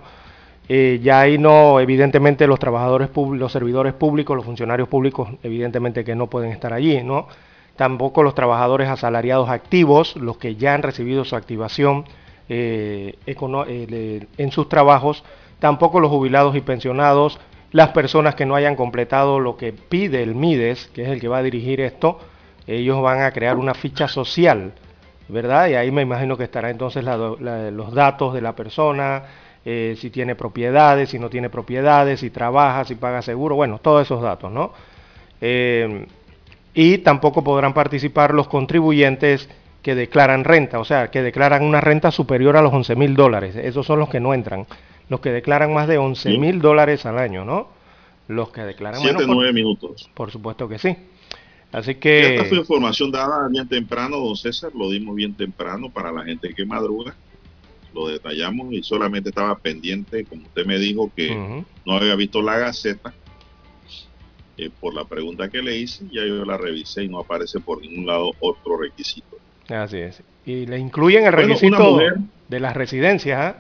[0.68, 6.04] Eh, ya ahí no, evidentemente los trabajadores públicos, los servidores públicos, los funcionarios públicos, evidentemente
[6.04, 7.28] que no pueden estar allí, ¿no?
[7.76, 12.04] Tampoco los trabajadores asalariados activos, los que ya han recibido su activación
[12.48, 15.24] eh, en sus trabajos
[15.58, 17.38] tampoco los jubilados y pensionados,
[17.72, 21.28] las personas que no hayan completado lo que pide el MIDES, que es el que
[21.28, 22.18] va a dirigir esto,
[22.66, 24.72] ellos van a crear una ficha social,
[25.28, 25.68] ¿verdad?
[25.68, 29.24] Y ahí me imagino que estará entonces los datos de la persona,
[29.64, 34.02] eh, si tiene propiedades, si no tiene propiedades, si trabaja, si paga seguro, bueno, todos
[34.02, 34.72] esos datos, ¿no?
[35.40, 36.06] Eh,
[36.74, 39.48] y tampoco podrán participar los contribuyentes
[39.86, 43.54] que declaran renta, o sea, que declaran una renta superior a los 11 mil dólares.
[43.54, 44.66] Esos son los que no entran.
[45.08, 47.68] Los que declaran más de 11 mil dólares al año, ¿no?
[48.26, 50.10] Los que declaran Siete, nueve minutos.
[50.12, 50.96] Por supuesto que sí.
[51.70, 52.34] Así que...
[52.34, 56.52] Esta fue información dada bien temprano, don César, lo dimos bien temprano para la gente
[56.52, 57.14] que madruga.
[57.94, 62.58] Lo detallamos y solamente estaba pendiente, como usted me dijo, que no había visto la
[62.58, 63.14] Gaceta.
[64.58, 67.80] Eh, por la pregunta que le hice, ya yo la revisé y no aparece por
[67.80, 69.36] ningún lado otro requisito.
[69.68, 70.22] Así es.
[70.44, 71.98] Y le incluyen el requisito
[72.48, 73.38] de las residencias.
[73.40, 73.56] ¿ah?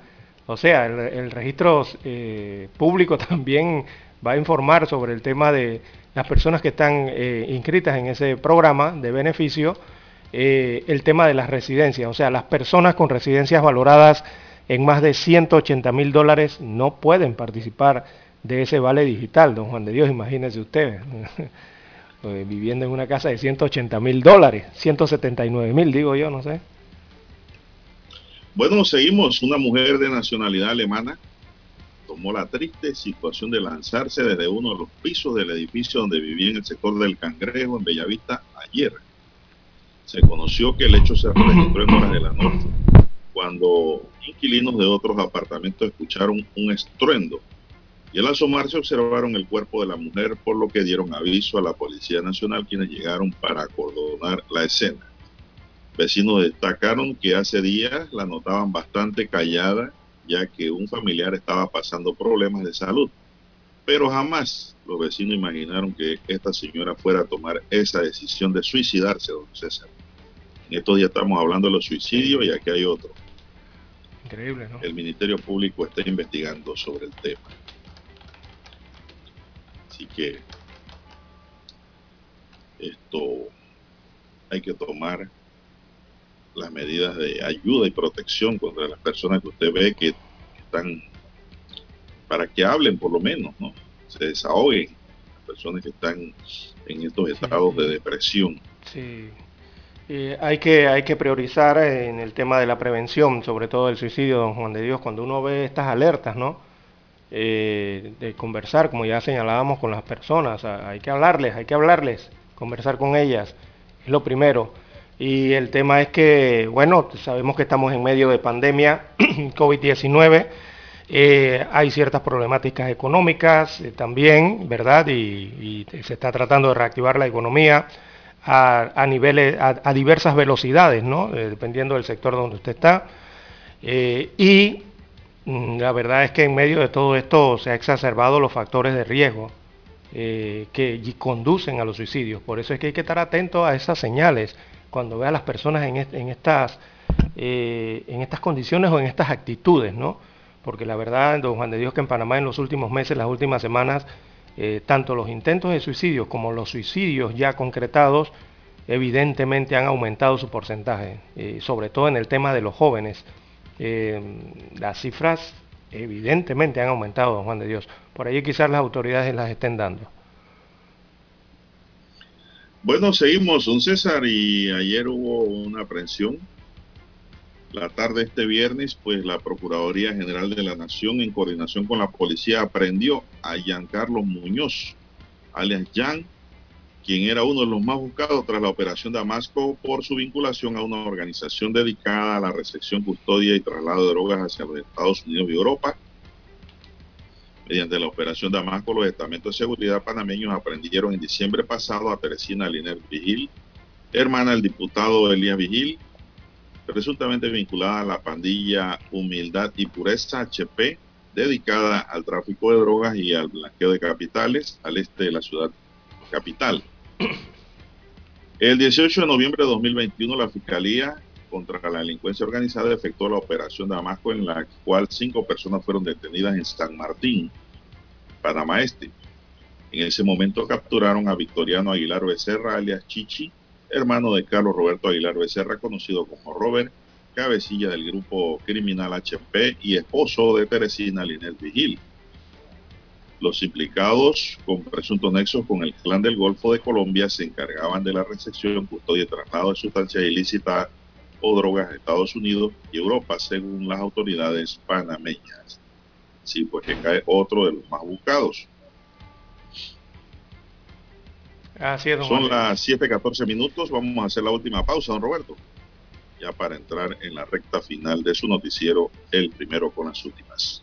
[0.46, 3.84] O sea, el, registro eh, público también
[4.24, 5.80] va a informar sobre el tema de
[6.14, 9.76] las personas que están eh, inscritas en ese programa de beneficio,
[10.32, 12.08] eh, el tema de las residencias.
[12.08, 14.24] O sea, las personas con residencias valoradas
[14.68, 18.04] en más de 180 mil dólares no pueden participar
[18.42, 20.60] de ese vale digital, don Juan de Dios, imagínese
[22.32, 26.60] viviendo en una casa de 180 mil dólares, 179 mil, digo yo, no sé.
[28.54, 29.42] Bueno, seguimos.
[29.42, 31.18] Una mujer de nacionalidad alemana
[32.06, 36.50] tomó la triste situación de lanzarse desde uno de los pisos del edificio donde vivía
[36.50, 38.92] en el sector del Cangrejo, en Bellavista, ayer.
[40.06, 42.66] Se conoció que el hecho se registró en horas de la noche,
[43.32, 47.40] cuando inquilinos de otros apartamentos escucharon un estruendo
[48.16, 51.62] y al asomarse observaron el cuerpo de la mujer, por lo que dieron aviso a
[51.62, 55.06] la Policía Nacional, quienes llegaron para acordonar la escena.
[55.98, 59.92] Vecinos destacaron que hace días la notaban bastante callada,
[60.26, 63.10] ya que un familiar estaba pasando problemas de salud.
[63.84, 69.30] Pero jamás los vecinos imaginaron que esta señora fuera a tomar esa decisión de suicidarse,
[69.30, 69.90] don César.
[70.70, 73.10] En estos días estamos hablando de los suicidios y aquí hay otro.
[74.24, 74.80] Increíble, ¿no?
[74.80, 77.42] El Ministerio Público está investigando sobre el tema.
[79.96, 80.38] Así que
[82.78, 83.48] esto
[84.50, 85.26] hay que tomar
[86.54, 90.14] las medidas de ayuda y protección contra las personas que usted ve que
[90.58, 91.02] están,
[92.28, 93.72] para que hablen por lo menos, ¿no?
[94.08, 94.94] Se desahoguen
[95.34, 96.34] las personas que están
[96.88, 98.60] en estos estados de depresión.
[98.92, 99.30] Sí.
[100.38, 104.40] hay, que, hay que priorizar en el tema de la prevención, sobre todo el suicidio,
[104.40, 106.65] don Juan de Dios, cuando uno ve estas alertas, ¿no?
[107.28, 112.30] Eh, de conversar, como ya señalábamos con las personas, hay que hablarles, hay que hablarles,
[112.54, 113.54] conversar con ellas,
[114.04, 114.72] es lo primero.
[115.18, 120.46] Y el tema es que, bueno, sabemos que estamos en medio de pandemia COVID-19,
[121.08, 125.08] eh, hay ciertas problemáticas económicas eh, también, ¿verdad?
[125.08, 127.88] Y, se está tratando de reactivar la economía
[128.44, 131.28] a, niveles, a, diversas velocidades, ¿no?
[131.28, 133.06] dependiendo del sector donde usted está.
[133.82, 134.82] y
[135.46, 139.04] la verdad es que en medio de todo esto se han exacerbado los factores de
[139.04, 139.48] riesgo
[140.12, 142.42] eh, que conducen a los suicidios.
[142.42, 144.56] Por eso es que hay que estar atento a esas señales
[144.90, 146.80] cuando vea a las personas en, estas,
[147.36, 150.18] eh, en estas condiciones o en estas actitudes, ¿no?
[150.64, 153.28] Porque la verdad, don Juan de Dios, que en Panamá en los últimos meses, las
[153.28, 154.04] últimas semanas,
[154.56, 158.32] eh, tanto los intentos de suicidio como los suicidios ya concretados,
[158.88, 161.18] evidentemente han aumentado su porcentaje,
[161.60, 163.24] sobre todo en el tema de los jóvenes.
[163.78, 164.20] Eh,
[164.78, 165.54] las cifras
[165.90, 167.88] evidentemente han aumentado, don Juan de Dios.
[168.14, 170.10] Por ahí quizás las autoridades las estén dando.
[172.82, 176.38] Bueno, seguimos, don César, y ayer hubo una aprehensión.
[177.72, 181.98] La tarde de este viernes, pues la Procuraduría General de la Nación, en coordinación con
[181.98, 184.94] la policía, aprendió a Giancarlo Muñoz,
[185.52, 186.24] alias Jan,
[187.06, 190.82] quien era uno de los más buscados tras la operación Damasco por su vinculación a
[190.82, 195.48] una organización dedicada a la recepción, custodia y traslado de drogas hacia los Estados Unidos
[195.48, 195.96] y Europa.
[197.68, 202.68] Mediante la operación Damasco, los estamentos de seguridad panameños aprendieron en diciembre pasado a Teresina
[202.68, 203.48] Liner Vigil,
[204.12, 206.00] hermana del diputado Elías Vigil,
[206.86, 210.98] presuntamente vinculada a la pandilla Humildad y Pureza HP,
[211.36, 215.70] dedicada al tráfico de drogas y al blanqueo de capitales al este de la ciudad
[216.32, 216.82] capital.
[218.58, 221.16] El 18 de noviembre de 2021, la Fiscalía
[221.50, 226.56] contra la Delincuencia Organizada efectuó la operación Damasco, en la cual cinco personas fueron detenidas
[226.56, 227.50] en San Martín,
[228.42, 229.10] Panamá Este.
[229.92, 233.52] En ese momento capturaron a Victoriano Aguilar Becerra, alias Chichi,
[233.90, 236.92] hermano de Carlos Roberto Aguilar Becerra, conocido como Robert,
[237.34, 241.98] cabecilla del grupo criminal HP y esposo de Teresina Linet Vigil.
[243.40, 248.12] Los implicados con presuntos nexos con el clan del Golfo de Colombia se encargaban de
[248.12, 250.88] la recepción, custodia y traslado de sustancias ilícitas
[251.40, 255.78] o drogas a Estados Unidos y Europa, según las autoridades panameñas.
[256.44, 258.66] Sí, pues que cae otro de los más buscados.
[261.78, 263.90] Así es, Son las 7:14 minutos.
[263.90, 265.56] Vamos a hacer la última pausa, don Roberto.
[266.40, 270.82] Ya para entrar en la recta final de su noticiero, el primero con las últimas.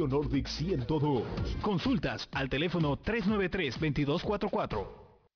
[0.00, 1.22] Nordic 102.
[1.60, 5.01] Consultas al teléfono 393-2244.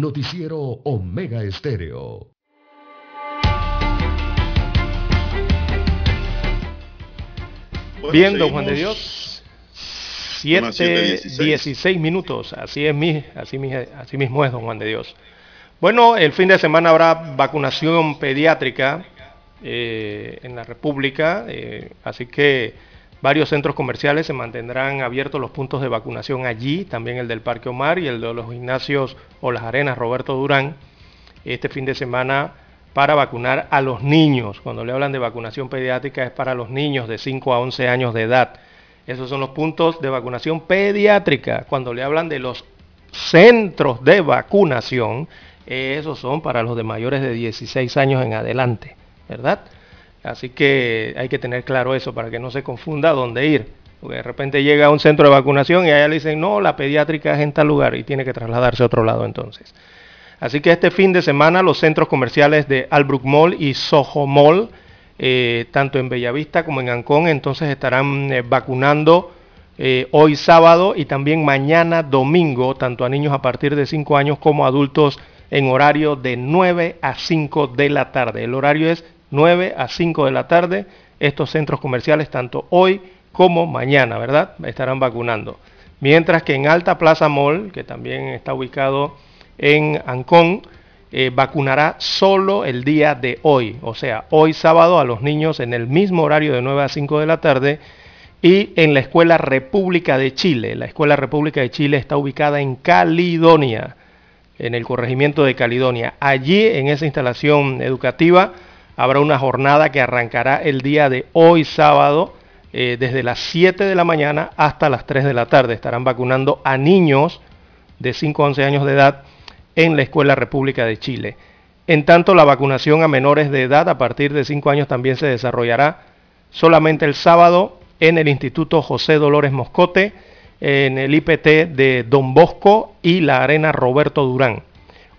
[0.00, 2.28] Noticiero Omega Estéreo.
[8.00, 8.74] Bueno, Bien, don Juan de.
[8.74, 9.42] Dios.
[9.72, 11.44] Son las 7, 7:16.
[11.44, 12.52] 16 minutos.
[12.52, 15.16] Así es mi, así, mi- así mismo es, don Juan de Dios.
[15.80, 19.04] Bueno, el fin de semana habrá vacunación pediátrica
[19.62, 22.74] eh, en la República, eh, así que
[23.26, 27.68] varios centros comerciales se mantendrán abiertos los puntos de vacunación allí, también el del Parque
[27.68, 30.76] Omar y el de los gimnasios o las arenas Roberto Durán,
[31.44, 32.52] este fin de semana
[32.92, 34.60] para vacunar a los niños.
[34.60, 38.14] Cuando le hablan de vacunación pediátrica es para los niños de 5 a 11 años
[38.14, 38.60] de edad.
[39.08, 41.66] Esos son los puntos de vacunación pediátrica.
[41.68, 42.64] Cuando le hablan de los
[43.10, 45.26] centros de vacunación,
[45.66, 48.94] esos son para los de mayores de 16 años en adelante,
[49.28, 49.62] ¿verdad?
[50.26, 53.66] Así que hay que tener claro eso para que no se confunda dónde ir.
[54.00, 56.76] Porque de repente llega a un centro de vacunación y allá le dicen, no, la
[56.76, 59.72] pediátrica es en tal lugar y tiene que trasladarse a otro lado entonces.
[60.40, 64.68] Así que este fin de semana los centros comerciales de Albrook Mall y Soho Mall,
[65.18, 69.32] eh, tanto en Bellavista como en Ancón, entonces estarán eh, vacunando
[69.78, 74.38] eh, hoy sábado y también mañana domingo, tanto a niños a partir de 5 años
[74.38, 75.18] como adultos
[75.50, 78.44] en horario de 9 a 5 de la tarde.
[78.44, 79.04] El horario es
[79.36, 80.86] 9 a 5 de la tarde.
[81.20, 83.00] Estos centros comerciales, tanto hoy
[83.32, 84.54] como mañana, ¿verdad?
[84.64, 85.58] Estarán vacunando.
[86.00, 89.16] Mientras que en Alta Plaza Mall, que también está ubicado
[89.58, 90.62] en Ancón,
[91.12, 95.72] eh, vacunará solo el día de hoy, o sea, hoy sábado a los niños en
[95.72, 97.78] el mismo horario de 9 a 5 de la tarde
[98.42, 100.74] y en la Escuela República de Chile.
[100.74, 103.96] La Escuela República de Chile está ubicada en Caledonia,
[104.58, 106.14] en el corregimiento de Caledonia.
[106.20, 108.52] Allí, en esa instalación educativa,
[108.96, 112.34] habrá una jornada que arrancará el día de hoy sábado,
[112.72, 115.74] eh, desde las 7 de la mañana hasta las 3 de la tarde.
[115.74, 117.40] Estarán vacunando a niños
[117.98, 119.22] de 5 a 11 años de edad
[119.76, 121.36] en la Escuela República de Chile.
[121.86, 125.26] En tanto, la vacunación a menores de edad a partir de 5 años también se
[125.26, 126.02] desarrollará
[126.50, 130.12] solamente el sábado en el Instituto José Dolores Moscote,
[130.60, 134.62] en el IPT de Don Bosco y la Arena Roberto Durán.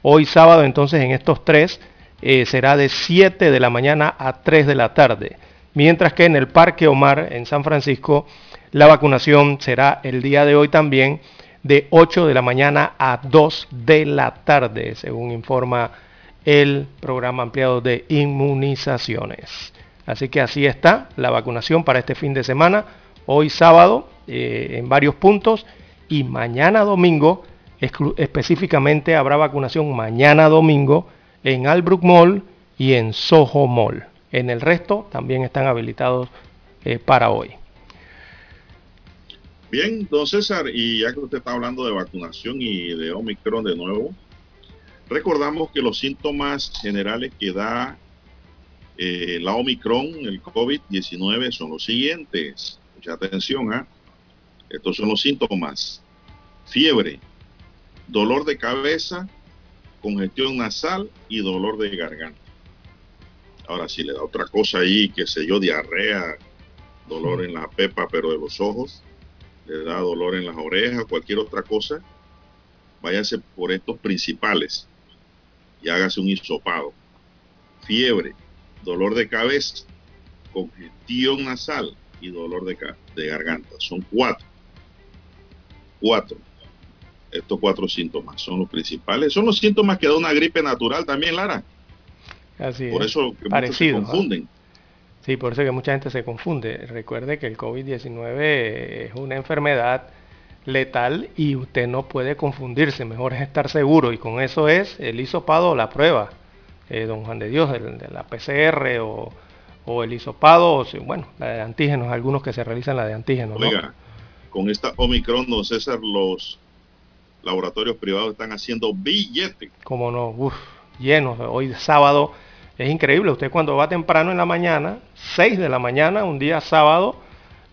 [0.02, 1.80] Hoy sábado entonces en estos tres
[2.22, 5.38] eh, será de 7 de la mañana a 3 de la tarde.
[5.74, 8.26] mientras que en el Parque Omar, en San Francisco,
[8.72, 11.22] la vacunación será el día de hoy también
[11.62, 15.92] de 8 de la mañana a 2 de la tarde, según informa
[16.46, 19.74] el programa ampliado de inmunizaciones.
[20.06, 22.86] Así que así está la vacunación para este fin de semana,
[23.26, 25.66] hoy sábado eh, en varios puntos
[26.08, 27.44] y mañana domingo,
[27.80, 31.08] específicamente habrá vacunación mañana domingo
[31.44, 32.44] en Albrook Mall
[32.78, 34.06] y en Soho Mall.
[34.32, 36.30] En el resto también están habilitados
[36.84, 37.52] eh, para hoy.
[39.72, 43.76] Bien, don César, y ya que usted está hablando de vacunación y de Omicron de
[43.76, 44.14] nuevo,
[45.10, 47.98] recordamos que los síntomas generales que da
[48.98, 52.80] eh, la Omicron, el COVID-19, son los siguientes.
[52.96, 53.88] Mucha atención, ¿ah?
[54.70, 56.02] Estos son los síntomas.
[56.66, 57.20] Fiebre,
[58.08, 59.30] dolor de cabeza,
[60.08, 62.40] congestión nasal y dolor de garganta.
[63.68, 66.38] Ahora, si le da otra cosa ahí, que sé yo, diarrea,
[67.10, 69.04] dolor en la pepa, pero de los ojos,
[69.66, 72.02] le da dolor en las orejas, cualquier otra cosa,
[73.02, 74.88] váyase por estos principales
[75.82, 76.94] y hágase un hisopado.
[77.86, 78.34] Fiebre,
[78.84, 79.86] dolor de cabeza,
[80.54, 82.78] congestión nasal y dolor de,
[83.14, 83.76] de garganta.
[83.80, 84.48] Son cuatro.
[86.00, 86.38] Cuatro.
[87.38, 89.34] Estos cuatro síntomas son los principales.
[89.34, 91.64] Son los síntomas que da una gripe natural también, Lara.
[92.60, 94.48] Así por eso que Parecido, se confunden.
[95.22, 96.78] Sí, por eso que mucha gente se confunde.
[96.88, 100.10] Recuerde que el COVID-19 es una enfermedad
[100.66, 103.06] letal y usted no puede confundirse.
[103.06, 106.30] Mejor es estar seguro y con eso es el hisopado o la prueba,
[106.90, 111.62] eh, don Juan de Dios, de, la PCR o, el hisopado, o, bueno, la de
[111.62, 113.62] antígenos, algunos que se realizan la de antígenos.
[113.62, 113.94] Oiga,
[114.50, 116.60] con esta Omicron, don César, los
[117.48, 119.72] laboratorios privados están haciendo billetes.
[119.84, 120.54] Como no, uff,
[121.00, 121.40] llenos.
[121.40, 122.34] Hoy sábado
[122.78, 125.00] es increíble, usted cuando va temprano en la mañana,
[125.36, 127.16] 6 de la mañana, un día sábado,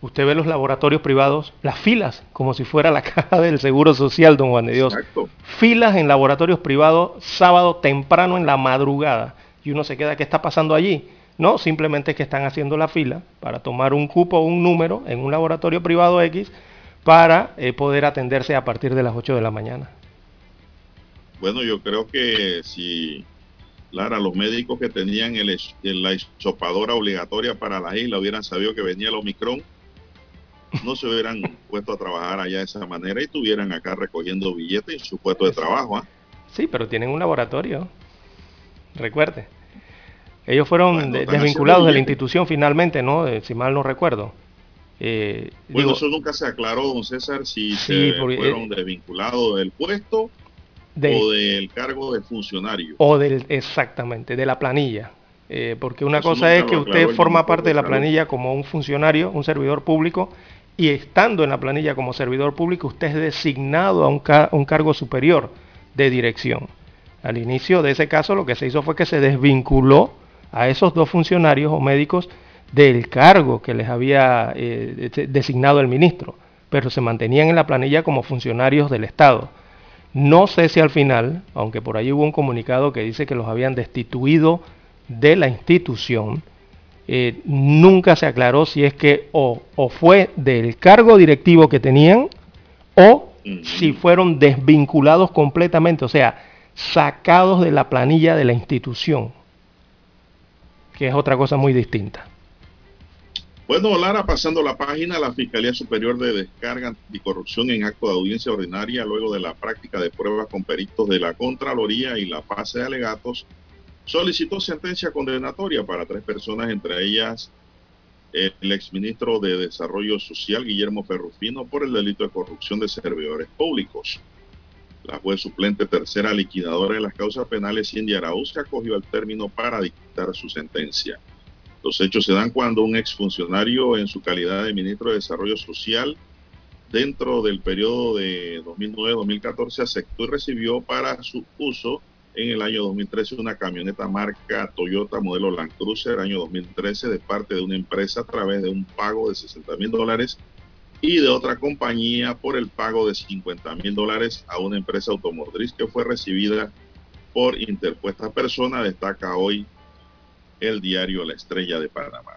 [0.00, 4.38] usted ve los laboratorios privados, las filas, como si fuera la caja del Seguro Social,
[4.38, 4.94] don Juan de Dios.
[4.94, 5.28] Exacto.
[5.58, 9.34] Filas en laboratorios privados, sábado temprano en la madrugada.
[9.62, 11.08] Y uno se queda, ¿qué está pasando allí?
[11.36, 15.02] No, simplemente es que están haciendo la fila para tomar un cupo o un número
[15.06, 16.50] en un laboratorio privado X
[17.04, 19.90] para eh, poder atenderse a partir de las 8 de la mañana.
[21.40, 23.24] Bueno, yo creo que si
[23.92, 28.82] Lara, los médicos que tenían el, la isopadora obligatoria para la isla hubieran sabido que
[28.82, 29.62] venía el Omicron,
[30.82, 34.94] no se hubieran puesto a trabajar allá de esa manera y estuvieran acá recogiendo billetes
[34.94, 35.98] en su puesto de trabajo.
[35.98, 36.06] ¿ah?
[36.52, 37.88] Sí, pero tienen un laboratorio.
[38.94, 39.46] Recuerde.
[40.46, 43.26] Ellos fueron desvinculados de la institución finalmente, ¿no?
[43.26, 44.32] Eh, si mal no recuerdo.
[45.00, 50.30] Eh, bueno, eso nunca se aclaró, don César, si se fueron eh, desvinculados del puesto
[50.96, 52.94] o del cargo de funcionario.
[52.98, 55.10] O del, exactamente, de la planilla.
[55.48, 59.30] Eh, porque una cosa es que usted forma parte de la planilla como un funcionario,
[59.30, 60.30] un servidor público,
[60.76, 64.22] y estando en la planilla como servidor público, usted es designado a un,
[64.52, 65.50] un cargo superior
[65.94, 66.68] de dirección.
[67.22, 70.12] Al inicio de ese caso lo que se hizo fue que se desvinculó
[70.52, 72.28] a esos dos funcionarios o médicos
[72.72, 76.36] del cargo que les había eh, designado el ministro,
[76.70, 79.50] pero se mantenían en la planilla como funcionarios del Estado.
[80.12, 83.48] No sé si al final, aunque por ahí hubo un comunicado que dice que los
[83.48, 84.60] habían destituido
[85.08, 86.42] de la institución,
[87.06, 89.60] eh, nunca se aclaró si es que o,
[89.90, 92.28] fue del cargo directivo que tenían
[92.94, 93.28] o
[93.62, 99.32] si fueron desvinculados completamente, o sea, sacados de la planilla de la institución,
[100.96, 102.26] que es otra cosa muy distinta.
[103.66, 108.52] Bueno, Lara, pasando la página, la Fiscalía Superior de Descarga Anticorrupción en acto de audiencia
[108.52, 112.80] ordinaria, luego de la práctica de pruebas con peritos de la Contraloría y la fase
[112.80, 113.46] de alegatos,
[114.04, 117.50] solicitó sentencia condenatoria para tres personas, entre ellas
[118.34, 124.20] el exministro de Desarrollo Social, Guillermo Ferrufino, por el delito de corrupción de servidores públicos.
[125.04, 129.80] La juez suplente tercera liquidadora de las causas penales, Cindy Arauz, acogió al término para
[129.80, 131.18] dictar su sentencia.
[131.84, 136.16] Los hechos se dan cuando un exfuncionario en su calidad de ministro de Desarrollo Social
[136.90, 142.00] dentro del periodo de 2009-2014 aceptó y recibió para su uso
[142.34, 147.54] en el año 2013 una camioneta marca Toyota modelo Land Cruiser año 2013 de parte
[147.54, 150.38] de una empresa a través de un pago de 60 mil dólares
[151.02, 155.74] y de otra compañía por el pago de 50 mil dólares a una empresa automotriz
[155.74, 156.72] que fue recibida
[157.34, 159.66] por interpuesta persona, destaca hoy
[160.60, 162.32] el diario La Estrella de Panamá.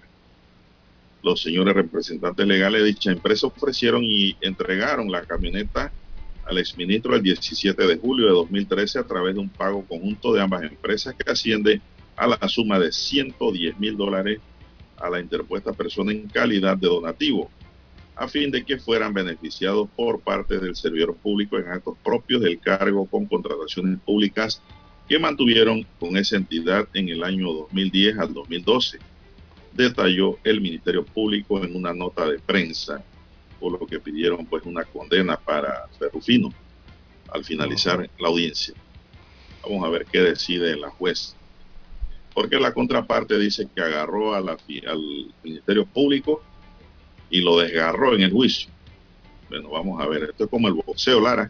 [1.24, 5.92] Los señores representantes legales de dicha empresa ofrecieron y entregaron la camioneta
[6.46, 10.42] al exministro el 17 de julio de 2013 a través de un pago conjunto de
[10.42, 11.82] ambas empresas que asciende
[12.16, 14.40] a la suma de 110 mil dólares
[14.98, 17.52] a la interpuesta persona en calidad de donativo,
[18.16, 22.60] a fin de que fueran beneficiados por parte del servidor público en actos propios del
[22.60, 24.62] cargo con contrataciones públicas
[25.08, 29.00] que mantuvieron con esa entidad en el año 2010 al 2012,
[29.74, 33.04] detalló el Ministerio Público en una nota de prensa,
[33.60, 36.54] por lo que pidieron pues una condena para Ferrufino
[37.30, 38.74] al finalizar la audiencia.
[39.64, 41.36] Vamos a ver qué decide la juez.
[42.34, 44.58] Porque la contraparte dice que agarró a la,
[44.88, 46.44] al Ministerio Público
[47.30, 48.70] y lo desgarró en el juicio.
[49.50, 51.50] Bueno, vamos a ver, esto es como el boxeo, Lara.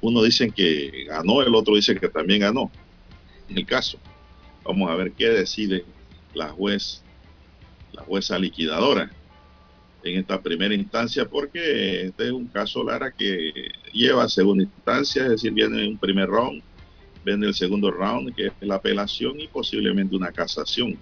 [0.00, 2.70] Uno dice que ganó, el otro dice que también ganó.
[3.48, 3.98] En el caso,
[4.64, 5.84] vamos a ver qué decide
[6.34, 7.02] la juez,
[7.92, 9.10] la jueza liquidadora
[10.04, 13.52] en esta primera instancia, porque este es un caso, Lara, que
[13.92, 16.62] lleva a segunda instancia, es decir, viene un primer round,
[17.24, 20.96] viene el segundo round, que es la apelación y posiblemente una casación.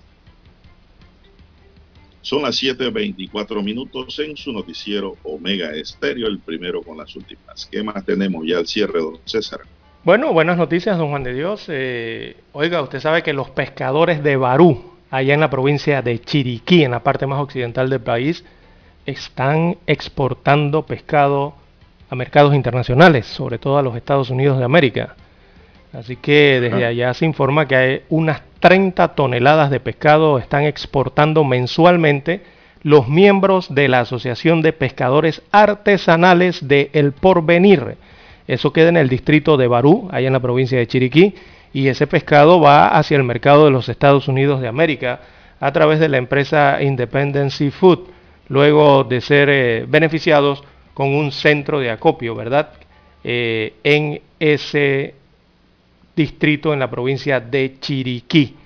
[2.26, 7.68] Son las 7.24 minutos en su noticiero Omega Estéreo, el primero con las últimas.
[7.70, 9.60] ¿Qué más tenemos ya al cierre, don César?
[10.02, 11.66] Bueno, buenas noticias, don Juan de Dios.
[11.68, 16.82] Eh, oiga, usted sabe que los pescadores de Barú, allá en la provincia de Chiriquí,
[16.82, 18.44] en la parte más occidental del país,
[19.06, 21.54] están exportando pescado
[22.10, 25.14] a mercados internacionales, sobre todo a los Estados Unidos de América.
[25.92, 31.44] Así que desde allá se informa que hay unas 30 toneladas de pescado están exportando
[31.44, 32.42] mensualmente
[32.82, 37.96] los miembros de la Asociación de Pescadores Artesanales de El Porvenir.
[38.46, 41.34] Eso queda en el distrito de Barú, allá en la provincia de Chiriquí,
[41.72, 45.20] y ese pescado va hacia el mercado de los Estados Unidos de América
[45.58, 48.08] a través de la empresa Independent Seafood,
[48.48, 50.62] luego de ser eh, beneficiados
[50.94, 52.70] con un centro de acopio, ¿verdad?
[53.24, 55.14] Eh, en ese
[56.16, 58.56] distrito en la provincia de Chiriquí.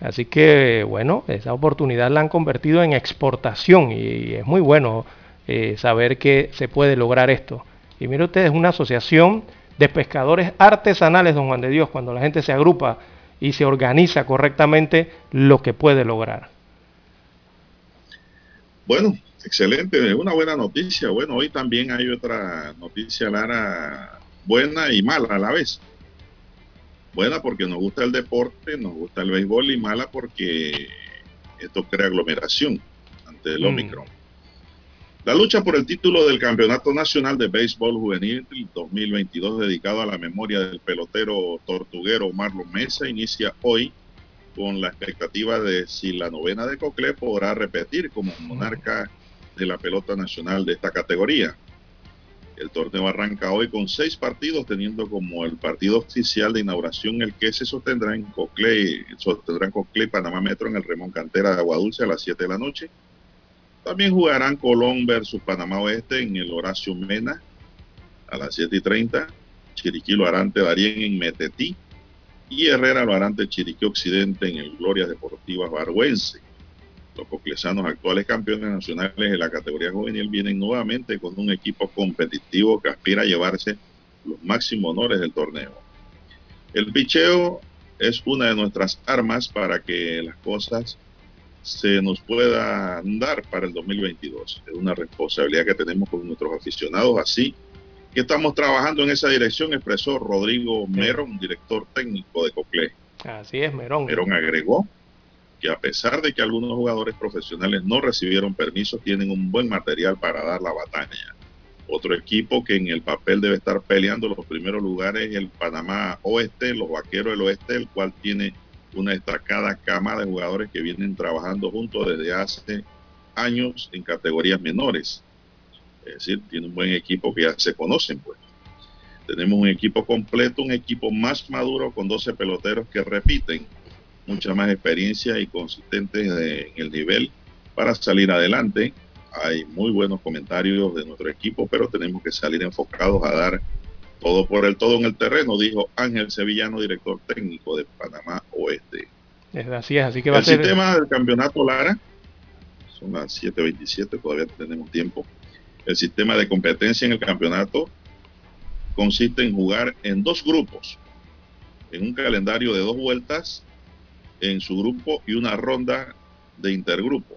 [0.00, 5.06] Así que, bueno, esa oportunidad la han convertido en exportación y es muy bueno
[5.48, 7.64] eh, saber que se puede lograr esto.
[7.98, 9.44] Y mire usted, es una asociación
[9.78, 12.98] de pescadores artesanales, don Juan de Dios, cuando la gente se agrupa
[13.40, 16.50] y se organiza correctamente lo que puede lograr.
[18.86, 21.08] Bueno, excelente, una buena noticia.
[21.10, 25.80] Bueno, hoy también hay otra noticia, Lara, buena y mala a la vez.
[27.14, 30.88] Buena porque nos gusta el deporte, nos gusta el béisbol y mala porque
[31.60, 32.80] esto crea aglomeración
[33.26, 33.66] ante el mm.
[33.66, 34.06] Omicron.
[35.24, 40.18] La lucha por el título del Campeonato Nacional de Béisbol Juvenil 2022 dedicado a la
[40.18, 43.90] memoria del pelotero tortuguero Marlon Mesa inicia hoy
[44.54, 49.10] con la expectativa de si la novena de Cocle podrá repetir como monarca
[49.56, 51.56] de la pelota nacional de esta categoría.
[52.56, 57.34] El torneo arranca hoy con seis partidos, teniendo como el partido oficial de inauguración el
[57.34, 62.04] que se sostendrá en Coclé, sostendrá en Panamá Metro, en el Remón Cantera de Aguadulce
[62.04, 62.90] a las 7 de la noche.
[63.82, 67.42] También jugarán Colón versus Panamá Oeste en el Horacio Mena
[68.28, 69.26] a las 7 y 30.
[69.74, 71.74] Chiriquí lo harán Darien en Metetí
[72.48, 76.43] y Herrera lo harán Chiriquí Occidente en el Gloria Deportiva Barbuense.
[77.16, 82.80] Los coclesanos actuales campeones nacionales de la categoría juvenil vienen nuevamente con un equipo competitivo
[82.80, 83.76] que aspira a llevarse
[84.24, 85.72] los máximos honores del torneo.
[86.72, 87.60] El picheo
[87.98, 90.98] es una de nuestras armas para que las cosas
[91.62, 94.62] se nos puedan dar para el 2022.
[94.66, 97.54] Es una responsabilidad que tenemos con nuestros aficionados, así
[98.12, 102.92] que estamos trabajando en esa dirección, expresó Rodrigo Merón, director técnico de Cocle.
[103.24, 104.04] Así es, Merón.
[104.04, 104.86] Merón agregó
[105.64, 110.18] que a pesar de que algunos jugadores profesionales no recibieron permiso, tienen un buen material
[110.18, 111.34] para dar la batalla.
[111.88, 116.18] Otro equipo que en el papel debe estar peleando los primeros lugares es el Panamá
[116.20, 118.52] Oeste, los Vaqueros del Oeste, el cual tiene
[118.94, 122.84] una destacada cama de jugadores que vienen trabajando juntos desde hace
[123.34, 125.24] años en categorías menores.
[126.04, 128.38] Es decir, tiene un buen equipo que ya se conocen, pues.
[129.26, 133.66] Tenemos un equipo completo, un equipo más maduro con 12 peloteros que repiten
[134.26, 137.30] mucha más experiencia y consistentes en el nivel
[137.74, 138.92] para salir adelante.
[139.42, 143.60] Hay muy buenos comentarios de nuestro equipo, pero tenemos que salir enfocados a dar
[144.20, 149.08] todo por el todo en el terreno, dijo Ángel Sevillano, director técnico de Panamá Oeste.
[149.52, 150.58] Es así es, así que va el a ser...
[150.58, 151.98] sistema del campeonato Lara,
[152.98, 155.26] son las 7.27, todavía tenemos tiempo.
[155.84, 157.88] El sistema de competencia en el campeonato
[158.94, 160.98] consiste en jugar en dos grupos,
[161.92, 163.62] en un calendario de dos vueltas
[164.40, 166.14] en su grupo y una ronda
[166.58, 167.36] de intergrupo.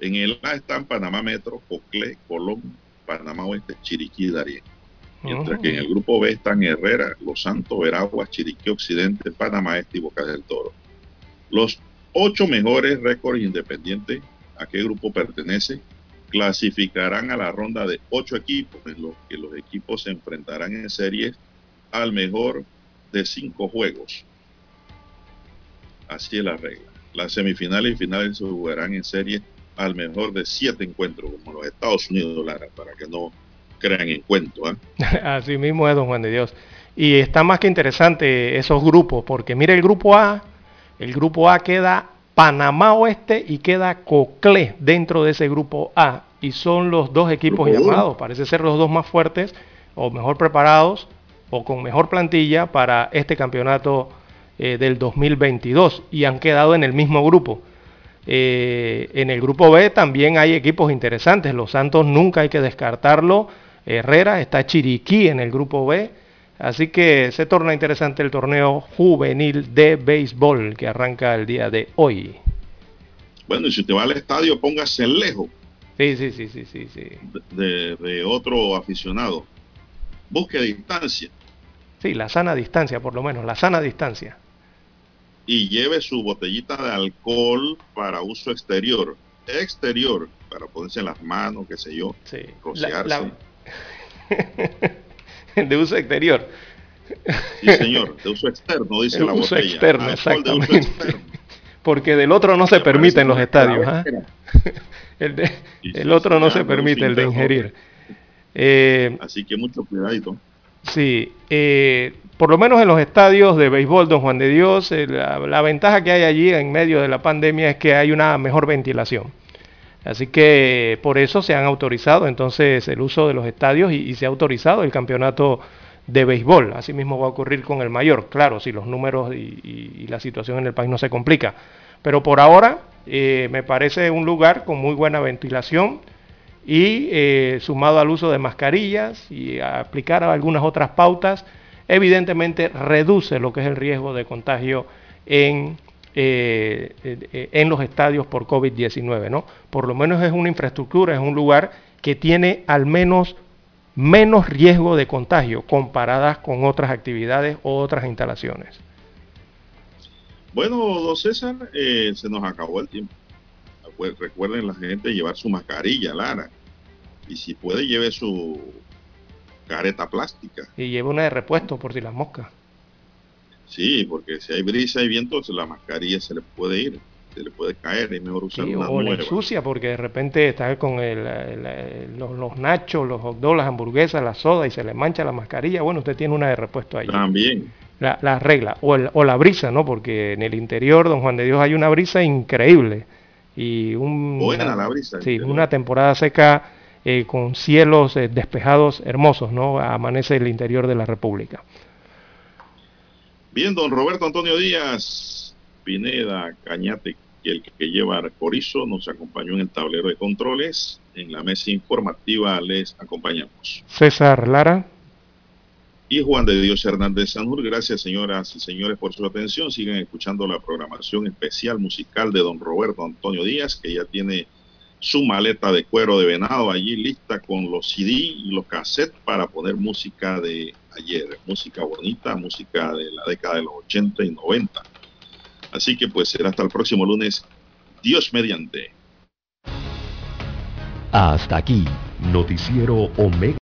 [0.00, 2.62] En el A están Panamá Metro, Coclé, Colón,
[3.06, 4.62] Panamá Oeste, Chiriquí y Darien.
[5.22, 9.98] Mientras que en el grupo B están Herrera, Los Santos, Veraguas, Chiriquí Occidente, Panamá Este
[9.98, 10.72] y Boca del Toro.
[11.50, 11.80] Los
[12.12, 14.20] ocho mejores récords independientes,
[14.58, 15.80] a qué grupo pertenece,
[16.28, 20.90] clasificarán a la ronda de ocho equipos, en los que los equipos se enfrentarán en
[20.90, 21.36] series
[21.90, 22.64] al mejor
[23.12, 24.24] de cinco juegos.
[26.08, 26.84] Así es la regla.
[27.14, 29.42] Las semifinales y finales se jugarán en serie
[29.76, 33.32] al mejor de siete encuentros, como los Estados Unidos, Lara, para que no
[33.78, 34.70] crean en cuento.
[34.70, 34.76] ¿eh?
[35.22, 36.54] Así mismo es, don Juan de Dios.
[36.94, 40.42] Y está más que interesante esos grupos, porque mire el grupo A,
[40.98, 46.24] el grupo A queda Panamá Oeste y queda Coclé dentro de ese grupo A.
[46.40, 49.54] Y son los dos equipos llamados, parece ser los dos más fuertes
[49.94, 51.08] o mejor preparados
[51.50, 54.10] o con mejor plantilla para este campeonato
[54.58, 57.62] eh, del 2022 y han quedado en el mismo grupo.
[58.26, 61.54] Eh, en el grupo B también hay equipos interesantes.
[61.54, 63.48] Los Santos nunca hay que descartarlo.
[63.84, 66.10] Herrera está Chiriquí en el grupo B.
[66.58, 71.90] Así que se torna interesante el torneo juvenil de béisbol que arranca el día de
[71.96, 72.36] hoy.
[73.46, 75.48] Bueno, y si usted va al estadio, póngase lejos.
[75.98, 76.88] Sí, sí, sí, sí, sí.
[76.92, 77.02] sí.
[77.50, 79.44] De, de otro aficionado.
[80.30, 81.30] Busque distancia.
[82.00, 84.38] Sí, la sana distancia, por lo menos, la sana distancia.
[85.46, 89.16] Y lleve su botellita de alcohol para uso exterior.
[89.46, 92.14] Exterior, para ponerse en las manos, qué sé yo.
[92.24, 92.38] Sí.
[92.64, 93.08] Rociarse.
[93.08, 93.32] La,
[95.54, 95.64] la...
[95.64, 96.48] de uso exterior.
[97.60, 99.70] Sí, señor, de uso externo, dice la uso botella.
[99.70, 100.72] Externo, Alcohol exactamente.
[100.72, 101.20] de uso externo.
[101.82, 103.86] Porque del otro no se permite en los estadios.
[103.86, 104.04] ¿ah?
[105.18, 107.72] El, de, otro no se permite, el de ingerir.
[108.54, 110.36] Eh, Así que mucho cuidadito.
[110.82, 115.06] Sí, eh, por lo menos en los estadios de béisbol, don Juan de Dios, eh,
[115.06, 118.66] la, ventaja que hay allí en medio de la pandemia es que hay una mejor
[118.66, 119.32] ventilación.
[120.04, 124.24] Así que por eso se han autorizado entonces el uso de los estadios y, se
[124.26, 125.60] ha autorizado el campeonato
[126.06, 126.74] de béisbol.
[126.76, 130.06] Así mismo va a ocurrir con el mayor, claro, si los números y, y- y
[130.06, 131.54] la situación en el país no se complica.
[132.02, 136.00] Pero por ahora eh, me parece un lugar con muy buena ventilación
[136.66, 141.44] y eh, sumado al uso de mascarillas y a aplicar algunas otras pautas,
[141.88, 144.86] evidentemente reduce lo que es el riesgo de contagio
[145.26, 145.76] en,
[146.14, 149.30] eh, eh, en los estadios por COVID-19.
[149.30, 149.44] ¿no?
[149.70, 151.72] Por lo menos es una infraestructura, es un lugar
[152.02, 153.36] que tiene al menos
[153.94, 158.78] menos riesgo de contagio comparadas con otras actividades o otras instalaciones.
[160.52, 163.12] Bueno, don César, eh, se nos acabó el tiempo.
[163.84, 166.48] Recuer- Recuerden la gente llevar su mascarilla, Lara.
[167.28, 168.60] Y si puede, lleve su
[169.66, 170.62] careta plástica.
[170.76, 172.46] Y lleva una de repuesto por si las moscas.
[173.64, 177.00] Sí, porque si hay brisa y viento, la mascarilla se le puede ir,
[177.34, 178.12] se le puede caer.
[178.14, 182.30] Es mejor usar Sí, una o la ensucia porque de repente está con el, los,
[182.38, 185.82] los nachos, los hot dogs, las hamburguesas, la soda y se le mancha la mascarilla.
[185.82, 187.08] Bueno, usted tiene una de repuesto ahí.
[187.08, 187.72] También.
[187.98, 188.76] La, la regla.
[188.82, 189.84] O, el- o la brisa, ¿no?
[189.84, 193.06] Porque en el interior, don Juan de Dios, hay una brisa increíble.
[193.56, 195.20] Y un, Buena la brisa.
[195.22, 196.62] Sí, una temporada seca
[197.08, 199.78] eh, con cielos eh, despejados hermosos, ¿no?
[199.78, 201.62] Amanece el interior de la República.
[203.52, 205.54] Bien, don Roberto Antonio Díaz,
[205.84, 207.14] Pineda, Cañate,
[207.44, 211.00] y el que lleva Corizo, nos acompañó en el tablero de controles.
[211.14, 213.84] En la mesa informativa les acompañamos.
[213.86, 214.84] César Lara.
[216.08, 219.70] Y Juan de Dios Hernández Sanjur, gracias señoras y señores por su atención.
[219.70, 224.48] Sigan escuchando la programación especial musical de don Roberto Antonio Díaz, que ya tiene
[224.98, 229.46] su maleta de cuero de venado allí lista con los CD y los cassettes para
[229.46, 234.82] poner música de ayer, música bonita, música de la década de los 80 y 90.
[235.72, 237.44] Así que pues será hasta el próximo lunes,
[238.02, 238.92] Dios mediante.
[241.12, 241.84] Hasta aquí,
[242.32, 243.54] Noticiero Omega.